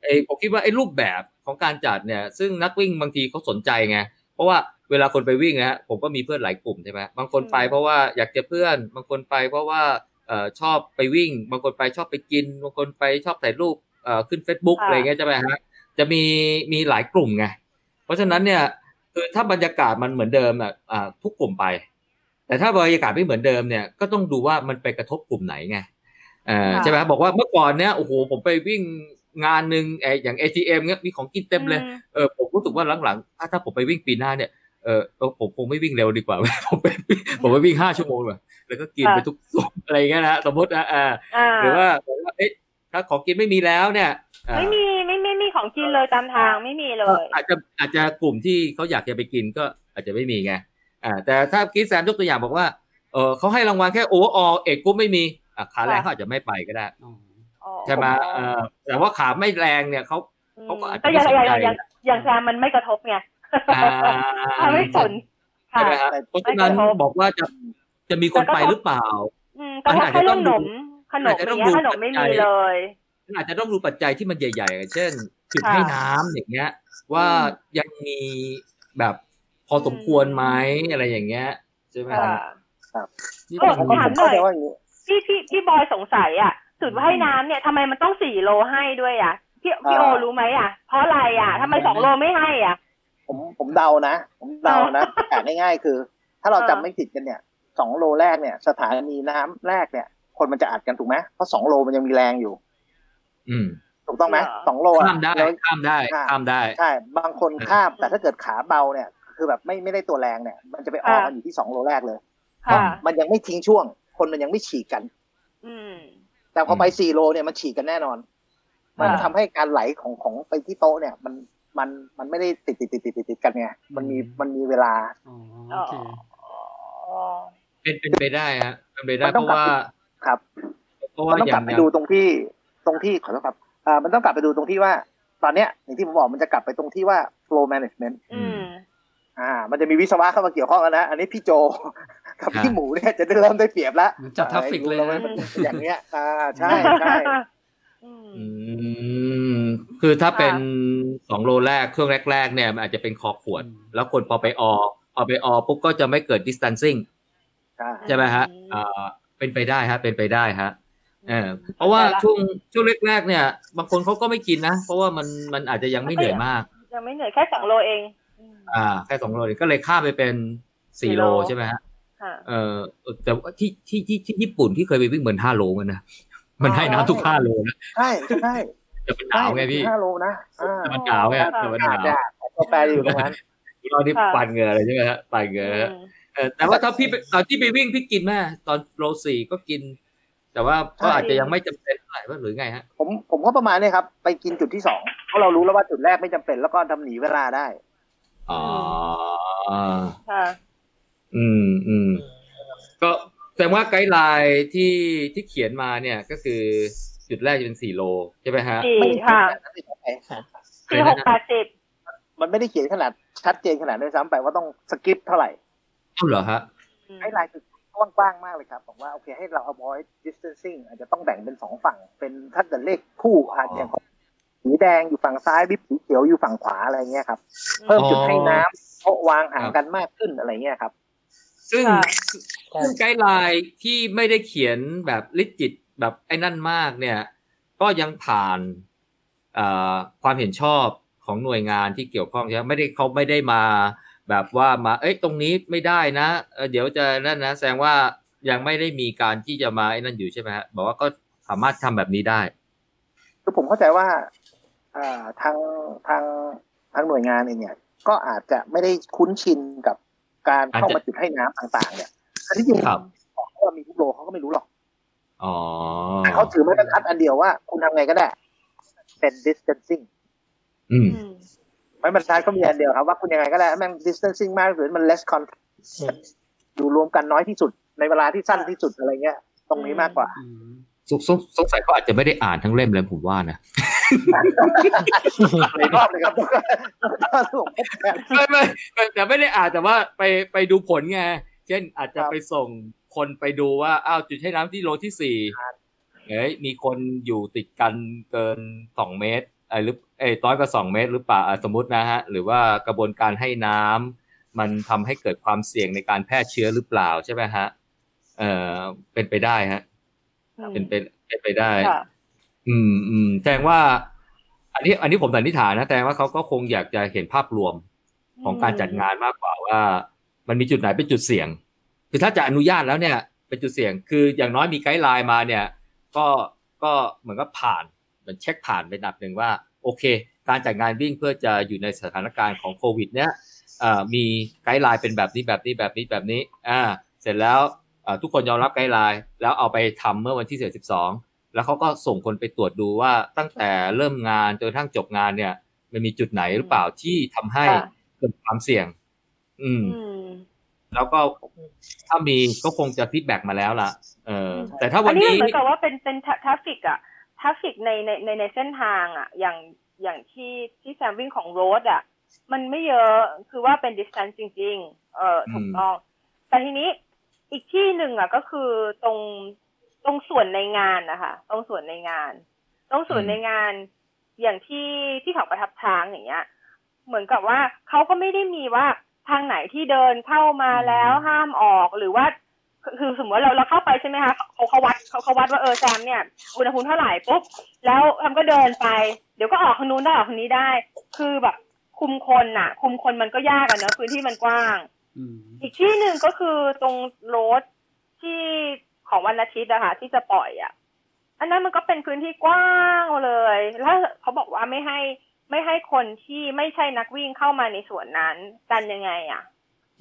[0.04, 4.00] ไอ้ผมคิดว่าไอ้รูปแบบของการจัดเนี่ย ซึ่งนักวิ่งบางทีเขาสนใจไง
[4.34, 4.58] เพราะว่า
[4.92, 9.82] เวลาคนไปวิ่งนะฮะผมก็มีเพื่อนหลายกลุ่มใช่ไหมบางคนไปอืมเพราะว่าอยากเจอเพื่อน บางคนไปเพราะว่า
[10.28, 15.58] เอ่อชอบไปวิ่ง บางคนไปชอบไปกิน บางคนไปชอบถ่ายรูปเอ่อขึ้น Facebook ค่ะอะไรเงี้ยใช่ไหมฮะ
[15.98, 16.24] จะมี
[16.74, 17.46] มีหลายกลุ่มไง
[18.06, 18.62] เพราะฉะนั้นเนี่ย
[19.14, 21.66] คือถ้าบรรยากาศมันเหมือนเดิมอะอ่าทุกกลุ่มไป
[22.48, 25.78] แต่ถ้าบรรยากาศไม่เหมือนเดิมเนี่ยก็ต้องดูว่ามันไปกระทบกลุ่มไหนไง
[26.48, 28.82] เอ่อค่ะใช่ไหมบอกว่าเมื่อก่อนเนี้ยโอ้โหผมไปวิ่ง
[29.46, 34.50] งานหนึ่งไออย่าง ATM เนี้ยมีของกินเต็มเลยอืเออผมรู้สึกว่าหลังๆถ้าถ้าผมไปวิ่งปีหน้าเนี่ย
[34.84, 36.38] เออเออผมคงไม่วิ่งเร็วดีกว่า
[36.68, 36.88] ผมไป
[37.41, 42.52] ผมไปวิ่งห้าชั่วโมงแบบแล้วก็กินไปทุกสุกอะไรอย่างเงี้ยนะสมมตินะอ่าอ่าหรือว่าบอกว่าเอ๊ะ
[42.91, 44.10] ถ้าของกินไม่มีแล้วเนี่ย
[44.50, 50.54] อ่าไม่มีไม่ไม่มีของกินเลยตามทางไม่มีเลย อาจจะอาจจะกลุ่มที่เขาอยากจะไปกินก็อาจจะไม่มีไง
[51.06, 52.66] อ่าแต่ถ้าคิดแซมยกตัวอย่างบอกว่า
[53.14, 55.24] เออเขาให้รางวัลแค่โอเวอร์ออเอกกรุ๊ปไม่มี
[55.58, 57.12] อะขาแรงค่ะเขาอาจจะไม่ไปก็ได้อ๋อ
[57.64, 60.18] อ๋อใช่ไหมเออแต่ว่าขาไม่แรงเนี่ยเขา
[60.64, 61.76] เขาก็อาจจะแต่อย่างไม่สนอย่างใจอย่าง
[62.08, 63.16] อย่างแซมมันไม่กระทบไง
[63.76, 63.84] อ่า
[64.60, 65.12] อ่าไม่สน
[65.74, 67.45] ค่ะใช่ไหมฮะเพราะฉะนั้นไม่กระทบบอกว่าจะ
[68.10, 69.03] จะมีคนไปหรือเปล่า
[69.60, 70.64] อืมแต่ว่ามันอาจแค่จะต้เรื่อองงดูขนม
[71.14, 72.78] ขนมอาจจะอต้ย่าองงเงี้ยดูขนมไม่ปัจจัมียเลย
[73.36, 75.12] อาจจะต้องดูปัจจัยที่มันใหญ่ๆเช่น
[75.53, 76.70] จุดค่ะให้น้ำอย่างเงี้ย
[77.14, 77.41] ว่าอืม
[77.78, 78.18] ยังมี
[78.99, 79.16] แบบ
[79.68, 80.45] พอสมควรไหม
[80.91, 81.47] อะไรอย่างเงี้ย
[81.91, 82.36] ใช่ไหมค่ะ
[82.93, 83.07] ครับ
[83.49, 84.74] นี่เออเป็นถามหน่เข้าอยใจว่าอย่างนี้
[85.07, 92.76] พี่พี่พี่บอยสงสัยอะจุดว่ายน้ำเนี่ยทำไมมันต้องสี่โลให้ด้วยอะพี่พี่โออ่ารู้ไหมอะ เพราะอะไรอะทำไมสองโลไม่ให้อะ
[93.28, 95.97] ผมผมเดานะ ผมเดานะแต่ง่ายๆคือ
[96.41, 97.39] ถ้าเราอ่าจำไม่ผิดกันเนี่ย
[97.80, 100.07] สองโลแรกเนี่ย สถานีน้ำแรกเนี่ย
[100.38, 102.53] คนมันจะอัดกันถูกไหมเพราะสองโลมันยังมีแรงอยู่
[103.49, 103.66] อืม
[104.07, 112.18] ถูกต้องไหมเหรอสองโลอะข้ามได้แล้วข้ามได้ค่ะข้ามได้ใช่บางคนข้ามแต่ถ้าเกิดขาเบาเนี่ย คือแบบไม่ไม่ได้ตัวแรงเนี่ย มันจะไปออกค่ะกันอยู่ที่สองโลแรกเลย
[112.68, 113.84] ค่ะมันยังไม่ทิ้งช่วง
[114.18, 115.04] คนมันยังไม่ฉีกกัน
[115.66, 115.94] อืม
[116.54, 118.18] แต่พอไปสี่โลเนี่ยมันฉีกกันแน่นอน
[119.00, 121.34] มันทำให้การไหลของของไปที่โต๊ะเนี่ย มัน
[121.78, 124.94] มันมันไม่ได้ติดติดติดติดติดติดกันไงมันมีมันมีเวลา
[125.28, 125.36] อ๋อ
[125.72, 125.94] โอเค
[127.82, 129.66] เป็นเป็นไปได้ฮะเป็นไปได้เพราะว่า
[130.26, 130.40] ครับ
[131.14, 132.28] เพราะมัว่านต้องอกลัย่าบงไปดูตรงที่
[132.88, 133.56] ตรงที่ขอโทษครับ
[133.88, 134.94] อ่ามันต้องกลับไปดูตรงที่ว่า
[135.44, 137.18] ตอนเนี้ยอย่างที่ผมบอกมันจะกลับไปตรงที่ว่า
[137.48, 138.16] flow management
[139.40, 141.52] อืมอ่า มันจะมีวิศวะเข้ามาเกี่ยวข้องกันนะ อันนี้พี่โจ
[142.42, 146.26] กับพี่หมูเนี่ยจะได้เริ่มได้เปรียบแล้วเหมือนจับ traffic เลยอ่านะมันเป็นอย่างเงี้ย อ่า
[146.60, 146.72] ใช่
[147.02, 147.16] ใช่
[148.04, 148.44] อืมอื
[149.58, 149.60] ม
[150.02, 150.56] คือถ้าเป็น
[151.30, 154.72] สองโลแรกเครื่องแรก ๆ เนี่ยมันอาจจะเป็นคอขวดอืมแล้วคนพอไปออ
[155.16, 156.98] พอไปออปุ๊บก็จะไม่เกิด distancing
[157.78, 159.04] ใช่ใช่ไหมฮะอืมอ่า
[159.38, 160.72] เป็นไปได้ฮะ เป็นไปได้ฮะ
[161.30, 162.38] เออเพราะว่าช่วง
[162.74, 163.44] ช่วงแรกๆเนี่ย
[163.78, 166.62] บางคนเขาก็ไม่กินนะ เพราะว่ามันมันอาจจะยังไม่เหนื่อยมาก
[166.94, 168.02] ยังไม่เหนื่อยแค่สองโลเอง
[168.68, 170.34] อืมอ่าแค่สองโลก็เลยข้ามไปเป็น
[171.01, 171.80] สี่โลสี่โลใช่ไหมฮะ
[172.22, 172.76] ค่ะเออ
[173.24, 176.01] แต่ว่าที่ที่ที่ที่ญี่ปุ่นที่เคยไปวิ่งเหมือนห้าโลมันนะ
[176.63, 178.09] มันให้น้ำทุกห้าโลนะใช่
[178.43, 178.55] ใช่
[179.03, 182.22] แต่มันหนาวไงพี่ห้าโลนะอ่าแต่มันหนาวไงแต่มันหนาวอ่า
[182.57, 183.34] ก็แปลอยู่ตรงนั้น
[183.91, 186.05] เราที่ค่ะปั่นเหงื่อเลยใช่ไหมฮะปั่นเหงื่ออืม
[186.36, 189.82] เออแต่ว่าถ้าพี่ไปตอนที่ไปวิ่งพี่กินแม่ตอนโลสี่ก็กิน
[190.53, 197.66] แต่ว่าก็ใช่อาจจะยังไม่จำเป็นเท่าไหร่ว่าหรือไงฮะผมผมก็ประมาณเนี้ครับ ไปกินจุดที่สองเพราะเรารู้แล้วว่าจุดแรกไม่จำเป็นแล้วก็ทำหนีเวลาได้
[198.52, 198.62] อ๋อ
[200.32, 200.43] ค่ะ
[201.36, 202.10] อืมอืม
[203.02, 203.12] ก็
[203.54, 204.93] แสดงว่าไกด์ไลน์ที่
[205.34, 206.62] ที่เขียนมาเนี่ยก็คือ
[207.30, 208.02] จุดแรกจะเป็นสี่โล
[208.41, 209.84] ใช่ไหมฮะสี่ไม่ได้ค่ะขนาดนั้นเลย
[210.30, 210.56] ซ้ำไป
[210.89, 211.66] สี่หกแปดสิบ
[212.41, 213.12] มันไม่ได้เขียนขนาด
[213.46, 215.50] ชัดเจนขนาดด้วยซ้ำไปว่าต้อง skip เท่าไหร่
[216.18, 216.60] อ้าวเหรอฮะ
[217.22, 217.64] ไอ้ลายคือ
[217.96, 223.89] กว้างๆมากเลยครับบอกว่าโอเคให้เรา avoid distancing อาจจะต้องแบ่งเป็นสองฝั่ง เป็นถ้าเกิดเลขคู่อาจจะอย่าง
[224.66, 227.39] สีแดงอยู่ฝั่งซ้าย bib สีเขียวอยู่ฝั่งขวาอะไรเงี้ยครับ
[227.86, 230.91] เพิ่มจุดให้น้ำโต๊ะวางห่างกันมากขึ้นอะไรเงี้ยครับ
[231.72, 232.03] ซึ่งค่ะ
[232.82, 237.20] ซึ่ง guideline ที่ไม่ได้เขียนแบบลิจิตแบบไอ้นั่นมากเนี่ย
[237.82, 238.59] ก็ยังผ่าน
[239.55, 240.88] เอ่อความเห็นชอบ
[241.26, 243.63] ของหน่วยงานที่เกี่ยวข้องใช่ไหมไม่ได้เขาไม่ได้มา
[244.30, 247.93] แบบว่ามา เอ้ยตรงนี้ไม่ได้นะเออเดี๋ยวจะนั่นนะแสดงว่า
[248.49, 251.07] ยังไม่ได้มีการที่จะมาไอ้นั่นอยู่ใช่ไหมฮะบอกว่าก็
[251.47, 252.41] สามารถทำแบบนี้ได้
[253.43, 254.07] คือผมเข้าใจว่า
[254.45, 254.45] เอ่อ
[255.41, 255.56] ทาง
[256.08, 256.24] ทาง
[256.93, 257.76] ทางหน่วยงานเองเนี่ย
[258.08, 259.98] ก็อาจจะไม่ได้คุ้นชินกับ
[260.50, 262.10] การเข้ามาจุดให้น้ำต่าง ๆ เนี่ย
[262.48, 263.00] อันที่จริงครับ
[263.38, 264.66] บอกว่ามีทุกโลเขาก็ไม่รู้หรอก
[265.43, 265.56] อ๋อ
[266.24, 268.28] แต่เขาถือไม้บรรทัดอันเดียวว่า คุณทำไงก็ได้
[269.20, 270.04] เป็น distancing
[270.91, 271.32] อืมอืม
[272.00, 275.62] ไม้บรรทัดเขามีอันเดียวครับว่าคุณยังไงก็ได้แม่ง distancing มากหรือมัน less contact
[276.76, 279.38] อยู่รวมกันน้อยที่สุด ในเวลาที่สั้นที่สุดอะไรเงี้ย
[279.70, 280.72] ตรงนี้มากกว่าอืม
[281.10, 283.58] สงสงสงสัยเขาอาจจะไม่ได้อ่านทั้งเล่มเลยผมว่านะ
[285.78, 286.34] ในรอบเลยครับ
[287.24, 288.62] ก็ส่งพบกันไม่ไม่
[288.93, 291.22] ไม่แต่ไม่ได้อ่านแต่ว่าไปไปดูผลไง
[291.68, 292.68] เช่นอาจจะครับไปส่ง
[293.16, 295.38] คนไปดูว่าอ้าวจุดให้น้ำที่โลที่สี่
[296.30, 297.93] เอ้ยมีคนอยู่ติดกัน
[298.32, 298.60] เกิน
[298.97, 307.66] สองเมตรเอ้ยหรือเอ้ยน้อยกว่าสองเมตรหรือเปล่าอะสมมตินะฮะ หรือว่ากระบวนการให้น้ำมันทำให้เกิดความเสี่ยงในการแพร่เชื้อหรือเปล่าใช่ไหมฮะ
[308.39, 308.43] เอ
[308.76, 308.80] อ
[309.14, 309.82] เป็นไปได้ฮะ
[310.74, 310.93] เป็นไป
[311.28, 312.01] เป็นไปได้ค่ะ
[312.68, 313.80] อืมอืมแสดงว่า
[314.76, 317.74] อันนี้ อันนี้ผมสันนิษฐานนะแสดงว่าเขาก็คงอยากจะเห็นภาพรวม
[318.43, 319.80] ของการจัดงานมากกว่าว่า
[320.47, 321.47] มันมีจุดไหนเป็นจุดเสี่ยง
[322.11, 325.66] คือถ้าจะอนุญาตแล้วเนี่ย เป็นจุดเสี่ยง คืออย่างน้อยมี guideline มาเนี่ย
[326.18, 326.28] ก็
[326.84, 326.91] ก็
[327.22, 327.84] เหมือนกับผ่าน
[328.22, 329.49] เหมือนเช็คผ่านเป็นระดับหนึ่งว่า
[329.84, 330.03] โอเค
[330.49, 333.32] การจัดงานวิ่งเพื่อจะอยู่ในสถานการณ์ของโควิด เนี่ย
[334.13, 334.26] มี
[334.64, 336.82] guideline เป็นแบบนี้แบบนี้แบบนี้แบบนี้อ่า
[337.22, 337.59] เสร็จแล้ว
[338.22, 341.09] ทุกคนยอมรับ guideline แล้วเอาไปทำเมื่อวันที่สิบสอง
[341.56, 345.53] แล้วเขาก็ส่งคนไปตรวจดูว่าตั้งแต่เริ่มงานจนกระทั่งจบงานเนี่ย
[345.91, 347.84] มันมีจุดไหนหรือเปล่าที่ทำให้ค่ะ
[348.18, 348.86] เกิดความเสี่ยง
[349.62, 350.26] อืมอืม
[350.95, 351.20] แล้วก็
[352.08, 353.89] ถ้ามีก็คงจะ feedback มาแล้วล่ะ
[354.28, 356.99] เออ แต่ถ้าอัวันนนี้นี้เหมือนกับว่าเป็นเป็น traffic อะ
[357.39, 359.58] traffic ในในในในเส้นทางอะอย่าง
[360.03, 362.01] อย่างที่ที่แซมวิ่งของ road อะ
[362.51, 363.18] มันไม่เยอะ
[363.49, 365.93] คือว่าเป็นดิส a ทน c จริง ๆ เออถูกต้อง
[366.49, 366.89] แต่ทีนี้
[367.51, 368.70] อีกที่หนึ่งอะก็คือ
[369.03, 369.20] ตรง
[370.06, 372.34] ตรงส่วนในงานนะคะตรงส่วนในงาน
[372.91, 373.74] ตรงส่วนในงาน
[374.41, 374.89] อย่างที่
[375.24, 376.43] ที่เขาประทับช้างอย่างเงี้ย
[377.08, 378.86] เหมือนกับว่าเขาก็ไม่ได้มีว่า
[379.30, 382.26] ทางไหนที่เดินเข้ามาแล้วห้ามออกหรือว่า
[382.84, 386.22] คือคือสมมติว่าเราเราเข้าไปใช่ไหมคะเขาเขาวัดเขาเขาวัดว่าเออแซมเนี่ย
[386.58, 387.41] อุณหภูมิเท่าไหร่ปุ๊บ
[387.86, 388.88] แล้วแอมก็เดินไป
[389.36, 390.70] เดี๋ยวก็ออกทางนู้นได้ออกทางนี้ได้
[391.18, 391.56] คือแบบ
[391.99, 394.78] คุมคนน่ะ คุมคนมันก็ยากอะเนอะพื้นที่มันกว้าง
[395.18, 396.95] อืมอีกที่หนึ่งก็คือตรง
[397.28, 397.62] โรด
[398.22, 398.41] ที่
[399.10, 400.72] ของวันอาทิตย์อะค่ะที่จะปล่อยอะ
[401.39, 402.70] อันนั้นมันก็เป็นพื้นที่กว้า
[403.01, 404.99] งเลย แล้วเขาบอกว่าไม่ให้
[405.51, 408.36] ไม่ให้คนที่ไม่ใช่นักวิ่งเข้ามาในส่วนนั้น
[408.72, 409.43] กันยังไงอะ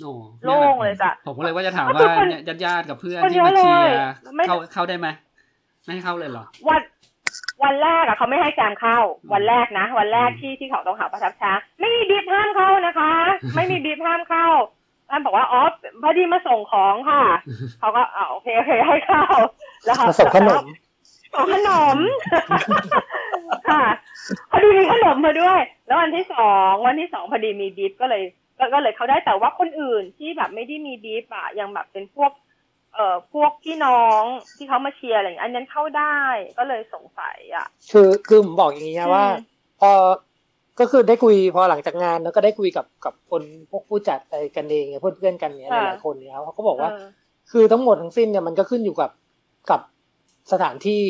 [0.02, 5.08] โอ้โล่งเลยจ้ะผมก็เลยว่าจะถามก็คือว่าคนเนี่ยญาติๆกับเพื่อนคนที่มาเยอะเชียเลยร์ไม่เข้าเข้าได้ไหม
[5.84, 6.82] ไม่ให้เข้าเลยเหรอวัน
[7.64, 8.98] วันแรกอะเขาไม่ให้แซมเข้า
[9.32, 13.12] วันแรกนะ วันแรกที่ที่เขาต้องหาประทับช้างไม่มีบีบห้ามเข้านะคะ
[13.56, 14.46] ไม่มีบีบห้ามเข้า
[15.14, 15.60] ท่านบอกว่าอ๋อ
[16.02, 17.22] พอดีมาส่งของค่ะ
[17.80, 19.24] เขาก็อ่าโอเคโอเคให้เข้า
[19.84, 20.64] แล้วเขามาส่งขนม
[21.34, 21.98] ส่งขนม
[23.68, 23.84] ค่ะ
[24.50, 28.22] พอดีมีขนมมาด้วย แล้ววันที่สองวันที่สองพอดีมีบีบก็เลย
[28.58, 32.32] ก็ก็เลยเขาได้แต่ว่าคนอื่นที่แบบไม่ได้มีบีบอะยังแบบเป็นพวก
[32.94, 34.22] เอ่อพวกพี่น้อง
[34.56, 36.18] ที่เขามาเชียร์อะไรอย่างเงี้ยอันนั้นเข้าได้
[36.58, 39.42] ก็เลยสงสัยอะ คือคือผมบอกอย่างนี้นะว่าอืม
[39.80, 39.90] พอ
[40.80, 47.08] ก็คือได้คุยพอหลังจากงานแล้วก็ได้คุยกับกับคนพวกผู้จัดอะไรกันเองเนี่ยเพื่อนเพื่อนๆกันเนี่ยหลายๆคนเนี่ยเขาก็บอกว่าเออ
[47.50, 49.10] คือทั้งหมดทั้งสิ้นเนี่ยมันก็ขึ้นอยู่กับ
[49.70, 49.80] กับ
[50.52, 51.02] สถานที่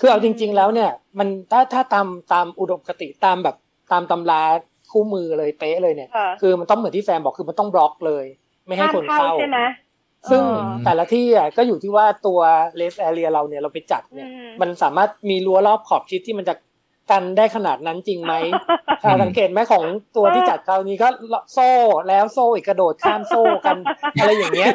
[0.02, 3.56] ือเอาจริง ๆ แล้วเนี่ย มันถ้าถ้าตามตามอุดมคติตามแบบ
[3.92, 4.42] ตามตำรา
[4.90, 8.24] คู่มือเลยเป๊ะเลยเนี่ยค่ะคือมันต้องเหมือนที่แซมบอกคือมันต้องบล็อกเลย
[8.66, 9.60] ไม่ให้ห้ามคนเข้าเข้าใช่ไหม
[10.30, 12.40] ซึ่งเออแต่ละที่อะก็อยู่ที่ว่าตัว
[12.76, 16.54] race area เราเนี่ยเราไปจัดเนี่ยอืมมันสามารถมีรั้วรอบขอบชิดที่มันจะ
[17.10, 18.32] กันได้ขนาดนั้นจริงไหม
[19.02, 19.84] ถ้าสังเกตไหมของ
[20.16, 21.08] ตัวที่จัดคราวนี้ก็
[21.52, 21.70] โซ่
[22.08, 23.76] แล้วโซ่อีกกระโดดข้ามโซ่กัน
[24.20, 24.72] อะไรอย่างเงี้ย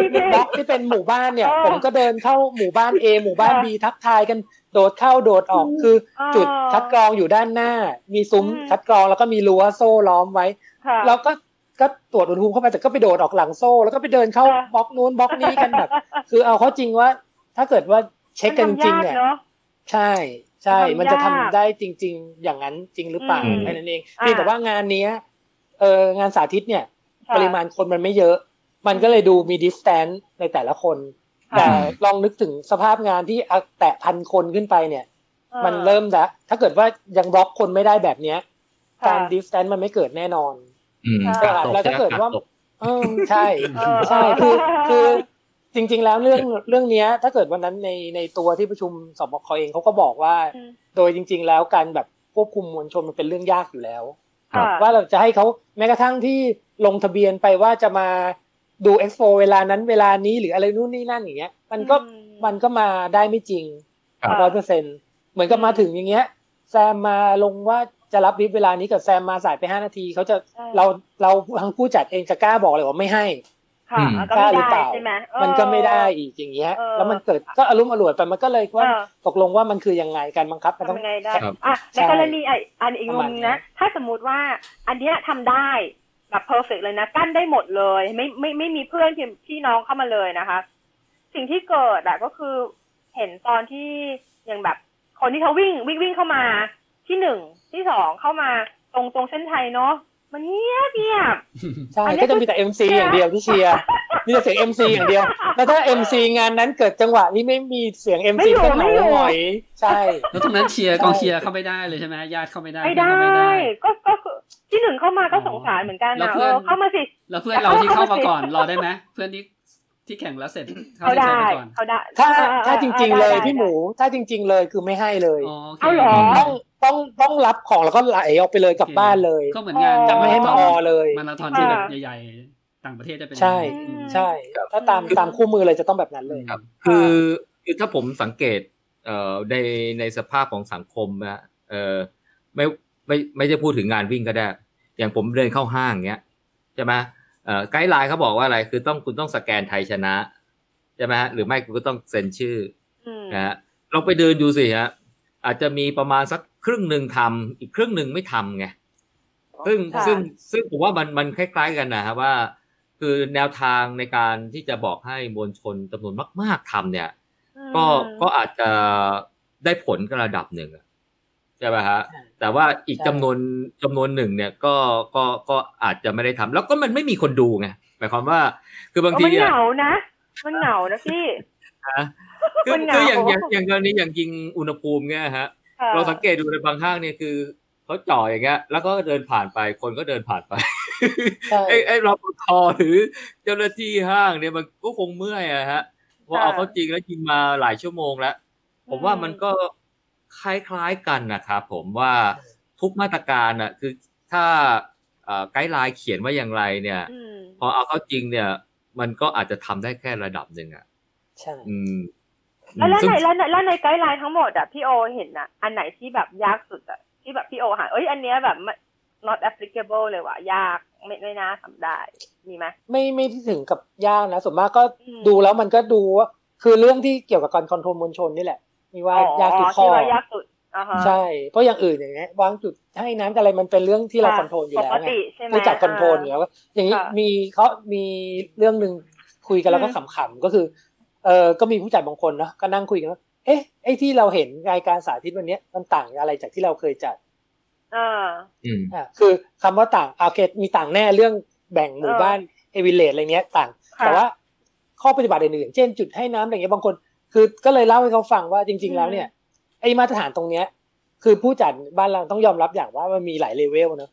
[0.00, 4.38] จริงจริงบล็อกที่เป็นหมู่บ้านเนี่ยเออผมก็เดินเข้าหมู่บ้าน A หมู่บ้านเออ B ทักทายกัน
[4.72, 7.72] โดดเข้าโดดออกคือเออจุดคัดกรองอยู่ด้านหน้า
[8.14, 10.46] มีซุ้มอืมคัดกรองแล้วก็มีรั้วโซ่ล้อมไว้
[10.86, 11.32] ค่ะเราก็
[11.80, 15.90] ก็ตรวจอุณหภูมิเข้าไปแต่ก็ไปโดดออกหลังโซ่ แล้วก็ไปเดินเข้าเออบล็อกนู้นบล็อกนี้กันแบบ
[16.30, 17.08] คือเอาเข้าจริงว่า
[17.56, 17.98] ถ้าเกิดว่า
[18.36, 19.36] เช็คกันจริงๆเนี่ยมัทำยากเนาะ
[19.92, 20.12] ใช่
[20.64, 25.10] ใช่ มันมันทำจะทำยากได้จริง ๆ อย่างนั้นจริงหรือเปล่าอืมแค่นั้นเองอ่าเพียงแต่ว่างานเนี้ย
[25.80, 26.84] เอองานสาธิตเนี่ย
[27.28, 28.36] ค่ะปริมาณคนมันไม่เยอะ
[28.88, 30.06] มันก็เลยดูมี distance
[30.40, 30.98] ในแต่ละคน
[31.52, 31.66] ค่ะแต่
[32.04, 35.04] ลองนึกถึงสภาพงานที่เอาแตะพันคนขึ้นไปเนี่ย
[35.54, 36.86] ออมันเริ่มละถ้าเกิดว่า
[37.18, 38.38] ยังบล็อกคนไม่ได้แบบเนี้ย
[39.02, 40.54] ค่ะการดิสแตนมันไม่เกิดแน่นอน
[41.06, 42.44] อืมใช่กาดตกแล้วถ้าเกิดว่าใช่ไหมกดตก
[42.82, 43.46] เออใช่
[43.78, 44.54] เออใช่คือ
[44.88, 45.06] คือ
[45.74, 54.04] จริง ๆ แล้วเรื่องเรื่องเนี้ยถ้าเกิดวันนั้นในในตัวที่ประชุมสบคเองเขาก็บอกว่าอืมโดยจริง ๆ แล้วการแบบควบคุมมวลชนมันเป็นเรื่องยากอยู่แล้ว
[54.54, 55.44] ค่ะว่าเราจะให้เขา
[55.78, 56.38] แม้กระทั่งที่
[56.86, 58.08] ลงทะเบียนไปว่าจะมา
[58.86, 63.64] ดูเอ็กซ์โปเวลานั้นเวลานี้หรืออะไรนู่นนี่นั่นอย่างเงี้ย มันก็อืมมันก็มาได้ไม่จริง
[64.22, 64.82] ครับร้อยเปอร์เซ็น
[65.32, 66.24] เหมือนกับมาถึงอย่างเงี้ย
[66.70, 67.78] แซมมาลงว่า
[68.12, 70.84] จะรับวิปเวลานี้กับแซมมาสายไปห้านาทีเขาจะใช่เรา
[71.22, 73.26] เราทางผู้จัดเองจะกล้าบอกเลยว่าไม่ให้
[73.90, 84.38] ค่ะอืมก็กล้าไม่หรือเปได้ล่าใช่ไหมเออมันก็ไม่ได้อีกอย่างเงี้ยเออแล้วมันเกิดก็อารมณ์อร่วยไปมันก็เลยว่าเออตกลงว่ามันคือยังไงการบังคับมันต้อทำงยังไงได้ครับอะในใช่กรณีไอ้อันอีกประมุมาณมนั้นะนถ้าสมมุติว่า
[84.88, 85.68] อันเนี้ยทำได้
[86.30, 90.58] แบบเพอร์เฟกเลยนะกั้นได้หมดเลย ไม่ไม่ไม่มีเพื่อนพี่พี่น้องเข้ามาเลยนะคะ
[91.34, 92.54] สิ่งที่เกิดอะก็คือ
[93.16, 93.88] เห็นตอนที่
[94.46, 94.76] อย่างแบบ
[95.20, 96.44] คนที่เขาวิ่งวิ่งวิ่งเข้ามา
[97.08, 97.38] ที่หนึ่ง
[97.72, 98.50] ที่สองเข้ามา
[98.94, 99.92] ตรงตรงเส้นไทยเนาะ
[100.32, 101.36] มันเงียบเงียบ
[101.94, 103.74] ใช่อันนี้ก็จะมีแต่ MC คืออย่างเดียวที่เชียร์
[104.26, 105.24] มีแต่เสียง MC อย่างเดียว
[105.56, 109.36] แล้วถ้า MC งานนั้นเกิดจังหวะที่ไม่มีเสียง MC ไม่อยู่ก็เหไม่งาอยู่หงอย
[109.80, 109.98] ใช่
[110.30, 113.52] แล้วตรงนั้นเชียร์กองเชียร์เข้าไม่ได้เลยใช่ไหมญาติเข้าไม่ได้ไม่เพื่อนได้เข้าไม่ได้
[113.84, 114.36] ก็ก็คือ
[114.70, 119.42] ที่หนึ่งเข้ามาก็อ๋อสงสารเหมือนกันแล้วนะเพื่เออนอเข้ามาสิ แล้วเพื่อนเราที่เข้ามาก่อนรอได้ไหมเพื่อนที่
[120.08, 126.50] ที่แข่งแล้วเสร็จเข้าเขาที่เชิญได้ไปก่อนเขาได้ถ้าเออเออถ้าจริงๆออเลยได้พี่หมู ถ้าจริง ๆ เลยคือไม่ให้เลยอ๋อโอเคเอาเหรอต้อง
[126.84, 137.08] ต้องต้องรับของแล้วก็ไหลออกไปเลยกลับบ้านเลยก็เหมือนงานจะไม่ให้มาออเลยมาราธอนที่แบบใหญ่ๆ ต่างประเทศจะเป็นใช่อย่างนั้นอืมใช่ครับถ้าตามตามคู่มือเลยจะต้องแบบนั้นเลยครับ คือ
[137.64, 138.60] คือถ้าผมสังเกต
[139.04, 139.54] เอ่อใน
[139.98, 141.40] ในสภาพของสังคมนะ
[141.70, 141.96] เอ่อ
[142.56, 142.64] ไม่
[143.06, 144.46] ไม่ไม่จะพูดถึงงานวิ่งก็ได้
[144.98, 146.20] อย่างผมเดินเข้าห้างเงี้ย
[146.74, 147.17] ใช่ไหมเอ่อ
[147.70, 150.14] ไกด์ไลน์เขาบอกว่าอะไรคือต้องคุณต้องสแกนไทยชนะ
[150.96, 152.56] ใช่ไหมฮะหรือไม่คุณก็ต้องเซ็นชื่อ
[153.06, 153.54] อืมนะฮะ
[153.92, 154.88] ลองไปเดินดูสิฮะ
[155.46, 158.66] อาจจะมีประมาณสักครึ่งหนึ่งทำอีกครึ่งหนึ่งไม่ทำไง
[159.66, 160.18] ซึ่งค่ะซึ่ง
[160.52, 162.32] ซึ่งผมว่ามันมันคล้ายๆกันนะครับว่า
[163.00, 167.08] คือแนวทางในการที่จะบอกให้มวลชนจำนวนมาก ๆทำเนี่ย
[167.74, 167.84] ก็
[168.20, 168.70] ก็อาจจะ
[169.64, 170.84] ได้ผลก็ระดับหนึ่งอะ
[171.58, 173.36] ใช่ไหมฮะใช่ แต่ว่าอีกใช่จำนวน
[173.82, 174.74] จำนวนหนึ่งเนี่ยก็
[175.16, 177.68] ก็ก็อาจจะไม่ได้ทำแล้วก็มันไม่มีคนดูไง
[177.98, 178.40] หมายความว่า
[178.92, 179.92] คือบางเออทีมันอะเหงานะ
[180.44, 181.24] มันเหงานะพี่
[181.88, 182.00] นะ
[182.64, 185.48] คือมันเหงาคืออย่างอย่างอย่างกรณีอย่างยิงอุณหภูมิเนี่ยฮะ
[185.80, 187.36] ค่ะเราสังเกตดูในบางห้างเนี่ยคือ
[187.84, 190.52] เขาจ่ออย่างเงี้ย แล้วก็เดินผ่านไปคนก็เดินผ่านไป
[191.50, 192.44] ใช่ไอ้ไอ้รปภ
[192.78, 192.96] หรือ
[193.44, 195.82] เจ้าหน้าที่ห้างเนี่ยมันก็คงเมื่อยอะฮะ
[196.24, 198.34] เพราะเอาเขาจริงแล้วจริงมาหลายชั่วโมงแล้ว
[198.90, 199.50] ผมว่ามันก็
[200.40, 202.12] คล้ายๆกันนะครับผมว่า
[202.80, 203.92] ทุกมาตรการอะคือ
[204.32, 204.44] ถ้า
[205.24, 208.48] เอ่อ guideline เขียนว่าอย่างไรเนี่ยอืมพอเอาเข้าจริงเนี่ย
[209.00, 210.84] มันก็อาจจะทำได้แค่ระดับหนึ่งอะ
[211.40, 211.98] ใช่อืม
[212.76, 218.74] แล้วแล้วซึ่งในแล้วในแล้วใน guideline ทั้งหมดอะพี่โอเห็นอะอันไหนที่แบบยากสุดอะที่แบบพี่โอหาเอ้ยอันเนี้ยแบบไม่
[219.26, 221.98] not applicable เลยว่ะยากไม่ไม่น่าทำได้
[222.48, 226.28] มีไหมไม่ไม่ได้ถึงกับยากนะส่วนมากก็อืมดูแล้วมันก็ดูว่า
[226.62, 228.60] คือเรื่องที่เกี่ยวกับการ control มวลชนนี่แหละ
[228.94, 230.44] มีว่ายากสุดข้อยากสุด
[231.06, 235.08] ใช่ เพราะอย่างอื่นอย่างเงี้ยวางจุดให้น้ำอะไรมันเป็นเรื่องที่เรา control อยู่แล้วไง
[235.54, 236.40] รู้จัก control อยู่แล้ว
[236.74, 238.04] อย่างนี้มีเขามี
[238.58, 238.92] เรื่องหนึ่ง
[239.48, 240.64] คุยกันแล้วก็ขำๆก็คือ
[241.24, 247.16] เออก็มีผู้จัดบางคนเนาะก็นั่งคุยกันว่าเอ๊ะไอ้ที่เราเห็นรายการสาธิตวันนี้มันต่างอะไรจากที่เราเคยจัด
[247.96, 248.26] อ่า
[248.94, 249.32] อ่าคือ
[249.62, 251.32] คำว่าต่างอาเกตมีต่างแน่เรื่อง
[251.72, 252.38] แบ่งหมู่บ้าน
[252.72, 254.26] เอวิเลตอะไรเนี้ยต่าง แต่ว่า
[255.02, 256.94] ข้อปฏิบัติอื่นๆเช่นจุดให้น้ำอะไรเงี้ยบางคน
[257.32, 259.26] คือก็เลยเล่าให้เขาฟังว่าจริง ๆ แล้วเนี่ย
[259.80, 260.64] ไอ้มาตรฐานตรงเนี้ย
[261.24, 264.10] คือผู้จัดบ้านเราต้องยอมรับอย่างว่ามันมีหลายเลเวลเนอะ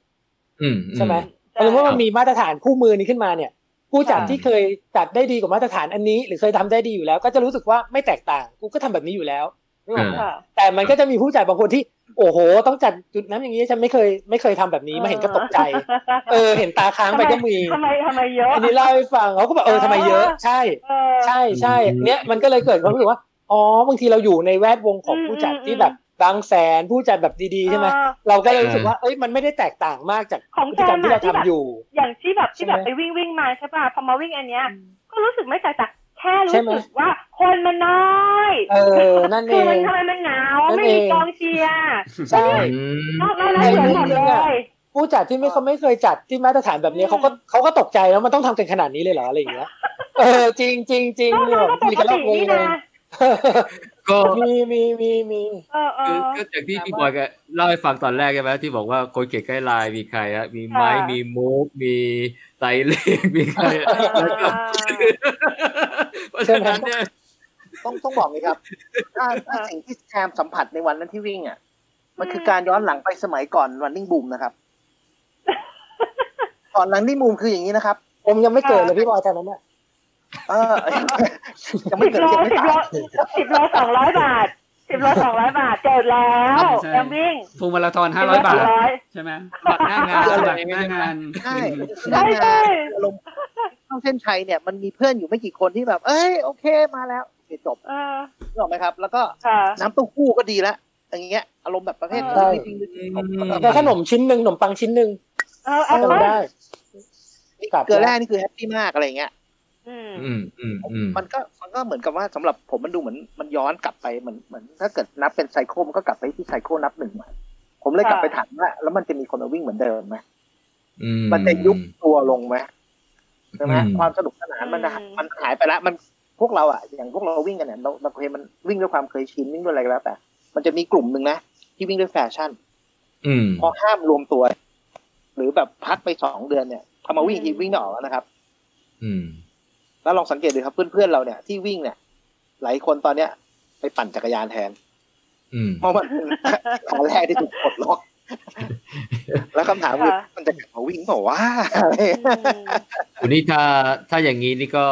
[0.95, 1.15] ใช่ไหม
[1.53, 3.51] เพราะว่ามันมีมาตรฐานคู่มือนี้ขึ้นมาเนี่ย
[3.91, 4.61] ผู้จัดที่เคย
[4.95, 9.45] จัดได้ดีกว่ามาตรฐานอันนี้ หรือเคยทำได้ดีอยู่แล้ว ก็จะรู้สึกว่าไม่แตกต่างกูก็ทำแบบนี้อยู่แล้ว
[10.55, 11.81] แต่มันก็จะมีผู้จัดบางคนที่
[12.17, 15.57] โอ้โห ต้องจัดจุดน้ำอย่างนี้ฉันไม่เคยไม่เคยทำแบบนี้มาเห็นก็ตกใจ
[16.31, 20.59] เออ เห็นตาค้างไปก็มีทำไมทำไมเยอะอันนี้เล่าให้ฟังเขาก็บอกเออทำไมเยอะ ใช่
[21.25, 21.75] ใช่ใช่
[22.05, 23.19] เนี้ยมันก็เลยเกิดความรู้สึกว่า
[23.51, 27.87] อ๋อบางทีเราอยู่ในแวดวงของผู้จัดที่แบบบางแสนผู้จัดแบบดีๆใช่ไหม
[28.27, 31.63] เราก็เลยรู้สึกว่าเอ้ยมันไม่ได้แตกต่างมากจากของกิจกรรมที่เราทำอยู่
[31.95, 34.65] อย่างที่แบบที่แบบไปวิ่งวิ่งมาใช่ป่ะพอมาวิ่งอันเนี้ย
[35.11, 36.53] ก็รู้สึกไม่แตกต่างแค่รู้
[36.85, 37.09] สึกว่า
[37.39, 38.05] คนมันน้อ
[38.51, 38.77] ยเอ
[39.13, 40.41] อนั่นเองคือมันทำไมมันเหงา
[40.77, 41.87] ไม่มีกองเชียร์
[42.31, 42.47] ใช่
[43.21, 44.23] นอกนั้นเหมือนหมดเล
[44.53, 44.55] ย
[44.93, 49.69] ผู้จัดที่ไม่เขาไม่เคยจัดที่มาตรฐานแบบนี้เขาก็เขาก็ตกใจแล้วมันต้องทำกันขนาดนี้เลยเหรออะไรอย่างเงี้ย
[50.19, 52.65] เออจริงจริงจริงเนี่ยมีกันแล้วงเลย
[54.09, 55.43] ก็มีมีมีมี
[56.07, 57.23] คือก็จากที่พี่บอยก็
[57.55, 61.95] เล่าให้ฟังตอนแรกใช่ไหมที่บอกว่าคนเก่งใกล้ลายมีใครอะมีไม้มีมูฟมี
[62.59, 64.47] ไตเล็กมีใครแล้วก็
[66.31, 67.01] เพราะฉะนั้นเนี่ย
[67.83, 68.57] ต้องต้องบอกเลยครับ
[69.15, 71.57] ถ้าถ้าสิ่งที่แชมสัมผัสในวันนั้นที่วิ่งอะ
[72.19, 74.53] มันคือการย้อนหลังไปสมัยก่อนวันนิ่งบูมนะครับ
[76.75, 79.59] ก่อนหลังนิ่งบูมคืออย่างนี้นะครับ ผมยังไม่เกิดเลยพี่บอยตอนนั้นอะ
[80.49, 80.73] เออ
[81.91, 82.83] ยังไม่เกิดยังไม่ตาย
[83.37, 84.47] สิบโลสองร้อยบาท
[84.89, 86.63] สิบโลสองร้อยบาทเจอแล้ว
[86.93, 88.63] แอมวิ่งฟูมาราธอนห้าร้อยบาท
[89.13, 89.31] ใช่ไหม
[89.65, 91.57] บัตรหน้างานบัตรหน้างานใช่
[92.11, 92.63] หน้างาน
[93.03, 93.13] ลง
[93.87, 96.65] เข้าเส้นชัยเนี่ยมันมีเพื่อนอยู่ไม่กี่คนที่แบบ เอ้ยโอเค
[96.95, 97.23] มาแล้ว
[97.67, 97.77] จบ
[98.51, 99.21] นึกออกไหมครับ แล้วก็
[99.81, 100.75] น้ำเต้าหู้ก็ดีแล้ว
[101.09, 102.21] อย่างเงี้ยอารมณ์แบบประเภท
[103.61, 105.09] แต่ขนมชิ้นหนึ่งขนมปังชิ้นหนึ่ง
[105.89, 106.37] ทำได้
[107.85, 109.31] เกลือแร่นี่คือแฮปปี้มากอะไรเงี้ย
[109.87, 110.41] อืมอืม
[110.91, 117.29] อืมมันก็มันก็เหมือนกับว่าสำหรับผมมันดูเหมือนมันย้อนกลับไปเหมือนเหมือนถ้าเกิดนับเป็นไซโคมันก็กลับไปที่ไซโคนับหนึ่งใหม่
[117.83, 120.17] ผมเลยกลับไปถามว่าแล้วมันจะมีคนมาวิ่งเหมือนเดิมไหม
[121.33, 122.55] มันจะยุบตัวลงไหม
[123.57, 124.81] ใช่ไหมความสนุกสนานมัน
[125.17, 125.93] มันหายไปแล้วมัน
[126.39, 130.13] พวกเราอะอย่างพวกเราวิ่งกันเนี่ยเราเราเคยมันวิ่งด้วยความเคยชินวิ่งด้วยอะไรก็แล้ว แต่
[130.55, 131.37] มันจะมีกลุ่มหนึ่งนะ
[131.75, 132.49] ที่วิ่งด้วยแฟชั่น
[133.27, 134.43] อืมพอห้ามรวมตัว
[135.35, 138.23] หรือแบบพักไปสองเดือนเนี่ยพอมาวิ่งทีวิ่งไม่ออกแล้วนะครับ
[139.03, 139.23] อืม
[140.05, 141.97] แล้วลองสังเกตดูครับเพื่อนๆเราเนี่ยที่วิ่งเนี่ย
[142.63, 143.29] หลายคนตอนเนี้ย
[143.79, 144.71] ไปปั่นจักรยานแทน
[145.79, 146.05] เพราะมัน
[146.87, 147.99] ตอนแรกที่ถูกกดล็อก
[149.55, 151.39] แล้วคำถามคือมันจะกลับมาวิ่งเปล่าว่า
[153.21, 153.61] วันนี้ถ้า
[154.09, 154.85] ถ้าอย่างนี้นี่ก็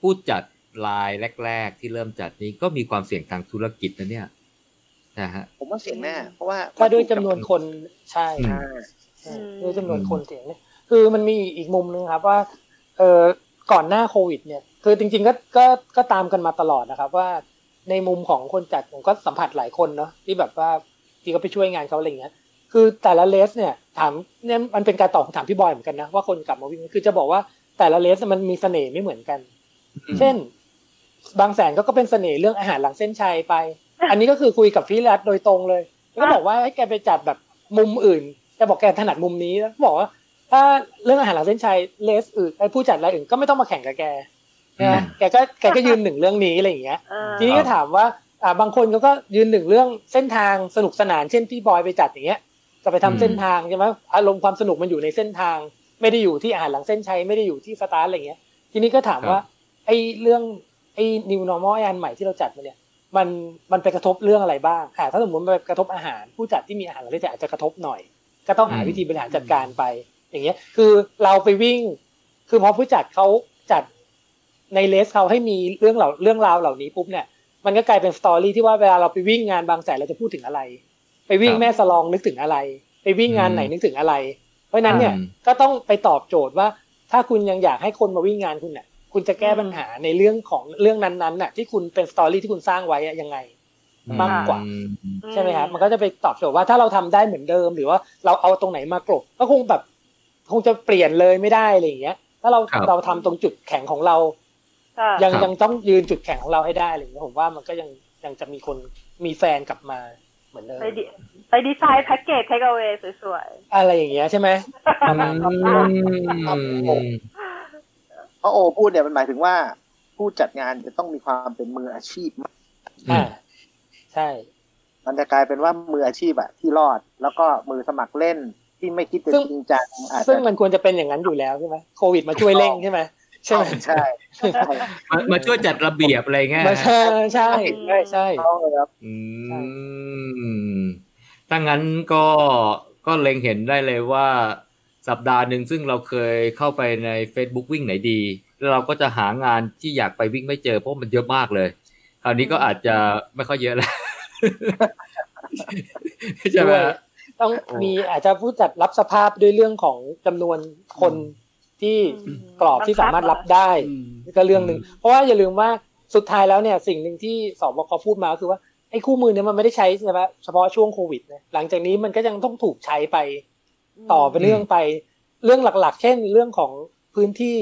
[0.00, 0.42] ผู้จัด
[0.86, 1.10] ลาย
[1.44, 4.26] แรก ๆ ที่เริ่มจัดนี้ก็มีความเสี่ยงทางธุรกิจนะเนี่ย
[5.20, 7.62] นะฮะผมว่าเสี่ยงแน่เพราะว่าถ้าด้วยจำนวนคน
[8.12, 8.28] ใช่
[9.62, 10.60] ด้วยจำนวนคนเสี่ยงเนี่ย
[10.90, 12.38] คือมันมีอีกมุมนึงครับว่า
[12.98, 13.20] เออ
[13.72, 17.28] ก่อนหน้าโควิดเนี่ยคือจริงๆก็ก็ก็ตามกันมาตลอดนะครับ ว่า
[17.90, 20.70] ในมุมของคนจัดผมก็สัมผัสหลายคนเนาะที่แบบว่า
[21.22, 22.32] ที่เขาไปช่วยงานเขาอะไรเงี้ย
[22.72, 24.12] คือแต่ละเลสเนี่ยถาม
[24.46, 27.40] เนี่ยมันเป็นการตอบคำถามพี่บอยเหมือนกันนะว่าคนกลับมาวิ่งคือจะบอกว่า
[27.78, 29.38] แต่ละเลสมันมีเสน่ห์ไม่เหมือนกัน
[30.18, 30.34] เช่น
[31.40, 33.54] บางแสนก็ก็เป็นเสน่ห์เรื่องอาหารหลังเส้นชัยไป
[34.10, 35.82] อันนี้ก็คือคุยกับพี่รัฐโดยตรงเลย
[36.20, 37.38] ก็บอกว่าให้แกไปจัดแบบ
[37.78, 38.22] มุมอื่น
[38.58, 40.08] จะบอกแกถนัดมุมนี้แล้วบอกว่า
[40.54, 40.66] ถ้า
[41.04, 44.04] เรื่องอาหารหลังเส้นชัยเลสอื่นไอ้ผู้จัดรายอื่นก็ไม่ต้องมาแข่งกับแก
[44.94, 46.98] นะแกก็แกก็ยืนหนึ่งเรื่องนี้อะไรอย่างเงี้ย
[47.38, 48.04] ทีนี้ก็ถามว่า
[48.44, 52.40] อ่าบางคนเขาก็ยืนหนึ่งเรื่องเส้นทางสนุกสนานเช่นพี่บอยไปจัดอย่างเงี้ย
[52.84, 55.58] จะไปทำเส้นทางใช่ไหมอารมณ์ความสนุกมันอยู่ในเส้นทาง
[56.00, 58.38] ไม่ได้อยู่ที่อาหารหลังเส้นชัยไม่ได้อยู่ที่สตาร์อะไรเงี้ย
[58.72, 59.38] ทีนี้ก็ถามว่า
[59.86, 60.42] ไอ้เรื่อง
[60.94, 62.78] ไอ้ new normal อันใหม่ที่เราจัดมาเนี่ย
[63.16, 63.26] มัน
[63.72, 68.00] มันไปกระทบเรื่องอะไรบ้างถ้าสมมติมันไปกระทบอาหาร ผู้จัดที่มีอาหารหลังเส้นชัยอาจจะกระทบหน่อย
[68.48, 69.84] ก็ต้องหาวิธีบริหารจัดการไป
[70.34, 70.92] อย่างเงี้ย คือ
[71.24, 71.80] เราไปวิ่ง
[72.50, 73.26] คือพอผู้จัดเขา
[73.72, 73.82] จัด
[74.74, 77.24] ในเลสเขาให้มีเรื่องเหล่าเรื่องราวเหล่านี้ปุ๊บเนี่ย
[77.64, 80.60] มันก็กลายเป็นสตอรี่ที่ว่าเวลาเราไปวิ่งงานบางแสนเราจะพูดถึงอะไร
[81.28, 82.56] ไปวิ่งแม่สลองนึกถึงอะไร
[83.02, 84.14] ไปวิ่งงานไหนนึกถึงอะไร
[84.68, 85.14] เพราะนั้นเนี่ย
[85.46, 86.66] ก็ต้องไปตอบโจทย์ว่า
[87.12, 93.36] ถ้าคุณยังอยากให้คนมาวิ่งงานคุณเนี่ยคุณจะแก้ปัญหาในเรื่องของเรื่องนั้นๆน่ะ ที่คุณเป็นสตอรี่ที่คุณสร้างไว้ยังไง
[94.20, 94.58] มากกว่า
[95.32, 99.82] ใช่ไหมครับมันก็จะไปตอบโจทย์ว่าถ้าเราทำได้เหมือนเดิม หรือว่าเราเอาตรงไหนมากรบก็คงแบบ
[100.50, 104.16] คงจะเปลี่ยนเลยไม่ได้อะไรอย่างเงี้ย ถ้าเราเราทำตรงจุดแข็งของเรา
[105.22, 107.88] ยังยังต้องยืนจุดแข็งของเราให้ได้เลยผมว่ามันก็ยัง
[108.24, 108.76] ยังจะมีคน
[109.24, 109.98] มีแฟนกลับมา
[110.48, 111.02] เหมือนเดิมไปดี
[111.50, 114.48] ไปดีไซน์แพ็กเกจเทคเอาไว้สวยๆ อะไรอย่างเงี้ยใช่ไหม
[118.40, 119.54] เพราะโอพูดเนี่ยมันหมายถึงว่า
[120.16, 122.30] ผู้จัดงานจะต้องมีความเป็นมืออาชีพ
[123.10, 123.22] อ่า
[124.14, 124.28] ใช่
[125.06, 128.38] มันจะกลายเป็นว่ามืออาชีพอะที่รอด แล้วก็มือสมัครเล่น
[128.80, 129.86] ที่ไม่คิดจะจริงจัง
[130.26, 133.00] ซึ่งมันควรจะเป็นอย่างนั้นอยู่แล้วใช่ไหมโควิดมาช่วยเร่งใช่ไหม
[133.46, 134.02] ใช่ใช่
[135.32, 137.02] มาช่วยจัดระเบียบอะไรเงี้ยใช่
[137.34, 137.50] ใช่
[137.86, 138.26] ใช่ใช่
[138.76, 139.14] ครับอื
[140.80, 140.82] ม
[141.48, 141.82] ถ้างั้น
[142.12, 142.24] ก็
[143.06, 144.26] ก็เล็งเห็นได้เลยว่า
[145.08, 148.20] สัปดาห์หนึ่งซึ่งเราเคยเข้าไปใน Facebook วิ่งไหนดี
[148.58, 151.68] แล้วเราก็จะหางานที่อยากไปวิ่งไม่เจอเพราะมันเยอะมากเลย
[152.22, 152.96] คราวนี้ก็อาจจะ
[153.36, 153.92] ไม่ค่อยเยอะแล้ว
[156.52, 156.72] ใช่ไหม
[157.44, 160.58] ต้องมีอาจจะผู้จัดรับสภาพด้วยเรื่องของจำนวน
[161.00, 161.14] คน
[161.82, 161.98] ที่
[162.60, 163.70] กรอบที่สามารถรับได้
[164.36, 165.68] ก็เรื่องหนึ่งเพราะว่าอย่าลืมว่า
[166.14, 168.58] สุดท้ายแล้วเนี่ยสิ่งหนึ่งที่สบคพูดมาคือว่า
[168.90, 173.16] ไอ้คู่มือเนี่ยมันไม่ได้ใช้เฉพาะเฉพาะช่วงโควิดนะหลังจากนี้มันก็ยังต้องถูกใช้ไป
[174.12, 174.76] ต่อไปเรื่องไป
[175.44, 176.72] เรื่องหลักๆ เช่น เรื่องของ
[177.14, 177.58] พื้นที่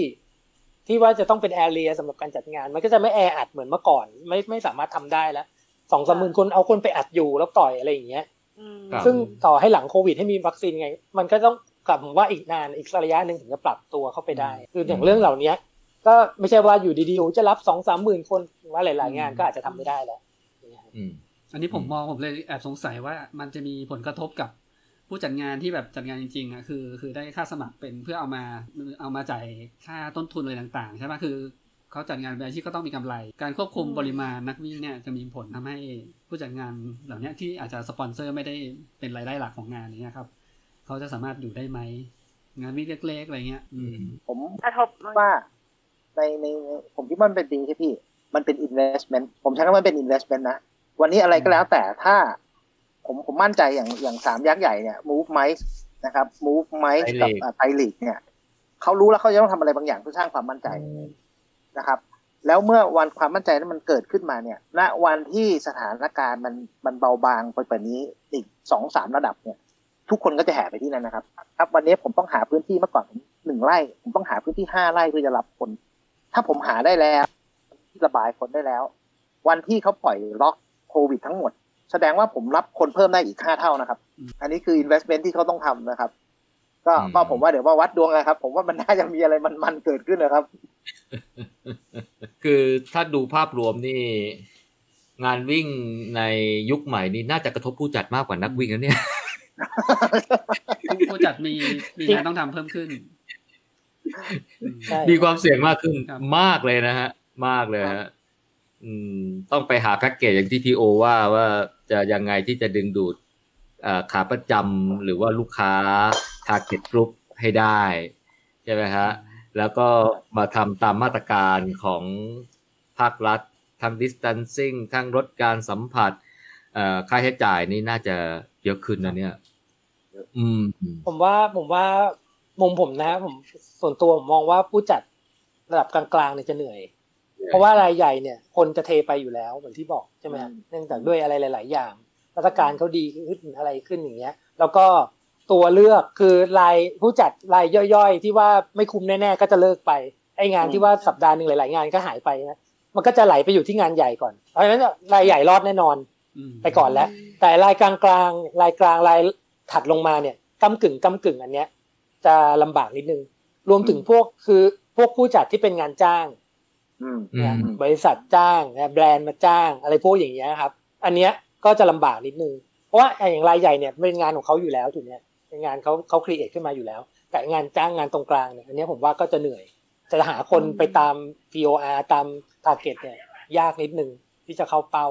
[0.88, 5.46] ที่ว่าจะต้องเป็นแอเรียสำหรับการจัดงาน มันก็จะไม่แออัดเหมือนเมื่อก่อน ไม่ไม่สามารถทำได้แล้ว
[5.92, 8.24] สองสามหมื่นคนเอาคนไปอัดอยู่แล้วปล่อยอะไรอย่างเงี้ย
[9.04, 9.16] ซึ่ง
[9.46, 11.56] ต่อให้หลังโควิดให้มีวัคซีนไง มันก็ต้อง
[11.88, 15.52] กลับว่าอีกนานอีกระยะหนึ่งถึงจะปรับตัวเข้าไปได้ คืออย่างเรื่องเหล่านี้
[16.06, 18.40] ก็ไม่ใช่ว่าอยู่ดีๆจะรับสองสามหมื่นคน
[18.72, 20.20] ว่าหลายๆงานก็อาจจะทำไม่ได้แล้ว
[21.52, 24.50] อันนี้ผมมองผมเลยแอบสงสัยว่ามันจะมีผลกระทบกับ
[25.08, 28.42] ผู้จัดงานที่แบบจัดงานจริงๆอะคือ คือได้ค่าสมัครเป็นเพื่อเอามา
[29.00, 29.46] เอามาจ่าย
[29.86, 31.36] ค่าต้นทุนอะไรต่างๆใช่ไหมคือ
[31.92, 35.76] เขาจัดงานเป็นอาชีพก็ต้องมีกำไร การควบคุมปริมาณนักวิ่งเนี่ยจะมีผลทำให้
[36.28, 36.72] ผู้จัดงาน
[37.06, 38.54] เหล่านี้ที่อาจจะสปอนเซอร์ไม่ได้
[38.98, 40.26] เป็นรายได้หลักของงานนี้ครับ
[40.86, 41.80] เขาจะสามารถอยู่ได้ไหม
[42.60, 43.98] งานวิ่งเล็กๆอะไรเงี้ย อืม
[44.28, 44.88] ผมกระทบ
[45.18, 45.30] ว่า
[46.16, 46.46] ในใน
[46.96, 47.92] ผมคิดว่ามันเป็นจริงใช่พี่
[48.34, 50.58] มันเป็น investment ผมใช้คำว่าเป็น investment นะ
[51.00, 52.16] วันนี้อะไรก็แล้วแต่ถ้า
[53.06, 55.62] ผมผมมั่นใจอย่างอย่างสามยักษ์ใหญ่เนี่ย move mice
[56.04, 58.18] นะครับ move mice กับไทลีกเนี่ย
[58.82, 60.68] เขารู้แล้วเขาจะต้องทำอะไรบางอย่างเพื่อสร้างความมั่นใจ
[61.78, 61.98] นะครับ
[62.46, 66.54] แล้วเมื่อวันความมั่นใจนั้นมันเกิดขึ้นมาเนี่ย ณ วันที่สถานการณ์มัน
[66.86, 68.00] มันเบาบางไปกว่านี้
[68.32, 69.58] อีกสองสามระดับเนี่ย
[70.10, 71.24] ทุกคนก็จะแห่ไปที่นั่นนะครับ
[71.58, 73.06] ครับ วันนี้ผมต้องหาพื้นที่เมื่อก่อน
[73.46, 75.70] หนึ่งไร่ ผมต้องหาพื้นที่ห้าไร่เพื่อจะรับคน
[76.32, 77.24] ถ้าผมหาได้แล้ว
[77.90, 78.82] ที่ระบายคนได้แล้ว
[79.48, 80.54] วันที่เขาปล่อยล็อก
[80.90, 81.52] โควิดทั้งหมด
[81.92, 83.98] แสดงว่าผมรับคนเพิ่มได้อีกห้าเท่านะครับ
[84.40, 86.10] อันนี้คือ investment ที่เขาต้องทำนะครับ
[86.86, 90.44] ก็ก็ผมว่าเดี๋ยวว่าวัดดวงนะครับ ผมว่ามันน่าจะมีอะไรมันๆเกิดขึ้นนะครับ
[92.44, 94.02] คือถ้าดูภาพรวมนี่
[95.24, 95.66] งานวิ่ง
[96.16, 96.20] ใน
[96.70, 98.98] ยุคใหม่นี่น่าจะกระทบผู้จัดมากกว่านักวิ่งนะเนี่ย
[101.10, 101.54] ผู้จัดมี
[101.98, 102.88] มีงานต้องทำเพิ่มขึ้น
[105.10, 105.96] มีความเสี่ยงมากขึ้น
[106.38, 107.08] มากเลยนะฮะ
[107.48, 108.06] มากเลยฮะ
[108.84, 109.18] อืม
[109.52, 111.46] ต้องไปหาแพ็กเกจอย่างที่พีโอว่าว่า
[111.90, 113.14] จะยังไงที่จะดึงดูด
[114.12, 115.74] ขาประจำหรือว่าลูกค้า
[116.48, 117.10] target group
[117.40, 117.82] ให้ได้
[118.64, 119.08] ใช่ไหมฮะ
[119.56, 119.88] แล้วก็
[120.36, 122.02] มาทำตามมาตรการของ
[122.98, 123.40] ภาครัฐ
[123.82, 126.12] ทั้ง distancing ทั้งลดการสัมผัส
[127.08, 128.16] ค่าใช้จ่ายนี่น่าจะ
[128.64, 129.34] เยอะขึ้นนะเนี่ย
[130.36, 130.62] อืม
[131.06, 131.84] ผมว่าผมว่า
[132.60, 133.34] มุมผมนะ ผม
[133.80, 135.02] ส่วนตัวผมมองว่าผู้จัด
[135.70, 136.80] ระดับกลางๆเนี่ยจะเหนื่อย
[137.46, 140.36] เพราะว่ารายใหญ่เนี่ย คนจะเทไปอยู่แล้วเหมือนที่บอกใช่ไหม
[140.70, 141.92] เนื่องจากด้วยอะไรหลาย ๆ อย่าง
[142.36, 144.86] มาตรการเขาดีขึ้นอะไรขึ้นอย่างเงี้ย แล้วก็
[145.52, 149.92] ตัวเลือกคือรายผู้จัดรายย่อยๆ ที่ว่าไม่คุ้มแน่ๆก็จะเลิกไป
[150.36, 152.58] ไอ้งานที่ว่าสัปดาห์หนึ่งหลายๆงานก็หายไปนะ
[152.96, 154.80] มันก็จะไหลไปอยู่ที่งานใหญ่ก่อนเพราะฉะนั้น
[155.14, 155.96] รายใหญ่รอดแน่นอน
[156.62, 157.08] ไปก่อนแล้ว
[157.40, 157.90] แต่รายกลา
[158.28, 159.20] งๆรายกลางราย
[159.72, 161.68] ถัดลงมาเนี่ยกำกึ่งกำกึ่งอันเนี้ย
[162.26, 163.22] จะลำบากนิดนึง
[163.70, 164.62] รวมถึงพวกคือ
[164.96, 166.26] พวกผู้จัดที่เป็นงานจ้าง
[167.44, 170.72] นะบริษัทจ้างนะแบรนด์มาจ้าง อะไรพวกอย่างเงี้ยครับ
[171.04, 171.32] อันเนี้ย
[171.64, 172.52] ก็จะลำบากนิดนึง
[172.88, 179.64] เพราะว่าอย่างรายใหญ่เนี่ยเป็นงานของเขาอยู่แล้วถูกเนี้ยเป็นงานเขาเขาครีเอทขึ้นมาอยู่แล้ว แต่งานจ้างงานตรงกลางเนี่ยอันนี้ผมว่าก็จะเหนื่อย
[180.10, 181.14] จะหาคนไปตาม
[181.52, 182.26] POR ตาม
[182.64, 183.16] ทาร์เก็ตเนี่ย
[183.58, 184.10] ยากนิดนึง
[184.46, 185.08] ที่จะเข้าเป้า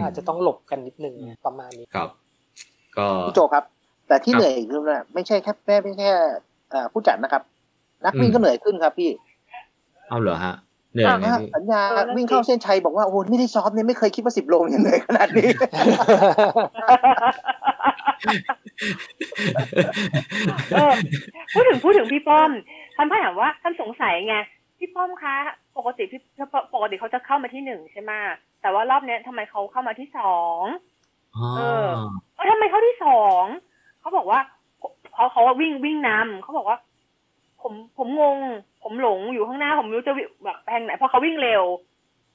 [0.00, 1.14] อาจจะต้องหลบกันนิดนึง
[1.46, 2.08] ประมาณนี้ครับ
[2.96, 3.64] ก็พี่โจครับ
[4.08, 4.82] แต่ที่เหนื่อยคือ
[5.14, 6.10] ไม่ใช่แค่แค่ไม่แค่
[6.92, 7.42] ผู้จัดนะครับ
[8.04, 9.10] นักวิ่งก็เหนื่อยขึ้นครับพี่
[10.08, 10.54] เอาเหรอฮะ
[10.94, 11.08] เหนื่อย
[11.54, 11.82] สัญญา
[12.16, 15.48] วิ่งเข้าเส้นชัยบอกว่าโอ้ไม่ได้ซ้อมเนี่ยไม่เคยคิดว่าสิบโลยังเหนื่อยขนาดนี้
[21.52, 22.50] พูดถึงพูดถึงพี่ป้อม
[22.96, 24.36] ท่านพ่อถามว่าท่านสงสัยไง
[24.78, 25.34] พี่ป้อมคะ
[25.76, 26.20] ปกติพี่
[26.74, 28.12] ปกติเขาจะเข้ามาที่หนึ่งใช่ไหม
[28.62, 30.62] แต่ว่ารอบนี้ทำไมเขาเข้ามาที่สอง
[31.56, 31.88] เออ
[32.34, 33.42] เออทำไมเขาที่สอง
[34.00, 34.40] เขาบอกว่า
[35.14, 36.93] เขาเขาวิ่งวิ่งนำเขาบอกว่าค
[37.64, 38.38] ผมผมงง
[38.82, 40.12] ผมหลงอยู่ข้างหน้าผมไม่รู้จะ
[40.44, 41.62] แบบแพงไหนเพราะเขาวิ่งเร็ว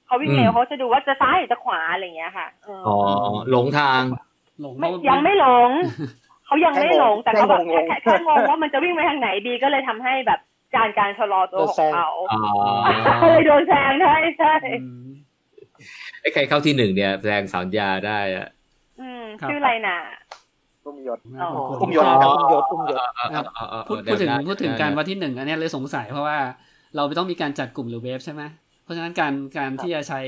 [0.06, 2.48] เขาวิ่งเร็วเขาจะดูว่าจะซ้ายหรือจะขวาอะไรอย่างเงี้ยค่ะ
[2.88, 2.98] อ๋อ
[3.52, 4.02] หลงทาง
[4.62, 5.72] หลงไม่ยังไม่หลง
[6.46, 10.40] เขายังไม่หลงแต่เขาแบบแค่แค่งงว่ามันจะวิ่งไปทางไหนดีก็เลยทำให้แบบ
[10.76, 12.10] การการชะลอตัวของเขา
[13.22, 14.56] เลยโดนแซงใช่ใช่
[16.22, 18.48] ไอ้ใครเข้าที่หนึ่งเนี่ยแซงสัญญาได้อะ
[19.00, 19.98] อืมชื่ออะไรน่ะ
[20.90, 21.20] อุ้มยศ
[21.82, 23.06] อุ้มยศอุ้มยศอุ้มยศ
[23.88, 26.38] พูดพูดถึงพูดถึงการว่าที่หนึ่งอันนี้เลยสงสัยเพราะว่า
[26.95, 28.41] เราไม่ต้องมีการจัดกลุ่มหรือเวฟใช่ไหม
[28.84, 30.22] เพราะฉะนั้นการการที่จะใช้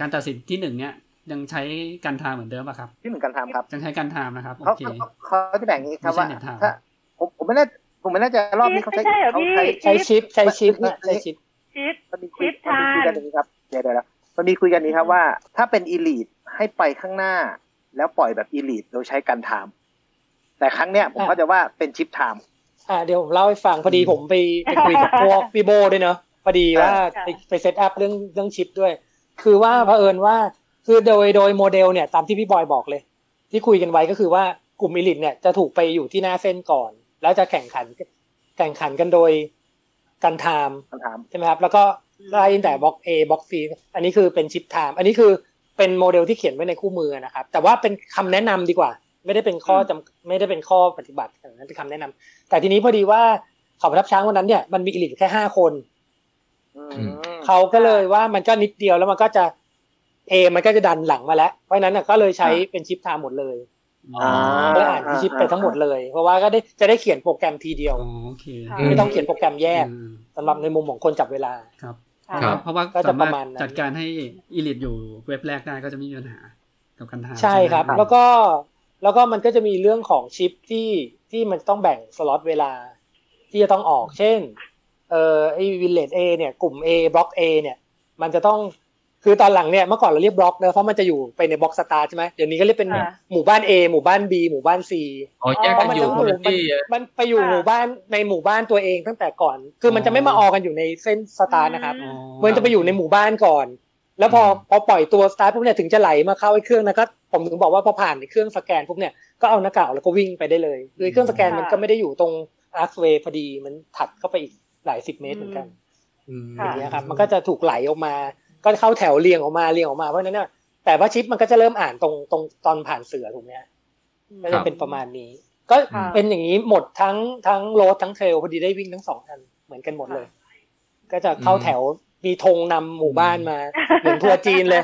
[0.00, 0.94] การตัดสินที่หนึ่งเนี่ย
[1.32, 1.62] ยังใช้
[2.04, 4.82] การทามเหมือนเดิมป่ะครับ ที่หนึ่งการทามครับยังใช้การทามนะครับโอเค
[5.26, 6.26] เขาจะแบ่งนี้ครับว่า
[6.62, 6.70] ถ้า
[7.18, 7.64] ผมผมไม่แน่
[8.02, 9.02] ผมไม่แน่ใจรอบนี้เขาใช้
[9.32, 10.74] เขาใช้ใช้ชิปใช้ชิป
[11.06, 11.36] ใช้ชิป
[11.74, 12.48] ชิปมันมีคุย
[13.06, 14.06] กันนี้ครับเดี๋ยวเดี๋ยว
[14.36, 15.22] มันมีคุยกันนี้ครับว่า
[15.56, 17.34] ถ้าเป็นอีลีทให้ไปข้างหน้า
[17.96, 19.66] แล้วปล่อยแบบอีลีทโดยใช้การทาม
[20.58, 22.42] แต่ครั้งเนี้ยผมก็จะว่าเป็นชิปไทม์
[22.90, 24.34] อ่าเดี๋ยวผมเล่าให้ฟังพอดีผมไป
[24.64, 26.90] ไปคุยกับพวกพี่โบด้วยเนาะพอดีว่า
[27.24, 28.92] ไปไป setup เรื่องเรื่องชิปด้วย
[29.42, 30.36] คือว่าเผอิญว่า
[30.86, 33.00] คือโดยโดยโมเดลเนี่ยตามที่พี่บอยบอกเลย
[33.50, 34.44] ที่คุยกันไว้ก็คือว่า
[34.80, 36.90] กลุ่ม elite เนี่ยจะถูกไปอยู่ที่หน้าเส้นก่อน
[37.22, 37.86] แล้วจะแข่งขัน
[38.58, 39.30] แข่งขันกันโดย
[40.24, 40.78] gun time
[41.30, 41.82] ใช่ไหมครับ แล้วก็
[42.30, 43.52] ไล่แต่ block A block C
[43.94, 45.32] อันนี้คือเป็น chip time อันนี้คือ
[45.80, 48.90] เป็นโมเดลที่เขียนไว้ในคู่มือนะครับ แต่ว่าเป็นคำแนะนำดีกว่า
[49.24, 53.22] ไม่ได้เป็นข้อจำไม่ได้เป็นข้อปฏิบัติอย่างนั้นเป็นคำแนะนำแต่ทีนี้พอดีว่า
[53.78, 55.72] เขาประทับช้างวันนั้นเนี่ยมันมีอิลิทแค่ห้าคน
[57.46, 59.44] เขาก็เลยว่ามันก็นิดเดียวแล้วมันก็จะ
[60.30, 63.56] เอมันก็จะดันหลังมาแล้ว เพราะนั้นก็เลยใช้เป็นชิปไทม์หมดเลย
[64.76, 67.96] ก็อ่านชิปไปทั้งหมดเลย เพราะว่าก็ได้จะได้เขียนโปรแกรมทีเดียว
[68.88, 69.86] ไม่ต้องเขียนโปรแกรมแยก
[70.36, 71.52] สำหรับในมุมของคนจับเวลา
[71.82, 71.94] ครับ
[72.42, 74.06] ครับเพราะว่าก็จะประมาณจัดการให้
[74.54, 74.96] อีลิทอยู่
[75.26, 76.40] เว็บแรกได้ก็จะไม่มีปัญหา
[76.98, 78.24] กับการทำใช่ครับ แล้วก็
[79.02, 80.88] แล้วก็มันก็จะมีเรื่องของชิปที่
[81.30, 82.72] ที่มันต้องแบ่งสล็อตเวลา
[83.50, 84.38] ที่จะต้องออก เช่น
[85.10, 87.76] เอ่อไอ้วิลเลจเอเนี่ย กลุ่ม A block A เนี่ย
[88.22, 88.60] มันจะต้อง
[89.24, 92.90] คือตอนหลังเนี่ยเมื่อก่อนเราเรียกบล็อกเนอะเพราะมันจะอยู่ไปใน block start ใช่ไหมเดี๋ยวนี้ก็เรียกเป็น
[93.32, 94.92] หมู่บ้าน A หมู่บ้าน B หมู่บ้าน C
[95.42, 96.26] อ๋อแยกกันอยู่มัน
[96.92, 101.94] มันไปอยู่หมู่บ้านในหมู่บ้านตัวเองตั้งแต่ก่อน คือมันจะไม่มาออกันอยู่ในเส้นสตาร์นะครับ
[102.44, 103.66] มันจะไปอยู่ในหมู่บ้านก่อน
[104.18, 112.32] แล้วพอพอปล่อยตัวสตาร์ปุ๊บเนี่ยถึงจะไหลมาเข้าไอ้เครื่องนะก็ผมถึงบอกว่าพอผ่านในเครื่องสแกนปุ๊บเนี่ยก็เอาหน้ากากแล้วก็วิ่งไปได้เลยคือเครื่องสแกนมันก็ไม่ได้อยู่ตรง
[112.76, 114.52] archway พอดีมันถัดเข้าไปอีก
[114.86, 115.66] หลายสิบเมตรเหมือนกัน
[116.56, 118.14] อย่างเงี้ยครับมันก็จะถูกไหลออกมา
[118.64, 120.48] ก็เข้าแถวเรียงออกมาเรียงออกมาเพราะนั้นเนี่ย
[120.84, 123.52] แต่ว่าชิปมันก็จะเริ่มอ่านตรงตรงตอนผ่านเสื่อถูกไหม
[124.42, 125.30] ก็จะเป็นประมาณนี้
[125.70, 125.76] ก็
[126.14, 127.16] เป็นอย่างนี้หมดทั้ง
[127.48, 130.26] ทั้ง road ทั้ง trail พอดีได้วิ่งทั้งสองอันเหมือนกันหมดเลย
[131.12, 131.80] ก็จะเข้าแถว
[132.24, 133.58] มีธงนำหมู่บ้านมา
[134.00, 134.82] เหมือนทัวร์จีนเลย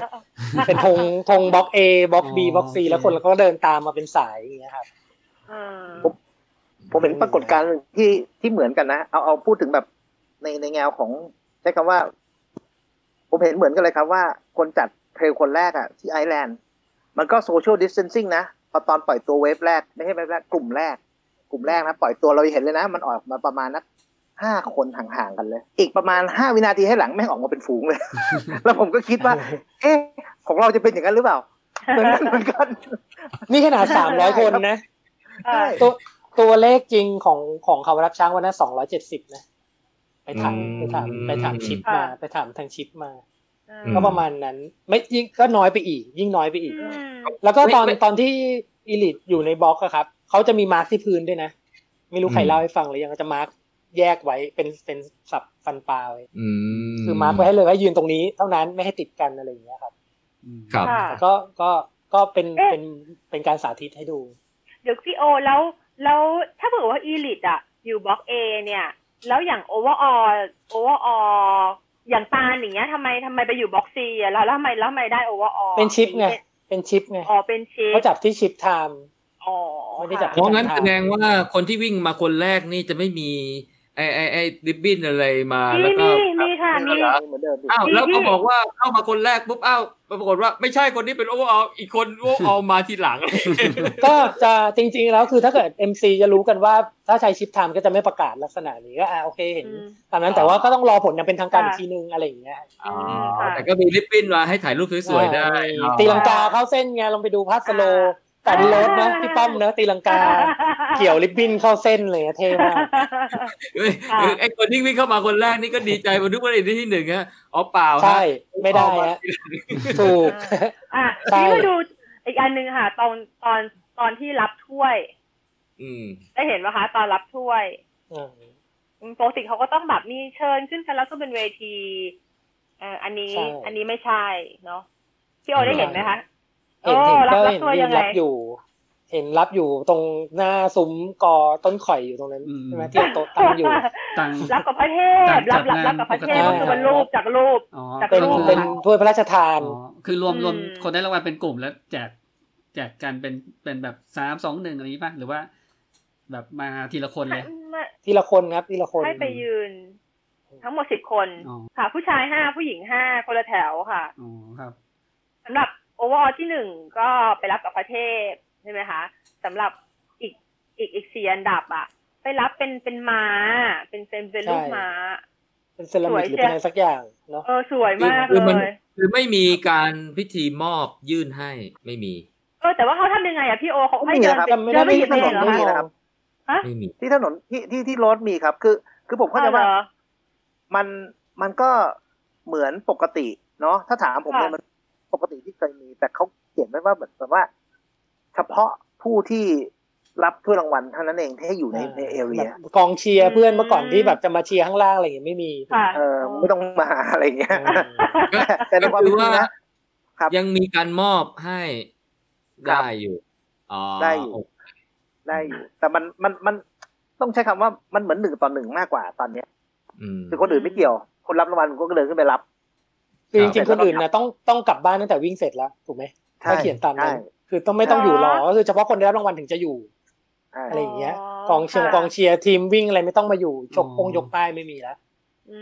[0.67, 0.99] เป็นธง
[1.31, 4.87] ธง block A block B block C แล้วคนก็เดินตามมาเป็นสายอย่างเงี้ยครับ
[6.03, 6.13] ผม
[6.91, 9.87] ผมเห็นปรากฏการณ์ที่ที่เหมือนกันนะ เอาเอาพูดถึงแบบ
[10.43, 11.11] ในในแนวของ
[11.63, 11.99] ใช้คำว่า
[13.31, 14.23] ผมเห็นเหมือนกันเลยครับว่า
[14.59, 16.57] คนจัด trail คนแรกอะที่ไอร์แลนด์
[17.19, 20.97] มันก็ social distancing นะพอตอนปล่อยตัว wave แรก ไม่ใช่ wave แรกกลุ่มแรก
[21.51, 23.85] กลุ่มแรกนะ ปล่อยตัวเราเห็นเลยนะ มันออกมาประมาณนัก
[24.43, 28.01] ห้าคนห่างๆกันเลย อีกประมาณห้าวินาทีให้หลังแม่งออกมาเป็นฝูงเลย
[28.65, 29.35] แล้วผมก็คิดว่า
[29.83, 29.97] เอ๊ะ
[30.49, 31.39] ของเราจะเป็นอย่างนั้นหรือเปล่า
[31.93, 32.67] เหมือนกันเหมือนกัน
[33.53, 34.77] นี่ขนาดสามร้อยคนนะ
[35.83, 35.91] ตัว
[36.41, 39.43] ตัวเลขจริงของของเขารับช้างวันนั้นสองร้อยเจ็ดสิบนะ
[40.27, 43.11] ไปถามไปถามไปถามชิปมา ไปถามทางชิปมา
[43.95, 44.57] ก็ประมาณนั้น
[44.89, 46.75] ไม่ยิ่งก็น้อยไปอีก ยิ่งน้อยไปอีก
[47.45, 48.33] แล้วก็ตอนตอนที่
[48.89, 51.51] elite อยู่ในบล็อกอะครับเขาจะมี mark ที่พื้นด้วยนะ
[52.13, 53.49] ไม่รู้ใครเล่าให้ฟังหรือยังจะ mark
[53.99, 54.99] แยกไว้เป็นเป็น
[55.31, 56.23] สับฟันปลาไว้
[57.05, 59.93] คือ mark ไว้ให้เลยว่ายืนตรงนี้ เท่านั้นไม่ให้ติดกันอะไรอย่างเงี้ยครับ
[60.75, 60.87] ครับ
[61.23, 61.71] ก็ก็
[62.15, 62.83] ก็เป็นเป็น
[63.31, 64.19] เป็นการสาธิตให้ดู
[64.83, 65.61] เดี๋ยวพี่โอแล้ว
[66.05, 66.21] แล้ว
[66.61, 68.33] ถ้าบอกว่า elite อะอยู่ block A
[68.67, 68.85] เนี่ย
[69.29, 70.15] แล้วอย่างโอเวอร์ออ
[70.71, 71.19] โอเวอร์ออ
[72.11, 76.27] อย่างตาอย่างเงี้ยทำไมทำไมไปอยู่บ็อกซีอะแล้วทำไมแล้วทำไมได้ overall เป็นชิปไง
[76.69, 79.01] เป็นชิปไงอ๋อเป็นชิปเขาจับที่ chip time
[79.45, 79.57] อ๋อ
[79.99, 81.25] ไม่ได้จับเพราะงั้นแสดงว่า
[81.55, 83.31] คนที่วิ่งมาคนแรกนี่จะไม่มี
[83.97, 84.37] ไอไอไอ
[84.67, 86.07] ribbon อะไรมาแล้วก็
[86.43, 86.51] มี
[87.03, 87.37] ค่ะมี
[87.71, 93.19] อ้าวแล้วเขาบอกว่าเข้ามาคนแรกปุ๊บอ้าวปรากฏว่าไม่ใช่คนนี้เป็นโอเวอร์อออีกคนโอเวอร์ออมาทีหลัง
[94.05, 96.75] ก็จะจริง ๆ แล้วคือถ้าเกิด MC จะรู้กันว่า
[97.09, 99.67] ถ้าใช้ chip time ก็จะไม่ประกาศลักษณะนี้ก็อ่าโอเคเห็น
[100.13, 102.61] ตามนั้นแต่ว่าก็ต้องรอผลยังเป็นทางการอีกทีนึงอะไรอย่างเงี้ย
[103.55, 105.49] แต่ก็มีริบบิ้นมาให้ถ่ายรูปสวยๆได้
[105.99, 107.83] ตีลังกาเข้าเส้นไงลองไปดูภาพสโล
[108.47, 110.21] แต่รถนะพี่ป้อมเนะตีลังกา
[110.99, 112.79] เกี่ยวริบบิ้นเข้าเส้นเลยเท่มาก
[114.39, 118.23] ไอ้คนที่วิ่งเข้ามาคนแรกนี่ก็ดีใจมาทุกคนได้ที่หนึ่งฮะอ๋อเปล่าใช่
[118.63, 119.19] ไม่ได้ฮะ
[120.01, 120.31] ถูก
[120.97, 121.07] อะ
[121.37, 121.75] นี่มาดู
[122.27, 123.15] อีกอันหนึ่งค่ะ ตอน
[123.45, 123.61] ตอน
[123.99, 124.97] ตอนที่รับถ้วย
[125.81, 126.05] อืม
[126.35, 127.65] ได้เห็นไหมคะ ตอนรับถ้วย
[128.13, 131.75] อืปกติเขาก็ต้องแบบมีเชิญขึ้นไปแล้วก็เป็นเวที
[132.81, 134.25] เอออันนี้ อันนี้ไม่ใช่
[134.65, 134.83] เนาะ
[135.45, 136.19] พี่โอได้เห็นไหมคะ
[136.87, 138.33] เห็นเห็นก็รับเห็นตัวยืยันงไงรับอยู่
[139.13, 140.03] เห็นรับอยู่ตรง
[140.37, 140.93] หน้าซุ้ม
[141.25, 143.67] กอต้นข่อยอยู่ตรงนั้นใช่ไหมที่โต๊ะตั้งอยู่
[144.19, 152.11] ตังรับกับพระเทพรับรับรับกับพระเทพก็คือเป็นรูปจากรูปอ๋อจากเป็นรูปเป็นถ้วยพระราชทานอ๋อคือรวมอืมรวมคนได้รางวัลเป็นกลุ่มแล้วแจก
[152.75, 153.35] แจกกันเป็น
[153.65, 155.41] เป็นแบบสามสองหนึ่งอะไรนี้ป่ะหรือว่า
[156.33, 159.71] แบบมาทีละคนเลยไม่ทีละคนครับทีละคนให้ไปยืน
[160.63, 164.31] ทั้งหมดสิบคนอ๋อค่ะ ผู้ชายห้าผู้หญิงห้าคนละแถวค่ะอ๋อ
[164.61, 164.73] ครับ
[165.45, 166.69] สำหรับ โอเวอร์ออที่หนึ่ง
[166.99, 167.09] ก็
[167.39, 167.97] ไปรับกับพระเท
[168.29, 168.31] พ
[168.63, 169.03] ใช่ไหมคะ
[169.45, 169.71] สำหรับ
[170.23, 170.33] อีก
[170.79, 171.87] อีกอีกสี่อันดับอะ
[172.23, 173.25] ไปรับเป็นเป็นม้า
[173.89, 174.87] เป็นเป็นเป็นลูกม้า
[175.75, 181.51] เป็นเซรามิกหรือเป็นอะไรสักอย่างเนาะเออสวยมากคือเลมันยคือไม่มีการพิธีมอบยื่นให้
[181.87, 182.15] ไม่มี
[182.61, 185.87] เออแต่ว่าเขาทำยังไงอะพี่โอเขาให้ไม่มีเดินนะครับไปไม่เดิได้นไปหยิบไม่เอได้งเหรอไม่คะมีนะครับ
[186.51, 188.75] ฮะไม่มีที่ถนนที่ที่ที่รถมีครับ คือ
[189.09, 189.69] คือผมเข้าใจอ๋อเหรว่าอ
[190.75, 190.87] มัน
[191.43, 191.71] มันก็
[192.47, 193.29] เหมือนปกติ
[193.61, 194.63] เนาะถ้าถามผมค่ะเนี่ยมัน
[195.13, 197.43] ปกติที่เคยมี แต่เขาเขียนไว้ว่าเหมือนแบบว่า
[198.35, 198.71] เฉพาะ
[199.03, 199.45] ผู้ที่
[200.25, 207.81] รับถ้วยรางวัลเท่านั้นเองที่ให้อยู่ในในเอเรียแบบกองเชียร์เพื่อนเมื่อก่อนที่แบบจะมาเชียร์ข้างล่างอะไรอย่างเงี้ยไม่มีค่ะเออไม่ต้องมาอะไรอย่างเงี้ยเออ
[208.69, 209.49] แต่ในความเป็นจริงนะ
[210.21, 211.61] ครับยังมีการมอบให้
[212.69, 213.17] ได้อยู่
[213.73, 214.65] อ๋อได้อยู่โเค
[215.29, 216.55] ได้อยู่ แต่มันมันมัน
[217.21, 219.47] ต้องใช้คำว่ามันเหมือนหนึ่งต่อหนึ่งมากกว่าตอนเนี้ย
[220.01, 220.95] อืมคือคนอื่นไม่เกี่ยว
[221.27, 222.41] คนรับรางวัลก็เดินขึ้นไปรับ
[223.37, 226.05] คือจริงๆคนอื่นนะต้องต้องกลับบ้านตั้งแต่วิ่งเสร็จแล้วถูกไหม
[226.43, 229.77] ถ้าเขียนตามนั้นใช่คือต้องไม่ต้องอยู่รอก็คือเฉพาะคนได้รับรางวัลถึงจะอยู่
[230.53, 234.97] ใช่อะไรอย่างเงี้ยอ๋อกองเชียร์ค่ะกองเชียร์ทีมวิ่งอะไรไม่ต้องมาอยู่ชกอ๋อปงยกป้ายไม่มีแล้ว
[235.51, 235.61] อื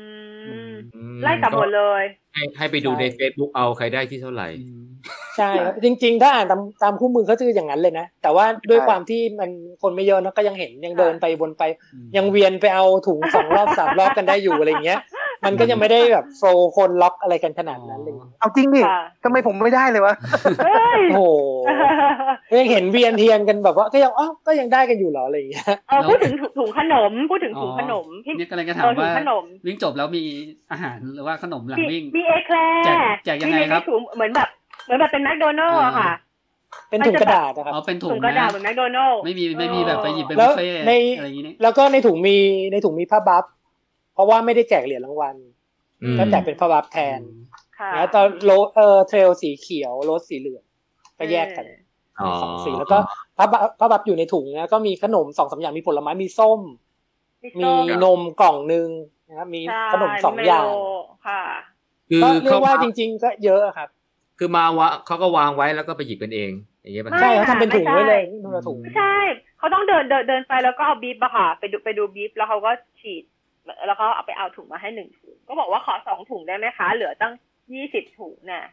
[0.71, 4.85] มอืมไล่กลับหมดเลย ให้ให้ไปดูในใช่ Facebook เอาใครได้ที่เท่าไหร่อืม
[5.37, 9.51] ใช่ครับจริง ๆ ถ้าอ่านตามตามคู่มือเขาจะอย่างนั้นเลยนะ แต่ว่าด้วยความที่มัน
[9.83, 11.63] คนไม่เยอะเนอะก็ยังเห็นยังเดินไปวนไป
[11.95, 15.01] อืมยังเวียนไปเอาถุงสองรอบสามรอบกันได้อยู่อะไรอย่างเงี้ย
[15.47, 20.15] มันก็ยังไม่ได้แบบโฟลคนล็อกอะไรกันขนาดนั้นเลยเอาจริงดิค่ะทำไมผมไม่ได้เลยวะ
[20.65, 21.23] เฮ้ยโอ้โห
[22.59, 30.23] ยังเห็นเวียนเทียนกันแบบว่าก็ยังอ๋อก็ยังได้กันอยู่เหรออะไรอย่างเงี้ยเออพูดถึงถุงขนมพูดถึงถุงขนมพี่เนี่ยกำลังจะเอถามอถุงว่าขนมวิ่งจบแล้วมี
[30.73, 34.49] อาหารหรือว่าขนมหลังมีวิ่งมีเอแคลร์แจกแจกยังไงครับมีในถุงเหมือนแบบ
[34.85, 36.13] เหมือนแบบเป็นแมคโดนัลล์อะค่ะ
[36.91, 42.37] เป็นถุงกระดาษนะครับอ๋อเป็นถุถุงงกระดาษนะเหมือนแมคโดนัลล์ไม่มีไม่มีแบบไปหยิบเป็นแล้บุวฟเฟ่ต์ในอะไรอย่างนี้นี่แล้วก็ในถุงมี
[42.73, 43.45] ในถุงมีผ้าบัฟ
[44.15, 45.37] เพราะว่าไม่ได้แจกเหรียญรางวัล
[46.03, 47.21] อืมก็แจกเป็นผ้าบัฟแทน
[47.79, 50.65] ค่ะแล้วตอนโรเออเทรลสีเขียวโรสสีเหลือง
[51.19, 51.67] ก็แยกกัน
[52.21, 52.99] อ๋อสองสีแล้วก็
[53.37, 56.61] ผ้าบัฟผ้าบัฟอยู่ในถุงนะก็มีขนมสองสามอย่างมีผลไม้มีส้ม
[57.61, 57.73] มีส้
[58.05, 58.89] นมกล่องหนึ่ง
[59.29, 60.81] นะครับมีใช่ขนมสองอย่างมีเมโล
[61.27, 61.43] ค่ะ
[62.11, 63.89] คือก็เรียเขากว่าจริง ๆ ก็เยอะครับ
[64.39, 66.51] คือมาวะเขาก็วางไว้แล้วก็ไปหยิบกันเอง
[66.83, 69.17] อย่างเงี้ยป่ะไม่ใช่เขาทำเป็นถุงไม่ไว้ใช่เลยนู่นนะถุงไม่ใช่
[69.59, 72.71] เขาต้องเดินเดินเดินไปแล้วก็เอาบีบอะค่ะ ไปดูไปดูบีบแล้วเขาก็
[73.01, 73.25] ฉีด
[73.87, 77.33] แล้วก็เอาไปเอาถุงมาให้หนึ่งถุง ก็บอกว่าขอสองถุงได้ไหมคะ เหลือตั้ง
[77.75, 78.65] ยี่สิบถุงน่ะ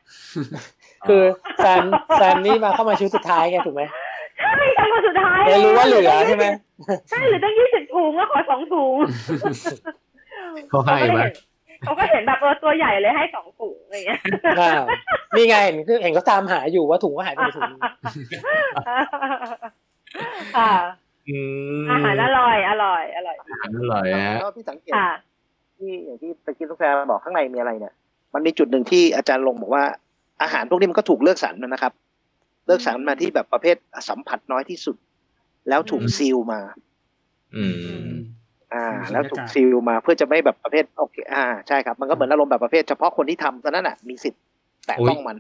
[1.08, 1.24] คือ
[1.58, 1.84] แซม
[2.18, 3.84] แซมนี่มาเข้ามาชุดสุดท้ายไงถูกไหไหม
[4.40, 6.46] ใช่ตอนคนสุดท้ายเลยรู้ว่าเหลือใช่ไหม
[7.10, 8.96] ใช่เหลือตั้งยี่สิบถุงก็ขอสองถุง
[10.70, 14.22] เขาให้ก็ไหมเห็นเขาก็เห็นแบบเออตัวใหญ่เลยให้สองถุงอะไรอย่างเงี้ย
[14.60, 14.84] อ้าว
[15.36, 17.72] นี่ไงเห็นคือเห็นเขาตามหาอยู่ว่าถุงก็หายไปในถุง
[20.58, 20.72] ค่ะ
[21.30, 21.38] อื
[21.84, 25.10] มอาหารอร่อย อร่อย อร่อย อาหารอร่อยฮะก็ที่สังเกตค่ะ
[25.78, 27.94] ที่อย่างที่ตะกี้ลูกแพรบอกข้างในมีอะไรเนี่ย
[28.34, 29.84] มันมีจุดหนึ่งที่อาจารย์ลงบอกว่า
[30.42, 31.94] อาหารพวกนี้มันก็ถูกเลือกสรรนะครับ
[32.66, 33.76] เลือกสรรมาที่แบบประเภท
[34.10, 34.96] สัมผัสน้อยที่สุด
[35.70, 36.62] แล้วถูกอืมซีลมา
[37.56, 37.66] อื
[38.06, 38.10] ม
[38.74, 44.42] อ่าอืมแล้วถูกบรรยากาศซีลมาเพื่อจะไม่แบบประเภทโอเคอ่าใช่ครับมันก็เหมือนอารมณ์แบบประเภทเฉพาะคนที่ทำตอนนั้นอะมีสิทธิ์
[44.88, 45.38] แตะต้องมัน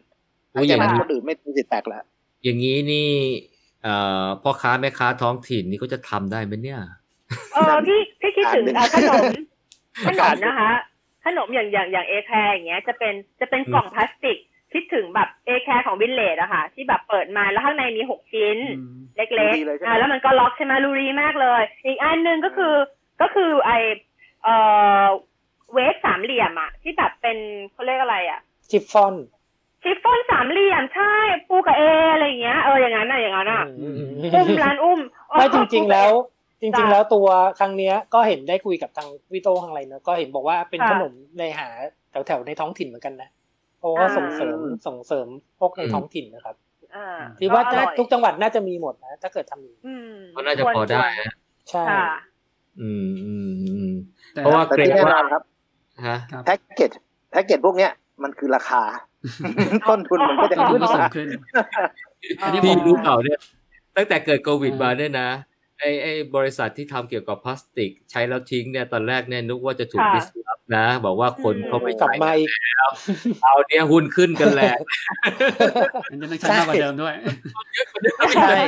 [0.53, 2.03] หโอ้ลัยงอจากย่างนั้นนี้คนอื่นไม่มีสิทธิ์แตกแล้ว
[2.43, 3.50] อย่างนี้นี่เอ่อ
[4.43, 6.81] พ่อค้าแม่ค้าท้องถิ่นนี่ก็จะทำได้ไหมเนี่ย
[7.53, 9.23] เออพี่พี่คิดถึงอ่านเอ่อขนม
[10.05, 10.71] ขนอ่ามนนะคะ
[11.25, 14.37] ขนมอย่างอย่างอย่างเอแคร์อย่างเงี้ย จะเป็นจะเป็นอืมกล่องพลาสติก
[14.73, 22.73] คิดถึงแบบเอแคร์ของวินเลดอะค่ะ ที่แบบเปิดมาแล้วข้างในมีหกชิ้นอืมเล็กดูดีเลยๆใช่ไหมอ่าแล้วมันก็ล็อกใช่ไหมรูรีมากเลย อีกอันหนึ่งก็คือ
[23.21, 23.71] ก็คือไอ
[24.43, 24.55] เอ่
[25.03, 25.05] อ
[25.73, 27.37] เวฟสามเหลี่ยมอะที่แบบเป็น
[27.71, 28.39] เขาเรียกอะไรอะ
[28.69, 29.15] ชิฟฟอน
[29.83, 31.13] ชิฟฟ่อนสามเหลี่ยมใช่
[31.49, 31.83] ปูกับเอ
[32.13, 33.93] อะไรอย่างเงี้ยเอออย่างนั้นอะอย่างนั้นอะอืม
[34.33, 34.99] อุ้มร้านอุ้ม
[35.37, 36.09] ไม่จริง ๆ แล้ว
[36.61, 37.27] จจ้ะริง ๆ แล้วตัว
[37.59, 41.67] ครั้งเนี้ยก็เห็นได้คุยกับทางวิโต้ทางอะไรเนอะก็เห็นบอกว่าเป็นค่ะขนมในหา
[42.11, 43.29] แถวๆในท้องถิ่นเหมือนกันนะ
[43.79, 45.27] เพราะว่าอ่าส่งเสริมส่งเสริม
[45.59, 46.55] พวกในอืมท้องถิ่นนะครับ
[46.95, 47.07] อ่า
[47.39, 51.35] ที่ว่าอร่อยทุกจังหวัดน่าจะมีหมดนะถ้าเกิดทำอยู่อืมก็น่าจะพอได้นะ
[51.69, 52.05] ใช่ค่ะ
[52.81, 53.91] อืมอืมอืม
[54.33, 55.43] แต่เพราะว่าแต่เกรงที่แน่นว่าอนครับ
[56.07, 56.91] ฮะครับแพ็กเกจ
[57.31, 57.91] แพ็กเกจพวกเนี้ย
[58.23, 58.81] มันคือราคา
[59.89, 61.27] ต้นทุนมันก็จะต้นทุขึ้นนก็สูมางขึ้น
[62.41, 63.39] อันนี้พี่ผมรู้เปล่าเนี่ย
[63.97, 65.29] ตั้งแต่เกิดโควิดมาเนี่ยนะ
[65.79, 72.89] ไอไอ้ไอ้บริษัทที่ทำเกี่ยวกับพลาสติก ใช้แล้วทิ้งเนี่ยตอนแรกเนี่ยนึกว่าจะถูกดิสรับนะ บอกว่าคนเขาไม่กลับใช้มาอีกแล้ว
[73.43, 74.73] เอาเนี่ยหุ้นขึ้นกันแหละ
[76.11, 77.13] มันจะต้องใช้มากกว่าเดิมด้วย
[78.35, 78.59] ใช่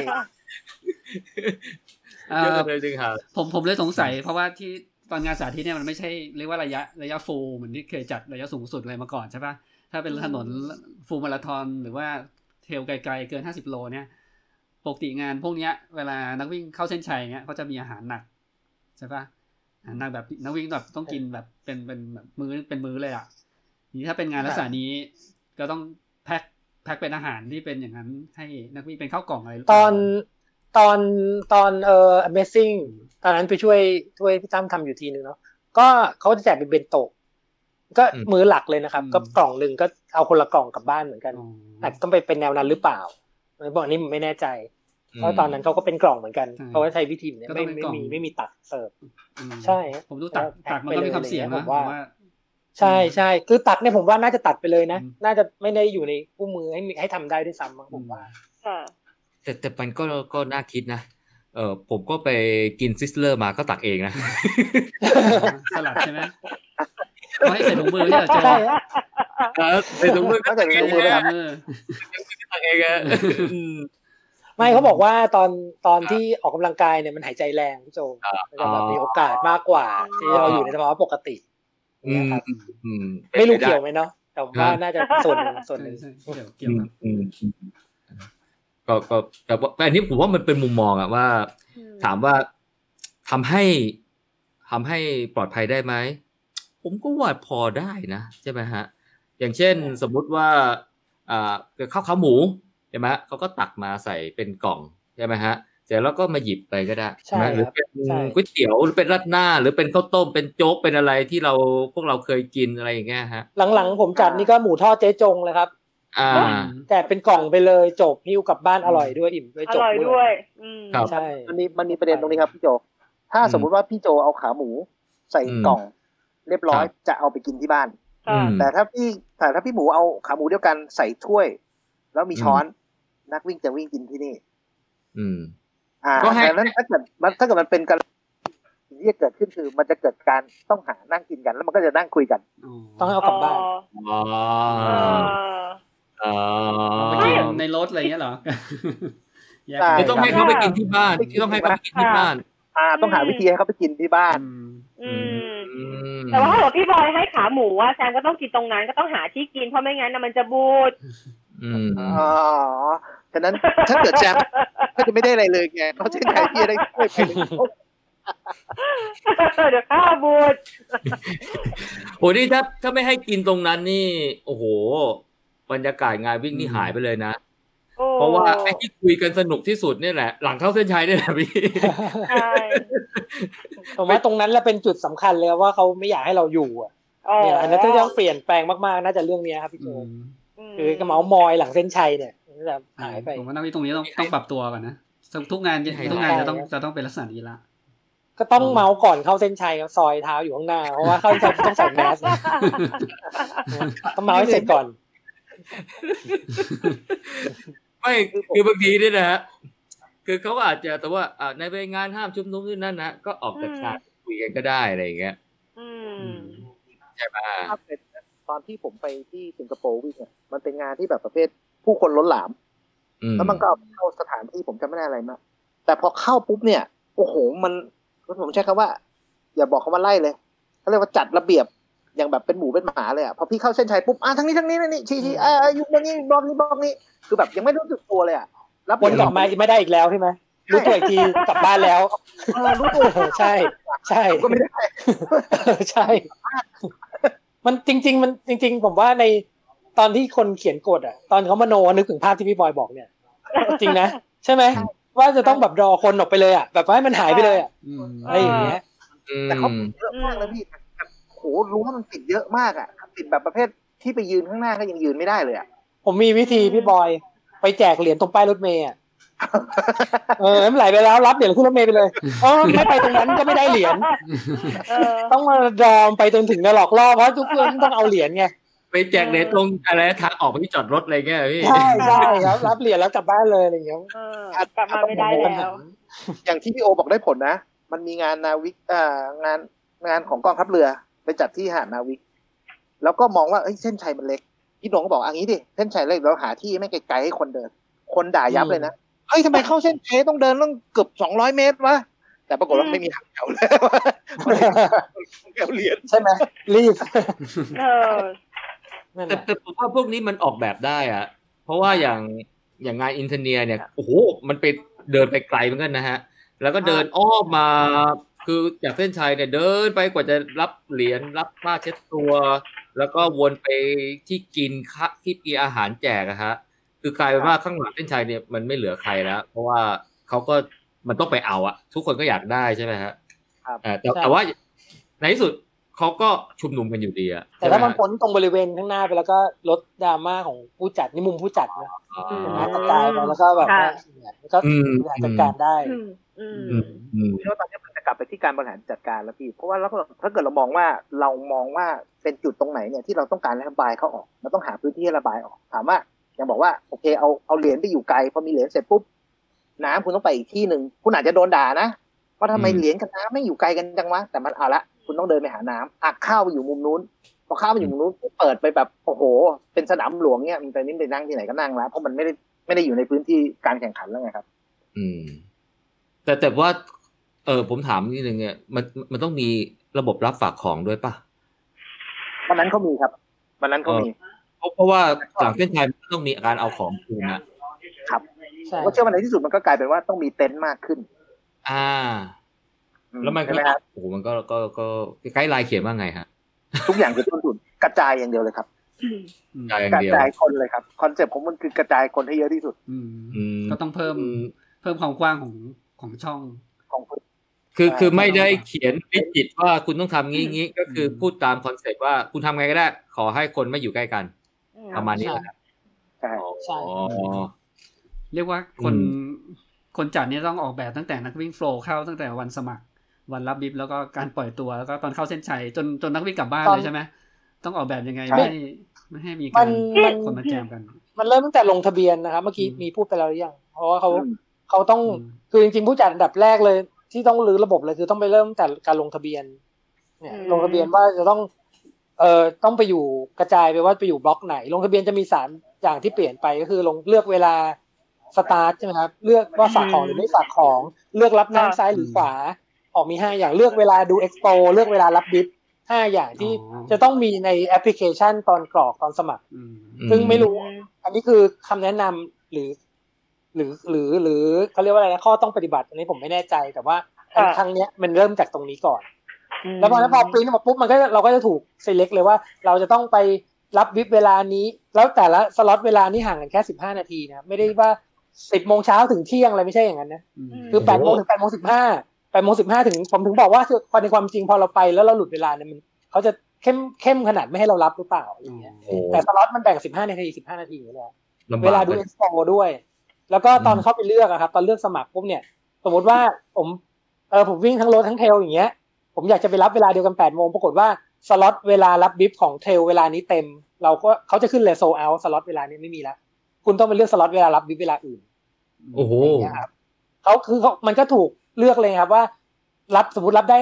[2.30, 4.72] เอ่เยอะอเลยจริงค่ะผมผมเลยสงสัย เพราะว่าที่
[5.12, 9.54] ตอนงานสาธิตเนี่ยมันไม่ใช่เรียกว่าระยะระยะฟูลเหมือนที่เคยจัดระยะสูงสุดอะไรมาก่อนใช่ปะ
[9.94, 10.48] ถ้าเป็นถนน
[11.08, 12.08] ฟูลมาราธอนหรือว่า
[12.64, 14.08] เทรลไกลๆเกินห้าสิบโลเนี่ย
[14.86, 18.24] ปกติงานพวกเนี้ยเวลานักวิ่งเข้าเส้นชัยเนี้ยเขาจะมีอาหารหนัก
[18.98, 19.24] ใช่ปะ
[19.82, 23.26] อาหารหนักแบบนักวิ่งแบบต้องกินแบบเป็นเป็นแบบมื้อเป็นมื้อเลยอะ
[23.98, 24.90] นี่ถ้าเป็นงานลักษณะนี้
[25.60, 25.82] ก็ต้อง
[26.26, 26.42] แพ็ค
[26.84, 28.46] แพ็คเป็นอาหารที่เป็นอย่างนั้นให้
[28.76, 29.94] นักวิ่งเป็นข้าวกล่องอะไรหรืเปตล่าอน
[30.78, 31.00] ตอน
[31.54, 32.78] ตอนเอ่อ Amazing
[33.24, 33.80] ตอนนั้นไปช่วย
[34.20, 35.40] ช่วยพี่ตั้มทำอยู่ทีนึงเนาะ
[35.78, 35.88] ก็
[36.20, 37.10] เขาจะแจกเป็นเบนโตะ
[37.98, 41.48] ก็อืมมื้อหลักเลยนะครับ ก็กล่องหนึ่งก็เอาคนละกล่องกลับบ้านเหมือนกันอ๋อ
[41.80, 43.00] แต่ต้องไปเป็นแนวนั้นหรือเปล่า
[43.76, 44.48] บอกนี้ผมไม่แน่ใจ
[45.16, 48.90] เพราะตอนนั้นเขาก็เป็นกล่องเหมือนกันเพราะว่าใช้วิธีนี้ไม่ไม่มีไม่มีตักเสิร์ฟ
[49.40, 49.80] อืมใช่
[50.10, 52.02] ผมดูตักแพ็คตักมันก็มีความเสี่ยงไปเลยนะผมว่าผมว่า
[52.80, 58.22] ใช่ใช่คือตักเนี่ยผมว่าน่าจะตัดไปเลยนะอืมน่าจะไม่ได้อยู่ในคู่มือให้มีให้ทำได้ด้วยซ้ำมั้งผมว่า
[58.66, 58.78] ค่ะ
[59.44, 60.04] แต่แต่มันก็
[60.34, 61.02] ก็น่าคิดนะ
[61.56, 62.30] เออผมก็ไป
[62.82, 64.14] กินซิสเลอร์มาก็ตักเองนะ
[65.76, 66.20] สลัดใช่ไหม
[67.44, 68.56] เขาให้ใส่ถุงมือที่เราเจอใช่
[69.56, 71.46] เออในตรงมือก็ตักเองใส่ถุงนะมือ
[72.52, 72.98] ตักเองอะ
[73.52, 73.76] อืม
[74.58, 75.50] ไม่เขาบอกว่าตอน
[75.88, 79.86] ตอนที่ออกกำลังกายเนี่ยมันหายใจแรงพี่โจอ่ามันจะแบบมีโอกาสมากกว่า
[80.18, 81.36] ที่เราอยู่ในสภาวะปกติ
[82.06, 82.42] อืนะมครับ
[82.84, 83.06] อืม
[83.38, 87.52] ไม่รู้เกี่ยวไหมเนาะแต่ว่าน่าจะส่วนหนึ่งส่วนหใช่นึ่งใช่เกี่ยวเกี่ยวอืมกับอืมอืม
[88.88, 91.28] ก็ก็แต่ว่าแต่อันนี้ผมว่ามันเป็นมุมมองอะว่า
[92.04, 92.34] ถามว่า
[93.30, 93.64] ทำให้
[94.70, 94.98] ทำให้
[95.36, 95.94] ปลอดภัยได้ไหม
[96.84, 98.84] ผมก็ว่าพอได้นะใช่ไหมฮะ
[99.40, 100.48] อย่างเช่นสมมุติว่า
[101.32, 102.34] อ่าเกิดข้าวขาหมู
[102.90, 104.80] ใช่ไหมเขาก็ตักมาใส่เป็นกล่อง
[105.18, 105.56] ใช่ไหมฮะ
[105.86, 111.54] เสร็จแล้วก็มาหยิบไปก็ได้ใช่ไหมหรือครับเป็นใช่ก๋วยเตี๋ยวหรือเป็นราดหน้า หรือเป็นข้าวต้มเป็นโจ๊กเป็นอะไรที่เรา
[111.94, 113.44] พวกเราเคยกินอะไรอย่างเงี้ยฮะ
[113.76, 115.70] หลังๆ ผมจัดนี่ก็หมูทอดเจ๊จงเลยครับ
[116.20, 116.32] อ่า
[116.90, 120.32] แจกเป็นกล่องไปเลยจบหิ้วกลับบ้านอร่อยด้วยอิ่มด้วยอจบร่อยด้ด้ววยย
[120.62, 122.68] อืมครับใช่มันมีมันมีประเด็นตรงนี้ครับพี่โจ
[123.34, 124.70] ถ้าอืมสมมุติว่าพี่โจเอาขาหมู
[125.32, 125.82] ใส่อืมกล่อง
[126.50, 127.88] เรียบร้อยครับจะเอาไปกินที่บ้าน
[128.30, 129.08] อืมแต่ถ้าพี่
[129.40, 131.48] แต่ถ้าพี่หมูเอาขาหมูเดียวกันใส่ถ้วย
[132.14, 132.64] แล้วมีอืมช้อน
[133.34, 134.34] นักวิ่งจะวิ่งกินที่นี่
[135.18, 135.40] อืม
[136.06, 137.98] อ่าก็ให้ดังนั้นถ้าเกิดมันถ้าเกิดมันเป็นการ
[138.88, 142.40] สิ่งที่จะเกิดขึ้นคือมันจะเกิดการต้องหานั่งกินกัน แล้วมันก็จะนั่งคุยกัน
[143.00, 143.60] ต้องให้เอากลับบ้าน
[144.10, 144.20] อ๋อ
[144.80, 144.86] เอ
[145.18, 145.22] อ
[146.24, 146.36] อ๋อ
[147.10, 148.34] ไปกินในรถอะไรเงี้ยเหรอ
[149.70, 152.36] แยกใช่กันที่ต้องให้เขาไปกินที่บ้านไม่ที่ต้องให้เขาไปกินที่บ้าน
[152.78, 154.68] อ่า ต้องหาวิธีให้เขาไปกินที่บ้าน อืม
[155.02, 155.43] อืมอืม
[156.32, 160.92] แต่ว่าถ้าเกิดพี่บอยให้ขาหมูว่าแซมก็ต้องกินตรงนั้นก็ต้องหาที่กินเพราะไม่งั้นนะมันจะบูด
[161.64, 162.32] อืมอ๋อ
[163.34, 163.54] ฉะนั้น
[163.90, 164.36] ถ้าเกิดแจม
[164.96, 167.38] ก็จะไม่ได้อะไรเลยไงเพราะเส้นชัยพี่จะได้ช่วยไปเลย
[169.72, 170.56] เดี๋ยวข้าวบูด
[172.18, 174.08] โอ้นี่ถ้าถ้าไม่ให้กินตรงนั้นนี่
[174.46, 174.64] โอ้โห
[175.72, 177.53] บรรยากาศงานวิ่งนี่หายไปเลยนะโอ้
[178.16, 181.52] เพราะว่าไอ้ที่คุยกันสนุกที่สุดเนี่ยแหละ หลังเข้าเส้นชัยนี่แหละพี่
[182.32, 182.54] ใช่
[183.98, 186.92] ผมว่าตรงนั้นแหละเป็นจุดสำคัญเลยว่าเขาไม่อยากให้เราอยู่อะ
[187.44, 189.88] เนี่ยอันนั้นถ้าต้องเปลี่ยนแปลงมากๆน่าจะเรื่องเนี้ยครับพี่โจ
[190.60, 194.96] อืมคือกระเมาส์มอยหลังเส้นชัยเนี่ยมันจะหายไปผมว่านักวิ่งตรงนี้ต้องต้องปรับตัวก่อนนะ
[195.52, 197.56] ทุกงานใช่ทุกงานใช่จะต้องจะต้องเป็นลักษณะนี้ละ
[198.40, 202.36] ก็ต้องเมาส์ก่อนเข้าเส้นชัยครับซอยเท้าอยู่ข้างหน้า เพราะว่าเข้าเส้นชัยต้องใส่แมสนะ
[204.16, 204.86] ต้องเมาส์ให้เสร็จก่อน
[208.04, 208.16] ไม่
[208.56, 209.40] คือบางทีเนี่ยนะฮะ
[210.26, 215.36] คือเขาอาจจะแต่ว่าอ่าในไปงานห้ามชุมนุมที่นั่นนะก็ออกจากงานคุยกันก็ได้อะไรอย่างเงี้ย
[215.80, 215.88] อื
[216.30, 216.32] ม
[217.16, 217.38] ใช่ไหม
[217.70, 218.00] ถ้าเป็น
[218.50, 221.48] ตอนที่ผมไปที่สิงคโปร์วิ่งเนี่ยมันเป็นงานที่แบบประเภท
[221.86, 222.50] ผู้คนล้นหลาม
[223.24, 225.40] อืมแล้วมันก็เอาเข้าสถานที่ผมจำไม่ได้อะไรมาก
[225.86, 226.82] แต่พอเข้าปุ๊บเนี่ย
[227.18, 227.74] โอ้โหมัน
[228.42, 228.90] ผมใช้คำว่า
[229.56, 230.34] อย่าบอกคำว่าไล่เลย
[230.80, 231.66] เขาเรียกว่าจัดระเบียบ
[232.18, 236.94] อย่างแบบเป็นหมูเป็นหมาเลยอะพอพี่เข้าเส้นชัยปุ๊บอะทั้งนี้ทั้งนี้ทั้งนี้ชี้ชี้อ่าอยู่ตรงนี้บล็อกนี้บล็อกนี้
[237.28, 238.48] คือแบบยังไม่รู้สึกตัวเลยอะ
[238.88, 240.28] แล้ววนกลับมาไม่ได้อีกแล้วใช่ไหม
[240.72, 241.18] รู้ตัวอีกที
[241.48, 242.02] กลับบ้านแล้ว
[242.54, 243.04] เออรู้ตัว
[243.40, 243.54] ใช่
[244.10, 244.82] ใช่ก็ไม่ได้
[245.92, 246.08] ใช่
[247.66, 249.26] มันจริง ๆ มันจริง ๆ ผมว่าใน
[250.00, 253.10] ตอนที่คนเขียนกฎอะ ตอนเขามโนนึกถึงภาพที่พี่บอยบอกเนี่ย
[253.82, 254.08] จริงนะ
[254.46, 254.64] ใช่ไหม
[255.18, 258.80] ว่าจะต้องแบบรอคนออกไปเลยอะแบบให้มันหายไปเลยอะอืมอะไรอย่างเงี้ย
[259.30, 259.70] อืมแต่เขา
[260.00, 260.83] เยอะมากนะพี่แบบ
[261.44, 262.88] โหรู้ว่ามันติดเยอะมากอะ
[263.18, 263.68] ติดแบบประเภท
[264.02, 265.68] ที่ไปยืนข้างหน้าก็ยังยืนไม่ได้เลยอะ
[266.06, 267.10] ผมมีวิธีพี่บอย
[267.62, 268.96] ไปแจกเหรียญตรงป้ายรถเมย์อะ
[270.42, 272.08] เออไม่ไหลไปแล้วรับเหรียญขึ้นรถเมย์ไปเลย
[272.40, 273.96] เพราะไม่ไปตรงนั้นก็ไม่ได้เหรียญ
[274.90, 278.46] เออต้องมาดอมไปจนถึงจะหลอกล่อเพราะทุกคนต้องเอาเหรียญไง
[278.92, 284.44] ไปแจกเหรียญตรงอะไรทางออกไปที่จอดรถอะไรเงี้ยพี่ใช่ใช่ครับรับเหรียญแล้วกลับบ้านเลยอะไรอย่างเงี้ยเออ
[284.78, 285.72] กลับมาไม่ได้แล้ว
[286.46, 287.56] อย่างที่พี่โอบอกได้ผลนะ
[287.92, 289.60] มันมีงานนาวิกอ่างาน
[290.08, 290.88] งานของกองทัพเรือ
[291.24, 292.20] ไปจัดที่หาดนาวิก
[293.04, 294.42] แล้วก็มองว่าเอ้ยเส้นชัยมันเล็ก
[294.82, 297.70] พี่หนงก็บอกอันนี้ดิเส้นชัยเล็กเราหาที่ไม่ไกลๆให้คนเดิน
[298.16, 298.94] คนด่ายับเลยนะ
[299.30, 301.96] เฮ้ยทำไมเข้าเส้นชัยต้องเดินต้องเกือบสองร้อยเมตรวะ
[302.48, 303.68] แต่ปรากฏว่าไม่มีทางแถวเลย
[304.44, 304.54] คน
[305.56, 306.30] แถวเหรียญใช่ไหม
[306.76, 306.96] รีบ
[307.80, 307.84] เอ
[308.18, 308.20] อ
[309.16, 311.26] นั่นแหแต่ละแต่ผมว่าพวกนี้มันออกแบบได้อะ
[311.66, 312.20] เพราะว่าอย่าง
[312.84, 314.12] อย่างงานอินเทอร์เนียเนี่ยโอ้โห
[314.48, 314.66] มันไป
[315.12, 316.18] เดินไปไกลเหมือนกันนะฮะ
[316.62, 317.68] แล้วก็เดินอ้อมมา
[318.46, 322.32] คือจากเส้นชัยเนี่ยเดินไปกว่าจะรับเหรียญรับผ้าเช็ดตัว
[322.98, 323.68] แล้วก็วนไป
[324.28, 326.54] ที่กินคะที่มีอาหารแจกอะฮะ
[327.02, 329.80] คือกลายเป็นว่าข้างหลังเส้นชัยเนี่ยมันไม่เหลือใครแล้ว เพราะว่า
[330.30, 330.56] เขาก็
[331.08, 333.14] มันต้องไปเอาอะทุกคนก็อยากได้ใช่ไหมฮะ
[333.66, 334.42] ครับเอ่อแต่แต่ว่า
[335.22, 335.54] ในที่สุด
[335.98, 336.30] เขาก็
[336.62, 339.38] ชุมนุมกันอยู่ดีอะแต่ถ้าใช่ไหมันฮะพ้นตรงบริเวณข้างหน้าไปแล้วก็
[339.70, 342.24] ลดดราม่าของผู้จัดนี่มุมผู้จัดนะอ๋อ
[342.58, 343.88] นะกระจายไปแล้วก็แบบว่า
[344.20, 345.76] เนี่ยก็อืมบริหารจัดการได้
[346.40, 349.88] อืมอืมอืมอืมพี่ว่าตอนนี้มันจะกลับไปที่การบริหารจัดการแล้วพี่ เพราะว่าเรา
[350.22, 350.86] ถ้าเกิดเรามองว่า
[351.20, 351.86] เรามองว่า
[352.24, 355.98] เป็นจุดตรงไหนเนี่ยที่เราต้องการระบายเขาออกเราต้องหาพื้นที่ให้ระบายออก ถามว่า
[356.36, 359.02] อย่างบอกว่าโอเคเอาเอาเหรียญไปอยู่ไกลพอมีเหรียญเสร็จปุ๊บ
[359.86, 361.88] น้ำคุณต้องไปอีกที่หนึ่งคุณอาจจะโดนด่านะ
[362.40, 367.02] ว่าทำไมอืมเหรียญกับน้ำไม่อยู่ไกลกันจังวะแต่มันเอาละคุณต้องเดินไปหาน้ำอักข้าวไปอยู่มุมนู้น
[367.48, 369.24] พอข้าวไปอยู่มุมนู้นเปิดไปแบบโอ้โห
[369.74, 372.32] เป็นสนามหลวงเนี่ยมันไปนี่ไปนั่งที่ไหนก็นั่งแล้วเพราะมันไม่ได้
[372.68, 374.46] ไม่ได้อยู่ในพื้นที่การแข่งขันแล้วไงครับ
[374.98, 375.24] อืม
[376.26, 376.70] แต่แต่ว่า
[377.46, 379.48] เออผมถามนิดนึงเนี่ยมันมันต้องมี
[380.00, 381.14] ระบบรับฝากของด้วยป่ะ
[382.50, 383.12] วันนั้นเขามีครับ
[383.62, 384.08] วันนั้นเขามี
[384.58, 385.02] เพราะเพราะว่า
[385.42, 387.42] หลังเส้นชัยมันต้องมีการเอาของคืนนะ
[388.10, 388.22] ครับ
[388.68, 391.00] ใช่ผมก็เชื่อว่าในที่สุดมันก็กลายเป็นว่าต้องมีเต็นท์มากขึ้น
[391.70, 391.90] อ่า
[393.14, 394.86] อืแล้วมันก็ใช่ไหมครับโอ้โหมันก็ก็ก็
[395.34, 396.26] ไกด์ไลน์เขียนว่าไงฮะ
[396.88, 398.68] ทุกอย่างคือต้นทุนกระจายอย่างเดียวเลยครับ
[399.04, 404.40] อืมกายอย่ากงระเดียวจายคนเลยครับคอนเซ็ปต์ของมันคือกระจายคนให้เยอะที่สุดอืมอืมก็ต้องเพิ่มอืม
[404.82, 405.54] เพิ่มความกว้างของ
[406.04, 406.40] ของช่อง
[406.92, 407.20] ของคน
[407.78, 414.24] คือใช่คือไม่ได้เขียนพิจิตว่าคุณต้องทำงี้งี้ก็คืออมพูดตามคอนเซ็ปต์ว่าคุณทำไงก็ได้ ขอให้คนไม่อยู่ใกล้กัน
[414.96, 415.56] ประมาณนี้แหละครับ
[416.20, 416.32] ใช่
[416.66, 417.44] ใช่อ๋อ
[418.34, 419.06] เรียกว่าคนอืม
[419.98, 422.84] คนจัดเนี่ยต้องออกแบบตั้งแต่นักวิ่งโฟล์เข้าตั้งแต่วันสมัคร
[423.34, 427.00] วันรับบิฟแล้วก็การปล่อยตัวแล้วก็ตอนเข้าเส้นชัยจนจนนักวิ่งกลับบ้านตอนเลยใช่ไหม
[427.64, 428.54] ต้องออกแบบยังไงใช่ไม่ให้
[429.10, 429.70] ไม่ให้มีมัการน
[430.04, 430.82] มันคนมาแจมกัน
[431.20, 434.28] มันเริ่มตั้งแต่ลงทะเบียนนะครับเมื่อกี้อืมมีพูดไปแล้วหรือยังเพราะว่าเขาอืม
[434.70, 436.78] เขาต้องอืมคือจริงๆผู้จัดอันดับแรกเลย
[437.12, 439.44] ที่ต้องรื้อระบบเลยคือต้องไปเริ่มแต่การลงทะเบียน
[440.22, 441.40] เนี่ยอืมลงทะเบียนว่าจะต้อง
[442.20, 443.04] เอ่อต้องไปอยู่
[443.40, 445.48] กระจายไปว่าไปอยู่บล็อกไหน ลงทะเบียนจะมีสาม
[445.84, 447.56] อย่างที่เปลี่ยนไปก็คือลงเลือกเวลา
[448.38, 450.80] สตาร์ทใช่ไหมครับเลือกว่าฝากของหรือไม่ฝากของ
[451.16, 452.32] เลือกรับน้ำซ้ายหรือขวา
[452.96, 455.48] ออกมีห้าอย่างเลือกเวลาดูเอ็กซ์โปเลือกเวลารับบิฟ
[455.90, 460.56] ห้าอย่างที่อ๋อจะต้องมีในแอปพลิเคชันตอนกรอกตอนสมัครอืมอืมซึ่งไม่รู้
[461.04, 462.68] อันนี้คือคำแนะนำหรือ
[463.56, 464.44] หรือหรือหรือ
[464.74, 466.96] เขาเรียกว่าอะไรนะข้อต้องปฏิบัติอันนี้ผมไม่แน่ใจแต่ว่า
[467.36, 469.02] ครั้งค่ะครั้งเนี้ยมันเริ่มจากตรงนี้ก่อน
[469.74, 472.36] มแล้วพอแล้วพอปริ้นออกมาปุ๊บมันก็เราก็จะถูก select เลยว่า
[472.66, 473.18] เราจะต้องไป
[473.78, 474.66] รับวิบเวลานี้
[474.96, 477.90] แล้วแต่ละสล็อตเวลานี้ห่างกันแค่สิบห้านาทีนะไม่ได้ว่า
[478.54, 481.82] สิบโมงเช้าถึงเที่ยงอะไรไม่ใช่อย่างนั้นนะอืมคือแปดโมงถึงแปดโมงสิบห้า
[482.32, 485.80] แปดโมงสิบห้าถึงผมถึงบอกว่าคือพอในความจริงพอเราไปแล้วเราหลุดเวลาเนี่ยมัน
[486.12, 486.32] เขาจะ
[486.64, 491.12] เข้มเข้มขนาดไม่ให้เรารับหรือเปล่าอย่างเงี้ยโอ้แต่สล็อตมันแบ่งสิบห้านาทีสิบห้านาทีอยู่แล้ว
[491.52, 492.24] ลำบกเวลาดูลยเอ็กซ์โป
[492.54, 492.70] ด้วย
[493.32, 495.42] แล้วก็ตอนอืมเข้าไปเลือกอะครับ ตอนเลือกสมัครปุ๊บเนี่ย
[495.84, 496.20] สมมติว่า
[496.58, 496.68] ผม
[497.32, 498.70] เออผมวิ่งทั้งโรถทั้งเทรลอย่างเงี้ย
[499.16, 500.88] ผมอยากจะไปรับเวลาเดียวกันแปดโมงปรากฏว่า
[501.30, 503.46] สล็อตเวลารับ bib ของ trail เวลานี้เต็ม
[503.84, 506.18] เราก็เขาจะขึ้นเลย sold out slot เวลานี้ไม่มีแล้ว
[506.66, 508.20] คุณต้องไปเลือกสล็อตเวลารับ bib เวลาอื่น
[508.96, 509.70] โอ้โหอย่างเงี้ยครับ
[510.24, 511.30] เขาคือเขามันก็ถูก
[511.60, 512.24] เลือกเลยครับว่า
[512.96, 513.58] รับสมมติรับได้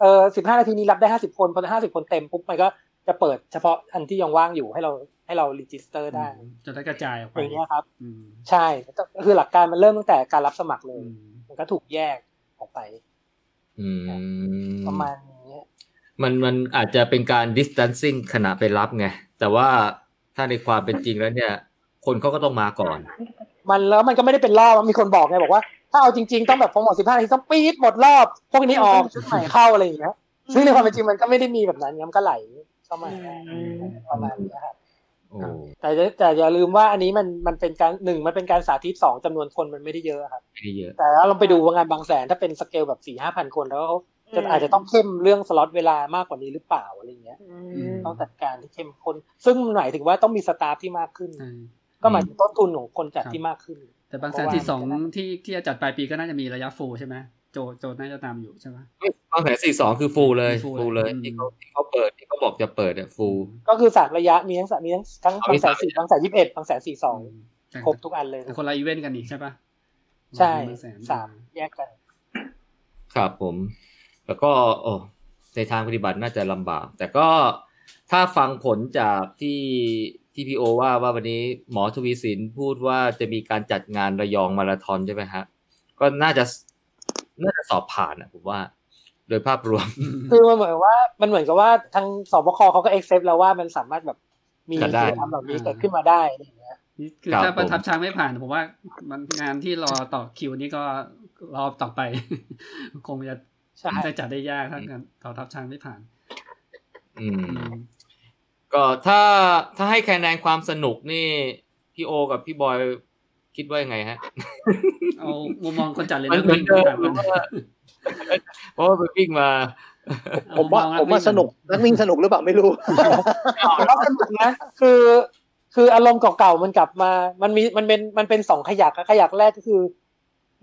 [0.00, 2.68] เออสิบห้านาทีนี้รับได้ห้าสิบคนพอห้าสิบคนเต็มปุ๊บมันก็
[3.06, 4.92] จะเปิดเฉพาะอันที่ยังว่างอยู่ให้เรา
[5.26, 6.26] ให้เรา register ได้
[6.64, 8.66] จะได้กระจายออกไปอย่างเงี้ยครับอืมใช่
[8.98, 12.16] ก็คือหลักการมันเริ่มตั้งแต่การรับสมัครเลยอืมมันก็ถูกแยก
[12.60, 12.80] ออกไป
[13.80, 14.04] อืม
[14.86, 15.56] ประมาณนี้
[16.22, 19.06] มันมันอาจจะเป็นการ distancing ขณะไปรับไง
[19.38, 19.68] แต่ว่า
[20.36, 21.52] ถ้าในความเป็นจริงแล้วเนี่ย
[22.06, 22.98] คนเขาก็ต้องมาก่อน
[23.70, 25.62] มันแล้วมันก็ไม่ได้เป็นรอบมีคนบอกไงบอกว่า
[25.92, 30.14] ถ้าเอาจริงๆต้องแบบพอหมดสิบห้านาทีต้องปี๊ดหมดรอบ พวกนี้ออกชุดใหม่เข้าอะไรอย่างเงี้ย
[30.52, 32.32] ซึ่งในความเป็นจริงมันก็ไม่ได้มีแบบนั้นงั้นก็ไหล
[32.86, 33.10] เข้ามา
[33.50, 33.74] อืม
[34.10, 34.85] ประมาณนี้ครับโอ้
[35.80, 43.98] แต่จะแต่อย่าลืมว่าอันนี้มันมันเป็นการหนึ่งมันเป็นการสาธิตสองจำนวนคนมันไม่ได้เยอะครับไม่ได้เยอะ แต่เราไปดูว่างานบางแสนถ้าเป็นสเกลแบบสี่ห้าพันคนแล้วเขา
[44.36, 47.38] จะอาจจะต้องเข้มเรื่องสล็อตเวลามากกว่านี้หรือเปล่าอะไรเงี้ย
[47.74, 51.50] อืมต้องจัดการที่เข้มข้นซึ่งหมายถึงว่าต้องมี staff ที่มากขึ้นใช่
[52.02, 53.78] ก็หมายถึงต้นทุนของคนจัดครับที่มากขึ้น
[54.08, 54.80] แต่บางแสนสี่สอง
[55.16, 57.16] ที่ที่จะจัดปลายปีก็น่าจะมีระยะ full ใช่ไหม
[57.52, 58.78] โจโจน่าจะตามอยู่ใช่ไหม
[59.32, 67.18] บางแสนสี่สองคือฟูลเลย full ฟูลเลยอืมที่เขาที่เขาเปิดที่ เขาเขาบอกจะเปิดอะ fullก็คือสามระยะมีทั้งมีทั้งทั้งบางแสนสี่บางแสนยี่สิบเอ็ดบางแสนสี่สอง
[67.84, 69.52] ครบทุกอันเลยแต่คนละอีเวนต์กันอีกใช่ปะ
[70.38, 70.52] ใช่
[71.10, 71.88] สามแยกกัน
[73.14, 73.54] ครับผม
[74.26, 74.50] แล้วก็
[74.82, 74.92] โอ้
[75.56, 77.28] ในทางปฏิบัติน่าจะลำบาก แต่ก็
[78.10, 79.60] ถ้าฟังผลจากที่
[80.34, 81.42] ที่พีโอว่าว่าวันนี้
[81.72, 85.44] หมอทวีสินพูดว่าจะมีการจัดงานระยองมาราธอนใช่ไหมฮะ
[86.00, 86.44] ก็น่าจะ
[87.42, 88.60] น่าจะสอบผ่านอะผมว่า
[89.28, 89.88] โดยภาพรวม
[90.30, 94.18] คือมันเหมือนว่ามันเหมือนกับว่าทางสบคเขาก็เอ็กเซปแล้วว่ามันสามารถแบบ
[94.70, 96.76] มีกิจกรรมแบบนี้เกิดขึ้นมาได้อะไรอย่างเงี้ย
[97.22, 98.62] คือถ้าประทับช้างไม่ผ่านผมว่า
[99.10, 100.82] มันงานที่รอต่อคิวนี้ก็
[101.54, 102.00] รอต่อไป
[103.08, 103.36] คงจะ
[104.06, 106.00] จะจัดได้ยากถ้างานต่อทับช้างไม่ผ่าน
[107.20, 107.26] อื
[107.66, 107.68] ม
[108.74, 109.20] ก็ถ้า
[109.76, 111.26] ถ้าให้คะแนนความสนุกนี่
[111.94, 112.76] พี่โอกับพี่บอย
[113.56, 114.18] คิดว่ายังไงฮะ
[115.18, 115.30] เอา
[115.62, 116.96] มุมมองคนจัดเลยมันนะเหมือนเดิม
[118.74, 119.48] เพราะว่าไปวิ่งมา
[120.58, 122.70] ผมว่าผมว่าสนุกนักวิ่งสนุกหรือเปล่าไม่รู้
[123.78, 124.50] ผมว่าสนุกนะ
[124.80, 125.00] คือ
[125.74, 127.10] คืออารมณ์เก่าๆมันกลับมา
[127.42, 129.80] มันมีมันเป็นมันเป็นสองขยักขยักแรกก็คือ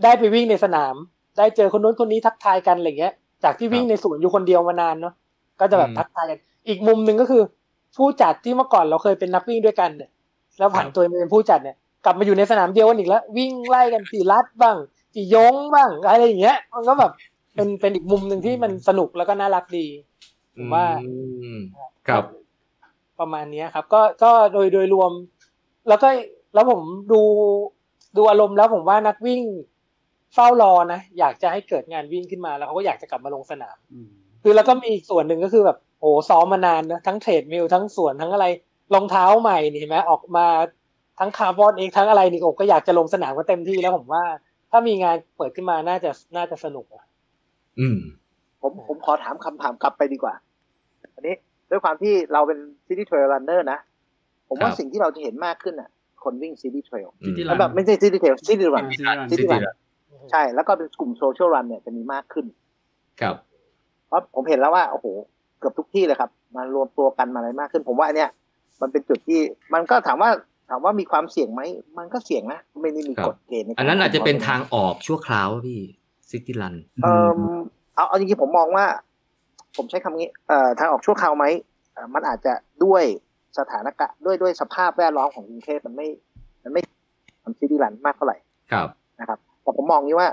[0.03, 0.95] ได้ไปวิ่งในสนาม
[1.38, 3.14] ได้เจอคนนู้นคนนี้ทักทายกันอะไรเงี้ย
[3.44, 5.14] จากที่วิ่งในสวนอยู่คนเดียวมานานเนาะ
[5.60, 6.38] ก็จะแบบทักทายกัน
[6.68, 7.44] อีกมุมหนึ่งก็คือ
[7.98, 10.10] ผู้จัดที่เมื่อก่อนเราเคยเป็นนักวิ่งด้วยกันเนี่ย
[10.60, 11.76] แล้วผ่านตัวมาเป็นผู้จัดเนี่ย
[12.06, 14.78] กลับมาอยู่ในสนามเดียวกันอีกแล้ว วิ่งไล่กันสี่ลัดบ้าง
[15.14, 17.11] สี่ยงบ้างอะไรอย่างเงี้ย มันก็แบบ
[17.55, 19.88] เป็นเป็นอีกมุมหนึ่งที่มันสนุกแล้วก็น่ารักดี
[20.55, 20.85] ผมว่า
[22.07, 22.23] ครับ
[23.19, 25.11] ประมาณนี้ครับ ก็ก็โดยโดยรวม
[25.88, 26.09] แล้วก็
[26.53, 26.81] แล้วผม
[27.11, 27.21] ดู
[28.17, 29.41] ดูอารมณ์แล้วผมว่านักวิ่ง
[30.34, 33.77] เฝ้ารอนะอยากจะให้เกิดงานวิ่งขึ้นมาแล้วเขาก็อยากจะกลับมาลงสนาม
[34.43, 38.45] คือแล้วก็มีอีกส่วนหนึ่งก็คือแบบโอ้ซ้อมมานานนะทั้งเทรดมิลทั้งส่วนทั้งอะไร
[38.93, 40.45] รองเท้าใหม่นี่เห็นไหมออกมา
[41.19, 44.23] ทั้งคาร์บอนเองทั้งอะไรนี่โอ้ก็อยากจะลงสนามก็เต็มที่แล้วผมว่า
[44.71, 46.97] ถ้ามีงานเปิดขึ้นมาน่าจะน่าจะสนุกอื
[47.95, 47.97] ม
[48.61, 50.33] ผมผมขอถามคำถามกลับไปดีกว่า
[51.15, 51.35] อันนี้
[51.69, 53.79] ด้วยความที่เราเป็น city trail runner นะ
[54.47, 55.89] ผมว่าสิ่งที่เราจะเห็นมากขึ้นอะ
[56.23, 57.07] คนวิ่ง city trail
[57.59, 58.85] แบบไม่ใช่ city trail city run
[59.31, 59.61] city run
[60.31, 62.45] ใช่แล้วก็เป็นกลุ่ม social run เนี่ยจะมีมากขึ้น
[63.21, 63.35] ครับ
[64.07, 65.05] เพราะผมเห็นแล้วว่าโอ้โห
[65.59, 68.29] เกือบทุกที่เลยครับ มารวมตัวกันมาอะไรมากขึ้น ผมว่าอันเนี้ย
[68.81, 69.39] มันเป็นจุดที่
[69.73, 70.29] มันก็ถามว่า
[70.69, 71.61] ถามว่ามีความเสี่ยงไหม
[71.97, 75.81] มันก็เสี่ยงนะ ไม่ได้มีกฎเกณฑ์อันนั้นอาจจะเป็นทางออกชั่วคราวพี่
[76.34, 77.30] ซิตี้รันเออ
[77.95, 78.85] เอาเอาจริงๆผมมองว่า
[79.77, 81.45] ผมใช้คำนี้เอ่อทางออกชั่วคราวไหม
[82.14, 82.53] มันอาจจะ
[82.85, 83.03] ด้วย
[83.60, 86.07] สถานการณ์ด้วยด้วยสภาพแวดล้อมของกรุงเทพมันไม่
[86.64, 86.81] มันไม่
[87.43, 88.38] ทำซิตี้รันมากเท่าไหร่
[88.72, 88.88] ครับ
[89.19, 90.30] นะครับแต่ผมมองนี้ว่า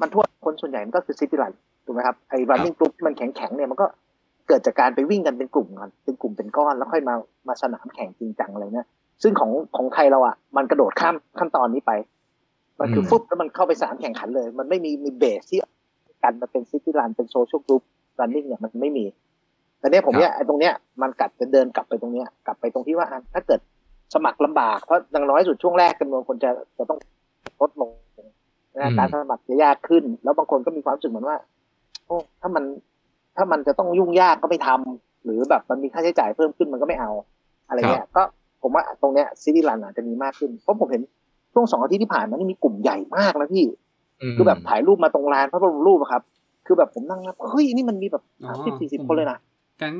[0.00, 1.52] มันทั่วคนส่วนใหญ่มันก็คือซิตี้รัน
[1.84, 3.86] ถูกไหมครับไอ้ running group ที่มันแข็งๆเนี่ยมันก็
[4.48, 7.14] เกิดจากการไปวิ่งกันเป็นกลุ่มกันเป็นกลุ่มเป็นก้อนแล้วค่อยมา
[7.48, 8.88] มาสนามแข่งจริงจังอะไรเนี่ย
[9.22, 11.92] ซึ่งของของไทยเราอะมันกระโดดข้ามขั้นตอนนี้ไป
[12.80, 15.58] มันคือปุ๊บแล้วมันเข้าไปสนามแข่งขันเลย มันไม่มีมี base ที่
[16.22, 17.82] กันมาเป็น city run เป็น social group
[18.20, 19.04] running เนี่ยมันไม่มี
[19.78, 23.60] แต่เนี้ยผมเนี่ยไอ้ตรงเนี้ยมันกัดจะเดินกลับไปตรงเนี้ยกลับไปตรงที่ว่าถ้าเกิด
[24.14, 26.98] สมัครลำบากเพราะอย่างน้อยสุดช่วงแรกจำนวนคนจะจะต้อง
[27.60, 27.90] ลดลง
[28.98, 31.36] การสมัครจะยากขึ้น แล้วบางคนก็มีความรู้สึกเหมือนว่า
[32.06, 32.64] โอ้ถ้ามัน
[33.36, 37.10] ถ้ามันจะต้องยุ่งยากก็ไม่ทำหรือแบบมันมีค่าใช้จ่ายเพิ่มขึ้นมันก็ไม่เอา
[37.68, 38.22] อะไรเงี้ยก็
[38.62, 41.02] ผมว่าตรงเนี้ยซิตี้รันอาจจะมีมากขึ้นเพราะผมเห็น
[41.60, 43.64] ช่วงสองอาทิตย์ที่ผ่านมานี่มีกลุ่มใหญ่มากนะพี่
[44.36, 46.22] คือแบบถ่ายรูปมาตรงลานพระบรมรูปครับ
[46.66, 49.38] คือแบบผมนั่งนับเฮ้ยนี่มันมีแบบสามสิบสี่สิบคนเลยนะ
[49.78, 49.94] แก๊ง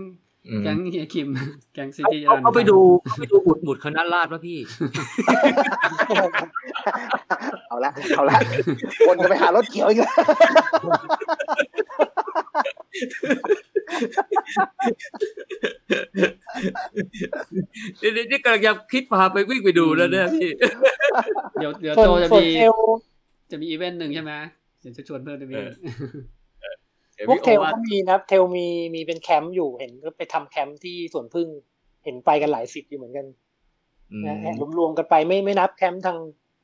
[0.64, 1.28] แก๊งเฮียคิม
[1.74, 2.78] แก๊งซิตี้รันเขาไปดู
[3.08, 4.58] เขาไปดูบุตรบุตรคณะราษฎรป่ะพี่
[7.68, 8.38] เอาละเอาละ
[9.06, 10.14] คนจะไปหารถเขียวอีกแล้ว
[18.00, 20.50] นี่นี่กำลังจะคิดพาไปวิ่งไปดูแล้วเนี่ยพี่
[21.58, 22.46] เดี๋ยวเดี๋ยวโจจะมี
[23.50, 24.34] จะมีอีเวนต์หนึ่งใช่ไหม
[24.80, 25.64] เดี๋ยวจะชวนเพื่อนไปวิ่ง
[27.28, 31.48] พวก trailก็มีนะ trail มีมีเป็นแคมป์อยู่เห็นก็ไปทำแคมป์ที่สวนผึ้ง
[32.04, 33.26] เห็นไปกันหลายสิบอยู่เหมือนกัน
[34.26, 36.18] นะรวมๆกันไปไม่ไม่นับแคมป์ทาง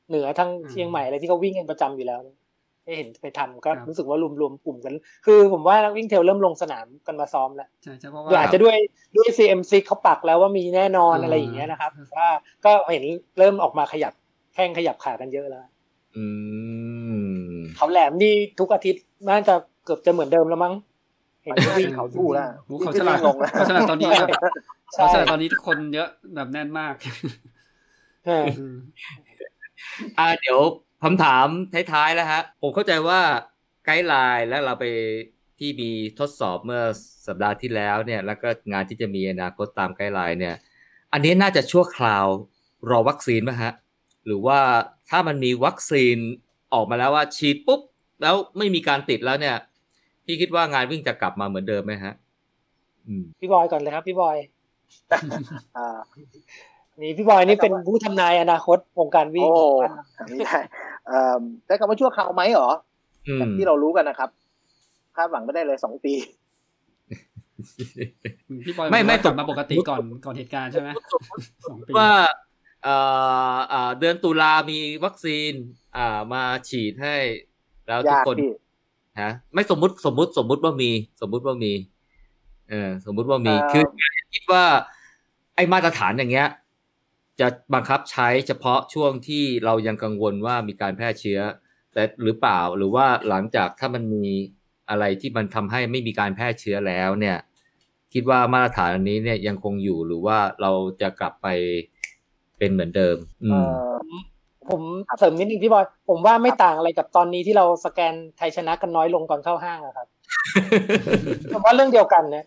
[0.09, 2.19] เหนือทางเชียงใหม่อะไรที่เขาวิ่งกันประจำอยู่แล้ว
[2.87, 4.93] ได้เห็นไปทำก็รู้สึกว่ารวมๆกลุ่มกัน
[5.25, 8.77] คือผมว่านักวิ่ง trail เริ่มลงสนามกันมาซ้อมแล้วใช่ใช่เพราะว่าอาจจะด้วย
[9.17, 12.29] ด้วย CMC เขาปักแล้วว่ามีแน่นอนอะไรอย่างเงี้ยนะครับว่า
[12.65, 13.03] ก็เห็น
[13.39, 14.13] เริ่มออกมาขยับ
[14.53, 15.65] แข้งขยับขากันเยอะแล้ว
[17.77, 19.53] เขาแหลมนี่ทุกอาทิตย์น่าจะ
[19.85, 20.73] เกือบจะเหมือนเดิมแล้วมั้ง
[21.43, 22.45] เห็นวิ่งเขาสู้แล้ว
[22.81, 23.17] เขาฉลาด
[23.55, 24.07] เขาฉลาดตอนนี้
[24.93, 26.93] เขาฉลาดตอนนี้คนเยอะแบบแน่นมาก
[30.19, 30.59] อ่าเดี๋ยว
[31.03, 31.45] คำถาม
[31.93, 33.19] ท้ายๆแล้วฮะ ผมเข้าใจว่า
[33.85, 34.85] guideline แล้วเราไป
[35.59, 36.81] ที่มีทดสอบเมื่อ
[37.27, 40.55] สัปดาห์ที่แล้วเนี่ย แล้วก็งานที่จะมีอนาคตตาม guideline เนี่ย
[41.13, 42.25] อันนี้น่าจะชั่วคราว
[42.89, 43.71] รอวัคซีนไหมฮะ
[44.25, 44.59] หรือว่า
[45.09, 46.17] ถ้ามันมีวัคซีน
[46.73, 47.81] ออกมาแล้วว่าฉีดปุ๊บ
[48.21, 49.55] แล้วไม่มีการติดแล้วเนี่ย
[50.25, 52.13] พี่คิดว่างานวิ่งจะกลับมาเหมือนเดิมไหมฮะ
[53.07, 53.09] อ
[53.39, 54.37] พี่บอยก่อนเลยครับ พี่บอย
[57.01, 59.59] นี่พี่บอยนี่เป็นผู้ทำนายอนาคตวงการวิ่งโอ้
[60.27, 60.59] ไม่ได้
[61.65, 62.71] ใช้คำว่าชั่วคราวไหมเหรอ
[63.57, 64.29] ที่เรารู้กันนะครับ
[65.15, 66.13] คาดหวังไม่ได้เลยสองปี
[68.65, 70.89] พี่บอยไม่ไม่ตกมาปกติก่อนก่อนเหตุการณ์ใช่ไหม
[71.97, 72.11] ว่า
[72.83, 72.95] เอ่
[73.87, 75.51] อเดือนตุลามีวัคซีน
[75.97, 77.15] อ่ามาฉีดให้
[77.87, 78.35] แล้วทุกคน
[79.21, 81.73] ฮะไม่สมมุติสมมุติสมมุติว่ามี สมมุติว่ามี
[82.69, 83.83] เออ สมมุติว่ามี คือ
[84.33, 84.63] คิดว่า
[85.55, 86.47] ไอ้มาตรฐานอย่างเงี้ย
[87.39, 91.39] จะบังคับใช้เฉพาะช่วงที่เรายังกังวลว่ามีการแพร่เชื้อ
[91.93, 94.25] แต่หรือเปล่าหรือว่าหลังจากถ้ามันมี
[94.89, 97.37] อะไรที่มันทำให้ไม่มีการแพร่เชื้อแล้วเนี่ย
[98.13, 101.47] คิดว่ามาตรฐานอันนี้เนี่ยยังคงอยู่หรือว่าเราจะกลับไป
[102.57, 103.69] เป็นเหมือนเดิม อืม
[104.69, 104.81] ผม
[105.19, 110.07] เสริมนิดนึงพี่บอย ผมว่าไม่ต่างอะไรกับตอนนี้ที่เราสแกนไทยชนะกันน้อยลงก่อนเข้าห้างอะครับ
[111.53, 112.45] ผมว่าเรื่องเดียวกันนะ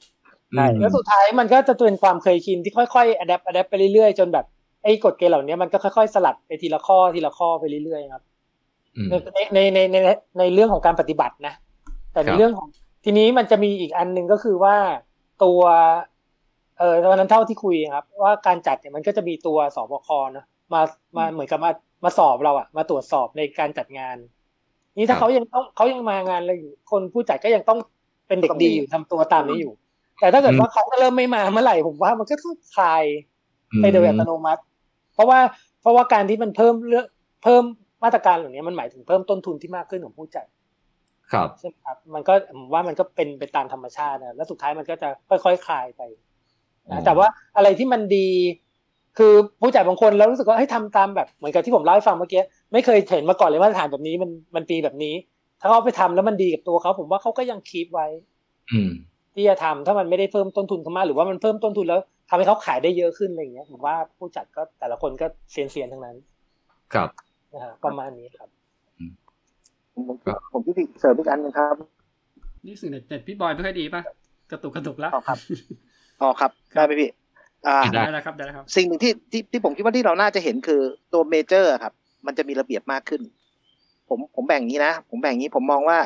[0.56, 4.46] ใช่แล้วสุดท้ายมันก็จะเป็นความเคยชินที่ค่อยๆ adapt adapt ไปเรื่อยๆ จนแบบ
[4.82, 8.22] ไอ้กฎเกณฑ์เหล่านี้มันก็ค่อยๆ สลัดไปทีละข้อทีละข้อไปเรื่อยๆครับ
[9.10, 9.96] ในในในใน
[10.38, 11.54] ในเรื่องของการปฏิบัตินะ
[12.12, 12.68] แต่ในเรื่องของ
[13.04, 14.76] ทีนี้มันจะมีอีกอันหนึ่งก็คือว่า
[15.44, 15.60] ตัว
[16.78, 20.80] เออวันนั้นเท่าที่คุยครับ ว่าการจัดเนี่ยมันก็จะมีตัวศบค.นะมา
[21.16, 21.70] มาเหมือนกับมา
[22.04, 24.16] มาสอบเราอะมาตรวจสอบในการจัดงาน
[24.96, 27.78] นี่ถ้าเขายังต้องเขายังมางานเลยอยู่คนผู้จัดก็ยังต้อง
[28.28, 29.72] เป็นเด็กดีอยู่ทำตัวตามนี้อยู่
[30.20, 33.04] แต่ถ้าเกิดว่าเขาเริ่มไม่มาเมื่อไหร่ผมว่ามันก็ต้องคลาย
[33.80, 34.69] ไปโดยอัตโนมัติเพ
[35.20, 35.40] ราะว่า
[35.80, 37.06] เพราะว่าการที่มันเพิ่มเรื่อง
[37.42, 37.62] เพิ่ม
[38.04, 40.46] มาตรการเหล่านี้มันหมายถึงเพิ่มต้นทุนที่มากขึ้นของผู้จัด
[41.32, 46.02] ครับใช่ไหมครับมันก็ผมว่ามันก็เป็นไปตามธรรมชาตินะแล้วสุดท้ายมันก็จะค่อยๆคลายไป
[46.90, 47.26] นะแต่ว่า
[47.56, 48.28] อะไรที่มันดี
[49.18, 52.42] คือผู้จัดบางคนแล้วรู้สึกว่าให้ทำตามแบบเหมือนกับที่ผมเล่าให้ฟังเมื่อกี้
[52.72, 55.14] ไม่เคยเห็นมาก่อนเลยมาตรฐานแบบนี้มันมันปีแบบนี้
[55.60, 58.06] ถ้าเขาไปทำแล้วมันดีกับตัวเขาผมว่าเขาก็ยังคีบไว้
[58.72, 58.90] อืม
[59.34, 66.16] ที่จะทำถ้ามันไม่ได้เพิ่มต้นทุนเข้ามาหรือว่ามันเพิ่มต้นทุนแล้ว ทำให้เขาขายได้เยอะขึ้นอะไรอย่างเงี้ยผมว่าผู้จัดก็แต่ละคนก็เซียนเซียนทั้งนั้น
[66.94, 67.08] ครับ
[67.54, 68.48] นะฮะประมาณนี้ครับ
[70.52, 71.74] ผมพี่เสริมอีกอันนึงครับ
[72.66, 74.02] นี่สื่อเน็ตพี่บอยไม่ค่อยดีป่ะ
[74.50, 75.38] กระตุกกระตุกแล้วครับ
[76.20, 77.10] อ๋อครับได้ไหมพี่
[77.66, 80.80] อ่าได้แล้วครับได้แล้วครับ สิ่งหนึ่งที่ที่ที่ผมคิดว่าที่เราน่าจะเห็นคือ
[81.12, 81.92] ตัว major ครับ
[82.26, 83.22] มันจะมีระเบียบมากขึ้น
[84.08, 85.98] ผมผมแบ่งงี้นะ ผมแบ่งงี้ผมมองว่า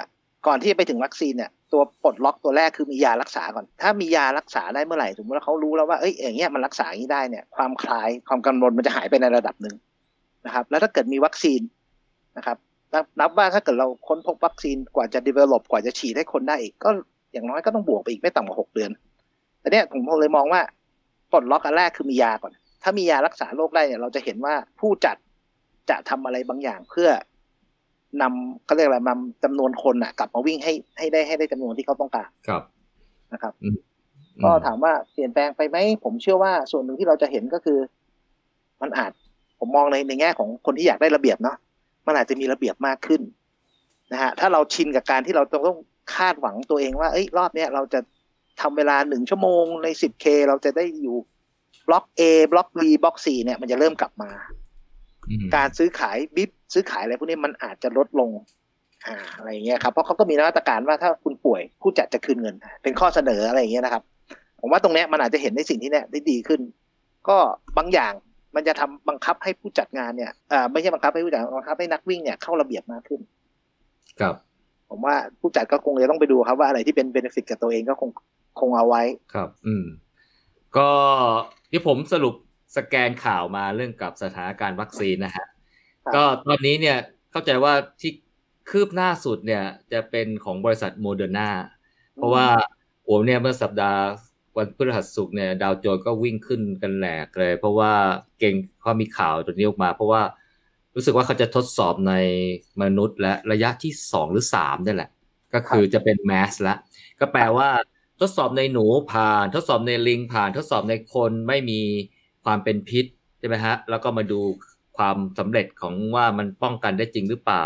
[0.46, 9.76] ก่อนที่จะไปถึงวัคซีนเนี่ย ตัวปลดล็อกตัวแรกคือมียารักษาก่อน ถ้ามียารักษาได้เมื่อไหร่สมมติว่าเขารู้แล้วว่าเอ้ยอย่างเงี้ยมันรักษาอย่างนี้ได้เนี่ยความคลายความกังวลมันจะหายไปในระดับหนึ่ง
[10.46, 11.60] นะครับ แล้วถ้าเกิดมีวัคซีน
[12.36, 12.56] นะครับ
[13.20, 16.90] นับว่าถ้าเกิดเราค้นพบวัคซีนกว่าจะ develop กว่าจะฉีดให้คนได้อีกก็
[17.32, 18.90] อย่างน้อยก็ต้องบวกไปอีกไม่ต่ำกว่าหกเดือน
[19.60, 20.60] แต่เนี้ยผมเลยมองว่า
[21.30, 22.52] ปลดล็อกอันแรกคือมียาก่อน
[22.82, 25.16] ถ้ามียารักษาโรคได้เนี่ยเราจะเห็นว่าผู้จัด
[25.90, 27.08] จะทำอะไรบางอย่างเพื่อ
[28.22, 32.62] นำเขาเรียกอะไรนำจำนวนคนอะ กลับมาวิ่งให้ให้ได้ให้ได้จำนวนที่เขาต้องการครับ
[33.32, 33.52] นะครับ
[34.44, 37.78] ก็ถามว่าเปลี่ยนแปลงไปไหมผมเชื่อว่าส่วนหนึ่งที่เราจะเห็นก็คือ
[38.82, 39.12] มันอาจ
[39.58, 41.56] ผมมองในในแง่ของคนที่อยากได้ระเบียบเนาะ
[42.06, 43.20] มันอาจจะมีระเบียบมากขึ้น
[44.12, 45.78] นะฮะถ้าเราชินกับการที่เราต้องต้อง
[46.14, 48.00] คาดหวังตัวเองว่าเอ้ยรอบเนี้ยเราจะ
[48.60, 51.16] ทำเวลาหนึ่งชั่วโมงในสิบเคเราจะได้อยู่
[51.88, 52.22] บล็อก A
[52.52, 54.30] บล็อก B บล็อก C เนี่ยมันจะเริ่มกลับมา
[55.56, 58.30] การซื้อขายบิฟซื้อขายอะไรพวกนี้มันอาจจะลดลง
[59.06, 64.02] อ่าอะไรเงี้ยครับเพราะเขาก็มีมาตรการว่าถ้าคุณป่วยผู้จัดจะคืนเงิน เป็นข้อเสนออะไรเงี้ยนะครับ
[64.60, 66.60] ผมว่าตรงนี้มันอาจจะเห็นในสิ่งที่เนี้ยได้ดีขึ้น
[67.28, 67.38] ก็
[67.78, 68.12] บางอย่าง
[68.54, 73.20] มันจะทำบังคับให้ผู้จัดงานเนี่ยอ่าไม่ใช่บังคับให้ผู้จัดบังคับให้นักวิ่งเนี่ยเข้าระเบียบมากขึ้น
[74.20, 74.34] ครับ
[74.90, 78.10] ผมว่าผู้จัดก็คงจะต้องไปดูครับว่าอะไรที่เป็น benefit กับตัวเองก็คง
[78.60, 79.02] คงเอาไว้
[79.34, 79.84] ครับ อืม
[80.76, 80.88] ก็
[81.70, 82.34] ที่ผมสรุป
[82.76, 85.46] สแกนข่าวมาเรื่องกับสถานการณ์วัคซีนนะฮะ
[86.14, 86.96] ก็ตอนนี้เนี่ย
[87.30, 88.12] เข้าใจว่าที่
[88.70, 91.50] คืบหน้าสุดเนี่ยจะเป็นของบริษัทโมเดอร์นา
[92.14, 92.46] เพราะว่า
[93.04, 94.02] โอ้เนี่ยเมื่อสัปดาห์
[94.56, 97.92] วันพฤหัสศุกร์เนี่ยดาวโจนส์ก็วิ่งขึ้นกันแหลกเลย เพราะว่า
[98.38, 100.22] เก่งเขามีข่าวตัวนี้ออกมา เพราะว่า
[100.94, 102.14] รู้สึกว่าเขาจะทดสอบใน
[102.82, 105.10] มนุษย์และระยะที่สองหรือสามนี่แหละ
[105.54, 106.78] ก็คือจะเป็นแมสแล้ว
[107.20, 107.68] ก็แปลว่า
[108.20, 111.80] ทดสอบในหนูผ่าน ทดสอบในลิงผ่าน ทดสอบในคนไม่มี
[112.44, 113.04] ความเป็นพิษ
[113.38, 114.40] ใช่ไหมฮะแล้วก็มาดู
[114.96, 117.62] ความสำเร็จของว่ามันป้องกันได้จริงหรือเปล่า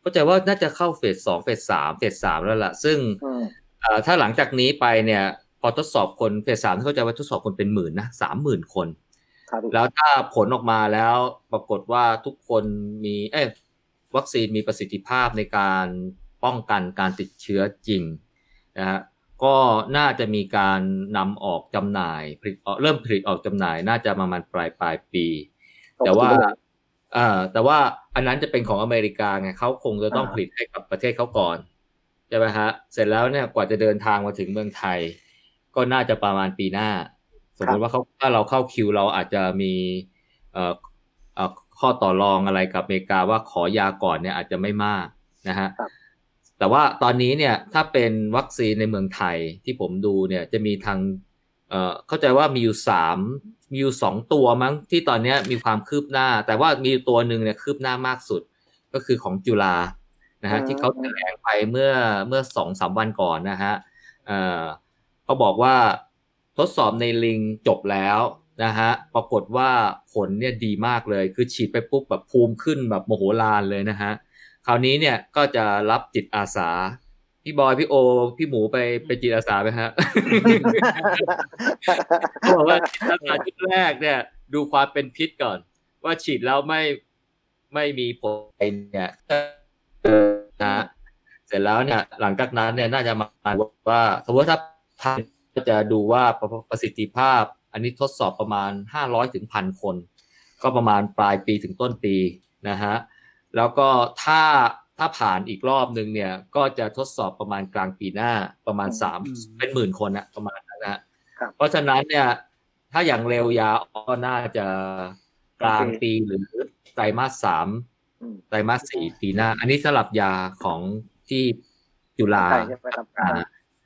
[0.00, 2.98] เข้าใจว่าน่าจะเข้าเฟสสองเฟสสามเฟสสามแล้วล่ะ ซึ่ง
[4.06, 5.24] ถ้าหลังจากนี้ไปเนี่ย
[5.60, 8.88] พอทดสอบคนเฟสสามเข้าใจว่าทดสอบคนเป็นหมื่นนะสามหมื่นคน
[9.74, 11.16] แล้วถ้าผลออกมาแล้ว
[11.52, 12.64] ปรากฏว่าทุกคน
[13.04, 13.42] มีเอ้
[14.16, 15.86] วัคซีนมีประสิทธิภาพในการ
[16.44, 18.02] ป้องกันการติดเชื้อจริง
[18.78, 18.98] นะฮะ
[19.44, 19.56] ก็
[19.96, 20.80] น่าจะมีการ
[21.16, 25.26] นำออกจำหน่ายผลิตเริ่มผลิตออกจำหน่าย น่าจะประมาณปลายปลายปี
[26.04, 26.28] แต่ว่า
[27.16, 27.78] อ่าแต่ว่า
[28.14, 31.56] อันนั้นจะเป็นของอเมริกาไงเขาคงจะต้องผลิตให้กับประเทศเขาก่อน
[32.28, 34.98] ใช่ไหมฮะเสร็จแล้วเนี่ยกว่าจะเดินทางมาถึงเมืองไทย
[35.74, 36.90] ก็น่าจะประมาณปีหน้า
[37.58, 39.72] สมมติว่าเขาถ้าเราเข้าคิวเราอาจจะมี
[40.52, 40.74] เอ่อ
[41.34, 45.06] เอ่อข้อต่อรองอะไรกับอเมริกาว่าขอยาก่อนเนี่ยอาจจะไม่มาก
[45.48, 45.68] นะฮะ
[46.62, 50.98] แต่ว่าตอนนี้เนี่ยถ้าเป็นวัคซีนในเมืองไทยที่ผมดูเนี่ยจะมีทาง
[51.68, 53.18] เอ่อเข้าใจว่ามีอยู่สาม
[53.72, 58.42] มีอยู่สองตัวมั้งที่ตอนนี้มีความคืบหน้า แต่ว่ามีตัวหนึ่งเนี่ยคืบหน้ามากสุด
[58.94, 59.76] ก็คือของจุฬา
[60.42, 61.92] นะฮะที่เขาแถลงไปเมื่อ
[62.28, 63.74] เมื่อสองสามวันก่อนนะฮะ
[64.26, 64.62] เอ่อ
[65.24, 65.74] เขาบอกว่า
[66.58, 68.18] ทดสอบในลิงจบแล้ว
[68.64, 69.70] นะฮะปรากฏว่า
[70.12, 74.12] ผลเนี่ยดีมากเลย คือฉีดไปปุ๊บแบบภูมิขึ้นแบบโมโหลานเลยนะฮะ
[74.66, 76.70] คราวนี้เนี่ยก็จะรับจิตอาสา
[77.44, 77.94] พี่บอยพี่โอ
[78.38, 79.90] พี่หมูไปไปจิตอาสาไหมฮะ
[82.40, 84.18] เขาบอกว่าจิตอาสาชุดแรกเนี่ย
[84.54, 85.58] ดูความเป็นพิษก่อน
[86.04, 86.80] ว่าฉีดแล้วไม่
[87.74, 88.22] ไม่มีผ
[88.70, 89.10] ลเนี่ย
[90.62, 90.82] นะ
[91.46, 93.52] เสร็จแล้วเนี่ย หลังจากนั้นเนี่ยน่าจะมา
[93.90, 94.58] ว่า สมมติถ้า
[95.00, 95.18] พัน
[95.54, 96.22] ก็จะดูว่า
[96.70, 99.96] ประสิทธิภาพ อันนี้ทดสอบประมาณห้าร้อยถึงพันคน
[100.62, 102.16] ก็ประมาณปลายปีถึงต้นปี
[102.68, 102.94] นะฮะ
[103.56, 103.88] แล้วก็
[104.24, 104.42] ถ้า
[104.98, 108.32] ถ้าผ่านอีกรอบหนึ่งเนี่ยก็จะทดสอบประมาณกลางปีหน้า
[108.66, 109.20] ประมาณสาม
[109.58, 110.98] เป็นหมื่นคนนะประมาณนั้นนะ
[111.56, 112.26] เพราะฉะนั้นเนี่ย
[112.92, 113.70] ถ้าอย่างเร็วยา
[114.08, 114.66] ก็น่าจะ
[115.62, 116.44] กลางปีหรือ
[116.94, 117.68] ไตรมาสสาม
[118.48, 120.32] ไตรมาสสี่ปีหน้า อันนี้สลับยา
[120.64, 120.80] ของ
[121.28, 121.44] ที่
[122.18, 122.46] จุฬา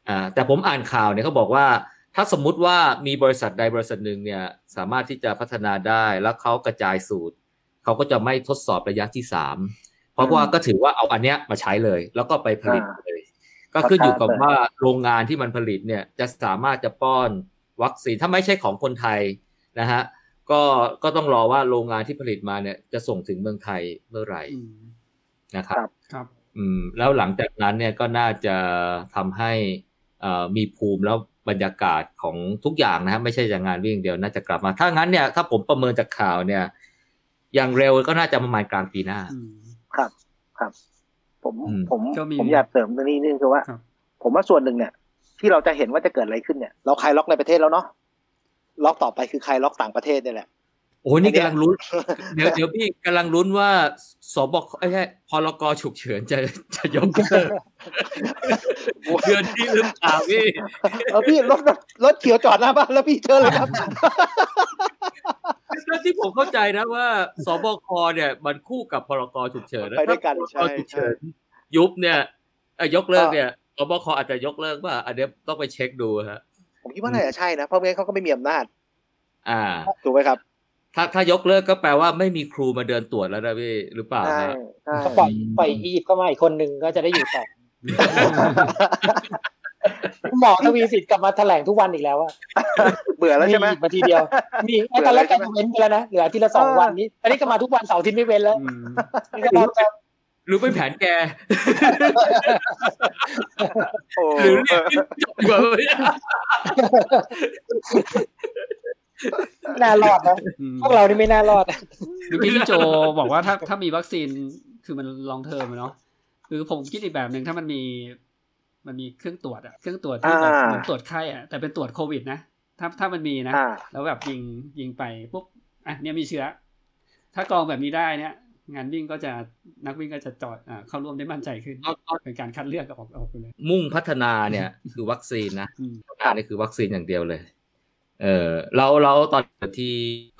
[0.09, 1.67] อ่าแต่ผมอ่านข่าวเนี่ยเขาบอกว่า
[2.15, 4.45] ถ้าสมมุติว่ามีบริษัทใดบริษัทหนึ่งเนี่ย
[4.77, 7.37] สามารถที่จะพัฒนาได้แล้วเขากระจายสูตร
[7.87, 9.57] เขาก็จะไม่ทดสอบระยะที่สาม
[10.15, 13.21] เพราะว่าก็ถือว่าเอาอันเนี้ยมาใช้เลย แล้วก็ไปผลิตเลย
[13.75, 17.31] ก็ขึ้นอยู่กับว่าโรงงานที่มันผลิตเนี่ยจะสามารถจะป้อน
[17.83, 19.21] วัคซีนถ้าไม่ใช่ของคนไทย
[19.81, 20.03] นะฮะ
[20.51, 20.63] ก็
[21.03, 24.43] ก็ต้องรอว่าโรงงานที่ผลิตมาเนี่ยจะส่งถึงเมืองไทยเมื่อไหร่
[25.57, 26.27] นะครับ ครับ
[26.57, 28.57] อืม แล้วหลังจากนั้นเนี่ยก็น่าจะ
[29.15, 29.53] ทำให้
[30.25, 31.17] อ่มีภูมิแล้ว
[31.49, 36.63] บรรยากาศของทุกอย่างนะฮะไม่ใช่จากงานวิ่งเดียวน่าจะกลับมา ถ้างั้นเนี่ยถ้าผมประเมินจากข่าวเนี่ย
[37.57, 39.21] อย่างเร็วก็น่าจะประมาณกลางปีหน้า
[39.97, 40.11] ครับ
[40.59, 40.73] ครับ
[41.45, 41.55] ผม
[41.91, 42.01] ผม
[42.41, 43.63] ผมอยากเสริมตรงนี้นึงคือว่า
[44.23, 44.93] ผมว่าส่วนหนึ่งเนี่ย
[45.41, 47.87] ที่เราจะเห็นว่าจะเกิดอะไรขึ้นเนี่ย เราคลายล็อกในประเทศแล้วเนาะ
[48.85, 50.49] ล็อกต่อไปคือใครล็อกต่างประเทศนี่แหละ
[51.03, 51.75] โอ้นี่กำลังลุ้น
[52.37, 53.71] เดี๋ยวเดี๋ยวพี่กำลังลุ้นว่า
[54.35, 56.39] สบคไอ้ใช่พรกฉุกเฉินจะ
[56.77, 57.49] จะยกเลิก
[59.25, 60.45] เดือนที่หรือเปล่าพี่
[61.13, 61.61] เออพี่รถ
[62.05, 63.69] รถเขียวจอดหน้าบ้านแล้วพี่เจอเลยครับ
[65.89, 67.07] แล้วที่ผมเข้าใจนะว่า
[67.47, 71.15] สบคเนี่ยมันคู่กับพรกฉุกเฉินไปด้วยกันใช่ฉุกเฉิน
[71.77, 72.19] ยุบเนี่ย
[72.97, 76.41] ยกเลิกเนี่ยสบคอาจจะยกเลิกว่าอันนี้ต้องไปเช็คดูฮะ
[76.83, 78.65] ผมคิดว่าน่าจะใช่นะเพราะไม่งั้นเขาก็ไม่มีอำนาจ
[79.51, 79.63] อ่า
[80.05, 80.39] ถูกไหมครับ
[80.95, 84.47] ถ้าถ้ายกเลิกก็แปลว่าไม่มีครูมาเดินตรวจแล้วนะพี่หรือเปล่าใช่
[85.05, 87.43] ก็ปล่อยปล่อยอียิปต์เข้ามาอีกคนหนึ่งก็จะได้อยู่ต่อ
[90.41, 92.33] หมอทวีสิทธิ์กลับมาแถลงทุกวันอีกแล้วอะ
[93.19, 94.23] เบื่อแล้วใช่ไหมมาทีเดียว
[94.69, 98.59] มีไอ้ตอนแรกก็เว้นไปแล้วนะเหลือทีละสองวันนี้ อันนี้ก็มาทุกวันเสาร์ที่ไม่เว้นแล้ว
[99.37, 99.87] นี่ก็จะ
[100.47, 101.07] หรือเป็นแผนแก
[104.43, 105.63] หรือเรียกจบแบบ
[109.83, 110.37] น่ารอดนะ
[110.83, 111.65] พวกเรานี่ไม่น่ารอด
[112.29, 112.73] เมื่อกี้พี่โจ
[113.19, 114.29] บอกว่าถ้าถ้ามีวัคซีน
[114.85, 115.93] คือมันลองเทอมเนาะ
[116.49, 117.83] คือผมคิดอีกแบบหนึ่งถ้ามันมี
[118.87, 122.39] มันมีเครื่องตรวจอะเครื่องตรวจที่แบบเหมือนตรวจไข้อะแต่เป็นตรวจโควิดนะ
[122.79, 123.55] ถ้าถ้ามันมีนะ
[123.93, 124.41] แล้วแบบยิง
[124.79, 125.03] ยิงไป
[125.33, 125.45] ปุ๊บ
[125.87, 126.45] อะเนี่ยมีเชื้อ
[127.35, 128.35] ถ้ากองแบบนี้ได้เนี่ย
[128.75, 129.33] งานวิ่งก็จะ
[129.87, 130.59] นักวิ่งก็จะจอด
[130.89, 131.77] เข้าร่วมได้มั่นใจขึ้น
[132.25, 135.69] เป็นการคัดเลือกออกออกไปเลย มุ่งพัฒนาเนี่ยคือวัคซีนนะ
[136.27, 137.41] อันนี้คือวัคซีนอย่างเดียวเลย
[138.23, 139.43] เออเราเราตอน
[139.79, 139.93] ที่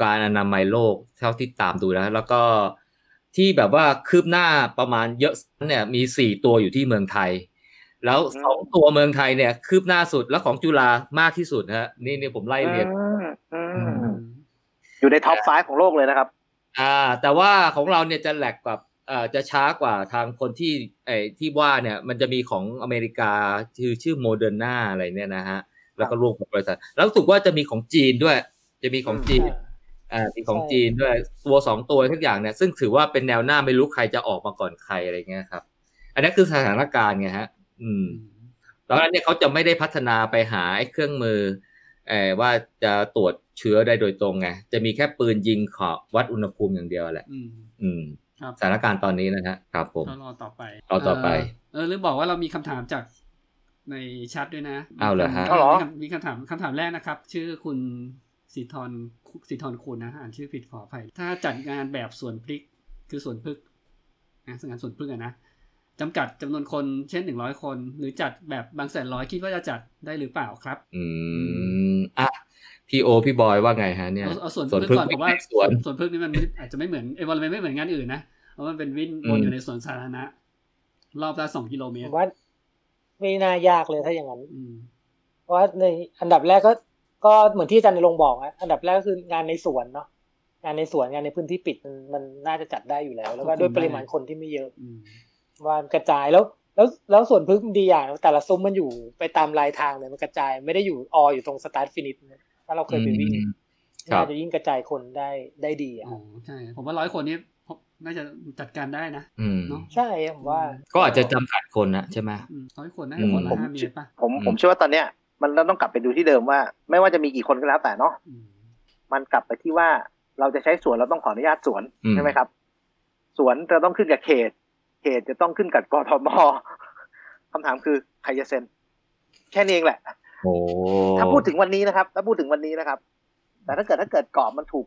[0.03, 2.43] การอนามัยโลกเท่าที่ตามดูนะแล้วก็
[3.37, 4.47] ที่แบบว่าคืบหน้า
[4.79, 5.35] ประมาณเยอะ
[5.69, 7.31] เนี่ยมีสี่ตัวอยู่ที่เมืองไทย
[8.05, 10.89] แล้วสองตัวเมืองไทยเนี่ย คืบหน้าสุดแล้วของจุฬา
[11.21, 12.87] มากที่สุดฮะนี่นี่ผมไล่เรียง
[15.01, 16.29] อยู่ใน top five ของโลกเลยนะครับ
[16.81, 20.73] อ่า แต่ว่าของเราเนี่ยจะแหลกกับอ่าจะช้ากว่าทางคนที่
[21.07, 23.33] ไอ้ที่ว่าเนี่ย มันจะมีของอเมริกา
[23.79, 25.61] ชื่อชื่อโมเดอร์นาอะไรเนี่ยนะฮะ
[25.99, 28.37] แล้วก็รวมกับบริษัท แล้วถูกว่าจะมีของจีนด้วย
[28.83, 29.43] จะมีของจีน
[30.13, 31.15] อ่ามีของจีนด้วย
[31.47, 35.63] ตัวสองตัวทุกอย่างเนี่ย ซึ่งถือว่าเป็นแนวหน้าไม่รู้ใครจะออกมาก่อนใครอะไรเงี้ยครับ
[36.15, 37.49] อันนี้คือสถานการณ์ไงฮะ
[37.83, 38.07] อืม
[38.89, 41.41] ตอนนั้นเนี่ยเขาจะไม่ได้พัฒนาไปหาไอ้เครื่องมือ
[42.09, 42.51] เออว่า
[42.85, 47.27] จะตรวจเชื้อได้โดยตรงไงจะมีแค่ปืนยิงขอวัดอุณหภูมิอย่างเดียวแหละ
[47.83, 48.03] อืม
[48.59, 51.29] สถานการณ์ตอนนี้นะฮะครับผมรอต่อไปรอต่อไป
[51.73, 53.05] เออหรือบอกว่าเรามีคำถามจาก
[53.91, 53.97] ใน
[54.35, 55.47] ชัดด้วยนะเอาเหรอฮะ
[56.03, 57.79] มีคำถามคำถามแรกนะครับ ชื่อคุณ
[58.55, 58.91] สิทธร
[59.49, 62.63] สิทธรคุณนะอ่านชื่อผิดขออภัย ถ้าจัดงานแบบสวนพริก
[63.11, 63.59] คือสวนพึก
[64.49, 65.33] นะงานสวนพึกนะ
[66.01, 71.05] จำกัดจำนวนคนเช่นหนึ่งร้อยคน หรือจัดแบบบางแสนร้อยคิดว่าจะจัดได้หรือเปล่าครับ อื
[71.97, 72.29] มอะ
[72.89, 78.21] พี่โอพี่บอยว่าไงฮะเนี่ยเอาเอาส่วนส่วนพึ่งพึ่งก่อนผมว่าสวนส่วนพึ่งนี่มันไม่อาจจะไม่เหมือนเอวอลไม่เหมือนงานอื่นนะ
[78.53, 80.23] เพราะมันเป็นวิ่งวนอยู่ในสวนสาธารณะ
[81.23, 82.27] รอบละสองกิโลเมตรผมว่า
[83.21, 84.73] ไม่น่ายากเลยถ้าอย่างนั้นอืม
[85.43, 85.85] เพราะว่าใน
[86.21, 86.73] อันดับแรกก็
[87.27, 90.07] ก็เหมือนที่อาจารย์ณรงค์บอกอะอันดับแรกก็คืองานในสวนเนาะ
[90.65, 94.97] งานในสวนงานในพื้นที่ปิดมันมันน่าจะจัดได้อยู่แล้ว แล้วก็ด้วยปริมาณคนที่ไม่เยอะอืม
[95.65, 96.45] ว่านกระจายแล้ว
[96.77, 102.17] แล้วแล้วส่วนพึ่งดีอย่างแต่ละซุ้มมันอยู่ไปตามรายทางเลยมันกระจายไม่ได้อยู่ออยู่ตรง start finish
[102.67, 103.51] ถ้าเราเคยไปวิ่งอืม
[104.11, 105.31] ครับน่าจะยิ่งกระจายคนได้
[105.63, 107.37] ได้ดีอะอ๋อใช่ผมว่าร้อยคนนี้
[108.05, 108.23] น่าจะ
[108.61, 110.61] จัดการได้นะอืมเนาะใช่ผมว่า
[110.95, 112.31] ก็อาจจะจำกัดคนนะใช่ไหม
[112.79, 115.07] ร้อยคนน่าจะคนละอืมห้าเมตรป่ะผมอืมผมเชื่อว่าตอนเนี้ย
[115.43, 116.59] มันต้องกลับไปดูที่เดิมว่า
[116.91, 118.43] ไม่ว่าจะมีกี่คนก็แล้วแต่เนาะอืม
[119.13, 119.89] มันกลับไปที่ว่า
[120.41, 122.49] เราจะใช้สวนเราต้องขออนุญาตสวนอืมใช่ไหมครับ
[123.39, 124.66] สวนจะต้องขึ้นกับเขตเข
[125.19, 126.29] ตจะต้องขึ้นกับกทม
[127.53, 128.63] คำถามคือใครจะเซ็น
[129.53, 129.99] แค่นี้เองแหละ
[130.43, 130.53] โอ้
[131.19, 132.99] ถ้าพูดถึงวันนี้นะครับถ้าพูดถึงวันนี้นะครับ
[133.65, 134.87] แต่ถ้าเกิดถ้าเกิดกรอบมันถูก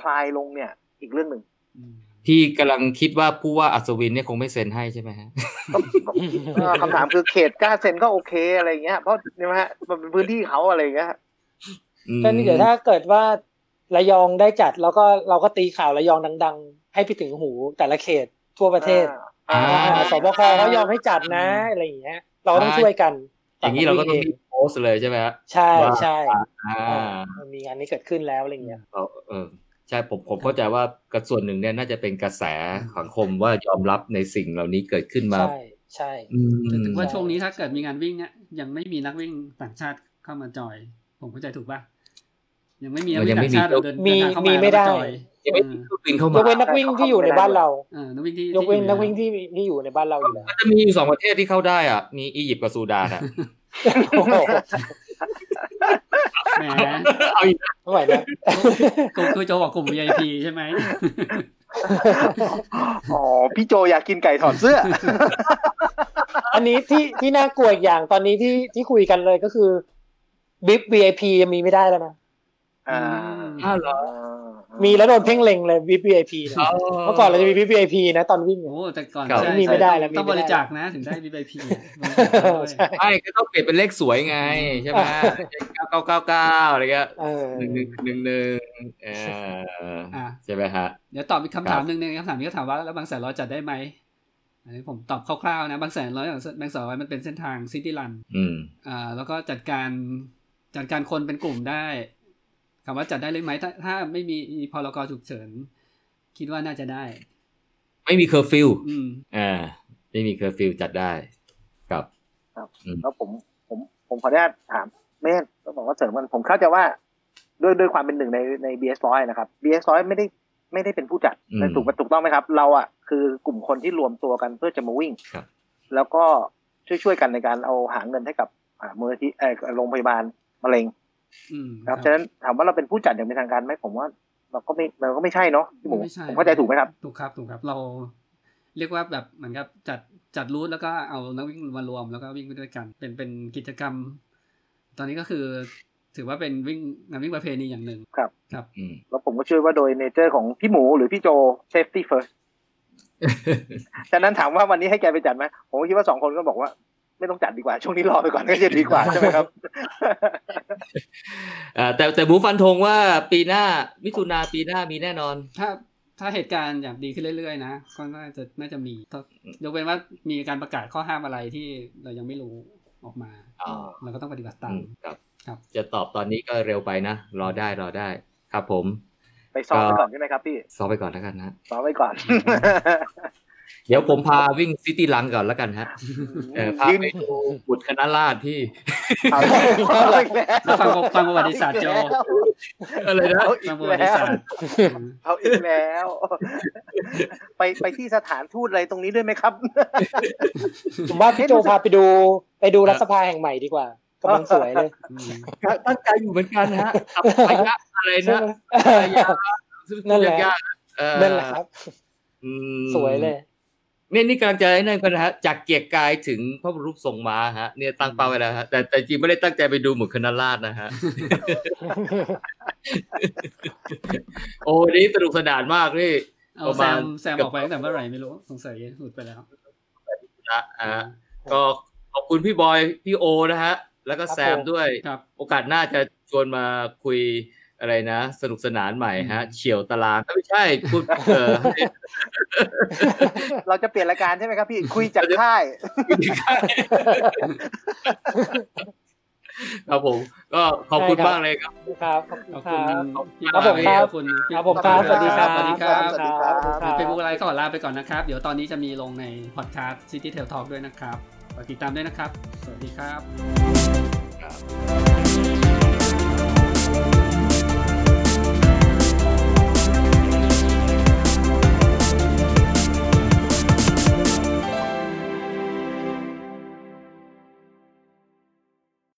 [0.00, 0.70] คลายลงเนี่ย
[1.00, 1.42] อีกเรื่องหนึ่ง
[1.76, 1.94] อืม
[2.26, 5.28] พี่กำลังคิดว่าผู้ว่าอัศวินเนี่ยคงไม่เซ็นให้ใช่ไหมฮะ
[5.72, 6.12] ก็ก็
[6.54, 11.10] เอ่อคำถามคือเขตกล้าเซ็นก็โอเคอะไรอย่างเงี้ยเพราะเนี่ยฮะมันเป็นพื้นที่เขาอะไรอย่างเงี้ย
[12.08, 13.22] อืมก็นี่เดี๋ยวถ้าเกิดว่า
[13.96, 18.26] ระยองได้จัดแล้วก็เราก็ตีข่าวระยองดัง ๆ ให้ไปถึงหูแต่ละเขต
[18.58, 19.27] ทั่วประเทศอ่าอ่า
[20.10, 23.12] สบคเขายอมให้จัดนะอะไรอย่างเงี้ย เราก็ต้องช่วยกัน
[23.60, 27.08] อย่างนี้เราก็ต้องฝั่มีโพสต์เลยใช่ไหมฮะใช่ว่าใช่อ่าอ่า
[27.38, 29.46] มันมีงานนี้เกิดขึ้นแล้วอะไรเงี้ยเออเออ
[29.88, 32.44] ใช่ผมผมเข้าใจว่ากระส่วนหนึ่งเนี่ยน่าจะเป็นกระแส
[32.98, 35.56] สังคมว่ายอมรับในสิ่งเหล่านี้เกิดขึ้นมา ใช่
[35.96, 40.76] ใช่อืมแต่ถึงว่าช่วงนี้ถ้าเกิดมีงานวิ่งเนี่ยยังไม่มีนักวิ่งต่างชาติเข้ามาจอย
[41.20, 41.80] ผมเข้าใจถูกป่ะ
[42.84, 44.86] ยังไม่มีนักวิ่งต่างชาติเดินมีเดินทางเข้ามีมาไม่ได้
[45.52, 47.66] แล้วก็จอยยังไม่มีเครื่องเข้ามากเว้นนักวิ่งที่อยู่ในบ้านเรา
[48.16, 53.22] นักวิ่งที่ยกเว้นนักวิ่งที่ที่อยู่ในบ้านเราอยู่แล้วมันจะมีอยู่สองประเทศที่เข้าได้อะมีอียิปต์กับซูดานอะ
[56.58, 56.64] แหม
[57.34, 58.22] เอาอีกไม่ไหวนะ
[59.16, 60.62] กูคือโจบอกกลุ่ม VIP ใช่ไหม
[63.12, 63.22] อ๋อ
[63.56, 64.78] พี่โจอยากกินไก่ถอดเสื้อ
[66.54, 69.68] อันนี้ที่ที่น่ากลัวอีกอย่างตอนนี้ที่ที่คุยกันเลยก็คือ
[70.66, 72.14] บิ๊ก VIP ยังมีไม่ได้แล้วนะ
[72.90, 73.00] อ่า
[73.64, 73.96] อ้าเหรอ
[74.84, 76.56] มีแล้วโดนเพ่งเล็งเลยบิ๊ก VIP นะ
[77.04, 81.80] เมื่อก่อนเราจะมีบิ๊ก VIP นะตอนวิ่งโอ้อะแต่ก่อนครับใช่มีไม่ได้แล้วต้องมีไม่บได้ริจาคนะถึงได้ VIP อะ
[82.70, 84.38] ใช่ใช่ก็ต้องเปลี่ยนเป็นเลขสวยไง
[84.82, 85.02] ใช่ไหม
[85.74, 88.52] เก้าเก้าเก้าเก้าอะไรเงี้ยเออหนึ่งหนึ่งหนึ่งหนึ่ง
[89.02, 89.06] เอ
[89.96, 93.72] ออะใช่ไหมฮะเดี๋ยวตอบอีกคำถามครับหนึ่งในคำถามนี้ก็ถามว่าแล้วบางแสนร้อยจัดได้ไหม
[94.64, 98.54] อันนี้ผมตอบคร่าวๆนะบางแสนร้อยบางแสนร้อยมันเป็นเส้นทางซิตี้รันอืม
[98.88, 99.88] อ่าแล้วก็จัดการ
[100.76, 101.86] จัดการคนเป็นกลุ่มได้
[102.90, 104.36] คำว่าจัดได้เลยไหมถ้าถ้าไม่มี
[104.72, 105.48] พรกฉุกเฉิน
[106.38, 107.04] คิดว่าน่าจะได้
[108.06, 109.06] ไม่มีเคอร์ฟิวอืม
[109.36, 109.50] อ่า
[110.10, 111.12] ไม่มีเคอร์ฟิวจัดได้
[111.90, 112.04] ครับ
[113.02, 113.28] แล้วผม
[113.68, 113.78] ผม
[114.08, 114.86] ผมขออนุญาตถาม
[115.22, 116.84] เม่นต้องบอกว่าเสริมมันผมเข้าใจว่า
[117.62, 120.24] ด้วยด้วยความเป็นหนึ่งในใน BS ร้อยนะครับ BS ร้อยไม่ได้
[120.72, 125.44] ไม่ได้เป็นผู้จัดอืมถูกถูกต้องไหมครับ เราอะคือกลุ่มคนที่รวมตัวกันเพื่อจะมาวิ่งครับ
[125.94, 126.24] แล้วก็
[126.86, 128.48] ช่วยช่วยๆกันในการเอาหาเงินให้กับ
[128.80, 130.22] อ่ามูลนิธิเออโรงพยาบาล
[130.64, 131.07] มะเร็งอืมนะ
[131.88, 134.06] ครับฉะนั้นถามว่าเราเป็นผู้จัดอย่างเป็นทางการไหมผมว่า
[134.52, 137.76] เราก็ไม่เราก็ไม่ใช่เนาะพี่หมูไม่ใช่ผมเข้าใจถูกไหมครับถูกครับถูกครับเรา
[138.78, 140.00] เรียกว่าแบบเหมือนกับจัด
[140.36, 143.94] จัดรูทแล้วก็เอานักวิ่งมารวมแล้วก็วิ่งไปด้วยกัน เป็นเป็นกิจกรรม
[144.98, 145.44] ตอนนี้ก็คือ
[146.16, 146.80] ถือว่าเป็นวิ่ง
[147.10, 151.28] งานวิ่งประเพณีอย่างหนึ่งครับ ครับอืมแล้วผมก็เชื่อว่าโดยเนเจอร์ของพี่หมูหรือพี่โจ
[151.74, 152.30] safety first
[154.10, 156.68] ฉะนั้นถามว่าวันนี้ให้แกไปจัดไหมผมก็คิดว่าสองคนก็บอกว่า
[157.18, 159.46] ไม่ต้องจัดดีกว่า ช่วงนี้รอไปก่อนก็จะดีกว่าใช่ไหมครับ
[161.78, 162.96] อ่าแต่แต่หมูฟันธงว่า
[163.32, 163.64] ปีหน้า
[164.04, 165.68] มิถุนาปีหน้ามีแน่นอน ถ้า
[166.20, 169.20] ถ้าเหตุการณ์อย่างดีขึ้นเรื่อยๆนะก็น่าจะน่าจะมีถ้า
[169.64, 169.96] ยกเว้นว่า
[170.30, 171.66] มีการประกาศข้อห้ามอะไรที่
[172.04, 172.54] เรายังไม่รู้
[173.04, 173.30] ออกมา
[173.62, 173.72] อ๋อ
[174.02, 175.16] เราก็ต้องปฏิบัติตาอืมมครับ
[175.46, 178.08] ครับ จะตอบตอนนี้ก็เร็วไปนะรอได้รอได้
[178.52, 178.84] ครับผม
[179.54, 182.14] ไปซ้อมไปก่อนใช่ไหมครับพี่ซ้อมไปก่อนแล้วกันนะซ้อมไปก่อน
[183.88, 185.86] เดี๋ยวผมพาวิ่งซิตี้รันก่อนแล้วกันฮะ
[186.54, 187.26] เออพายืนไปดู
[187.68, 188.58] บุตรคณะราษฎรที่
[189.32, 189.40] เอา
[190.20, 191.86] อีกแล้วแล้วฟังฟังประวัติศาสตร์โจ
[193.06, 194.42] อะไรนะเอาอีฟังกประวัติแล้วศาสตร์
[195.24, 196.06] เอาอีกแล้ว
[197.58, 199.52] ไปไปที่สถานทูตอะไรตรงนี้ด้วยไหมครับ
[201.10, 202.04] ผมว่าพี่โจพาไปดู
[202.60, 203.86] ไปดูรัฐสภาแห่งใหม่ดีกว่า
[204.22, 205.30] กำลังสวยเลยอืม
[205.86, 208.50] ตั้งใจอยู่เหมือนกันฮะขับไปยะอะไรใช่นะไหม
[209.02, 209.28] ระยะ
[209.88, 211.64] ซึ่งนั่นแหละยากๆเออนั่นแหละครับ
[212.44, 213.36] อืมสวยเลย
[214.12, 220.88] เนี่ยนี่กำลังจะไอ้นั่นกันนะฮะจากเกียรติกายถึงพระบรมรูปทรงม้าฮะเนี่ยตั้งเป้าไว้แล้วฮะแต่แต่จริงไม่ได้ตั้งใจไปดูหมุดคณะราษฎรนะฮะ
[224.64, 226.12] โอ้วันนี้สนุกสนานมากพี่
[226.56, 229.40] เอาประแซมาณมแซมออกไปตั้งแต่เมื่อไหร่ไม่รู้สงสัยหลุดไปแล้ว
[230.50, 230.92] ละอะ
[231.52, 231.60] ก็
[232.14, 233.74] ขอบคุณพี่บอยพี่โอนะฮะ
[234.06, 236.64] แล้วก็แซมด้วยครับโอกาสหน้าจะชวนมา
[237.04, 237.18] คุย
[237.80, 241.52] อะไรนะ สนุกสนานใหม่ฮะเฉียวตารางไม่ใช่พูดเออ
[243.68, 245.62] เราจะเปลี่ยนรายการใช่ไหมครับพี่คุยจากค่าย
[249.88, 250.18] ครับผม
[250.54, 251.72] ก็ขอบคุณมากเลยครับ
[252.02, 256.54] ครับขอบขคุอบณคุณครับพี่ครับผมครับขอบคุณพี่ครับผมครับสวัสดีครับสวัสดีครับสวัสดีครับ
[256.96, 259.24] เฟซบุ๊กอะไรก็ขอลาไปก่อนนะครับ เดี๋ยวตอนนี้จะมีลงใน
[259.56, 261.16] พอดแคสต์ City Tail Talk ด้วยนะครับ
[261.54, 262.30] ฝากติดตามด้วยนะครับ
[262.64, 263.12] สวัสดีครั
[267.18, 267.20] บ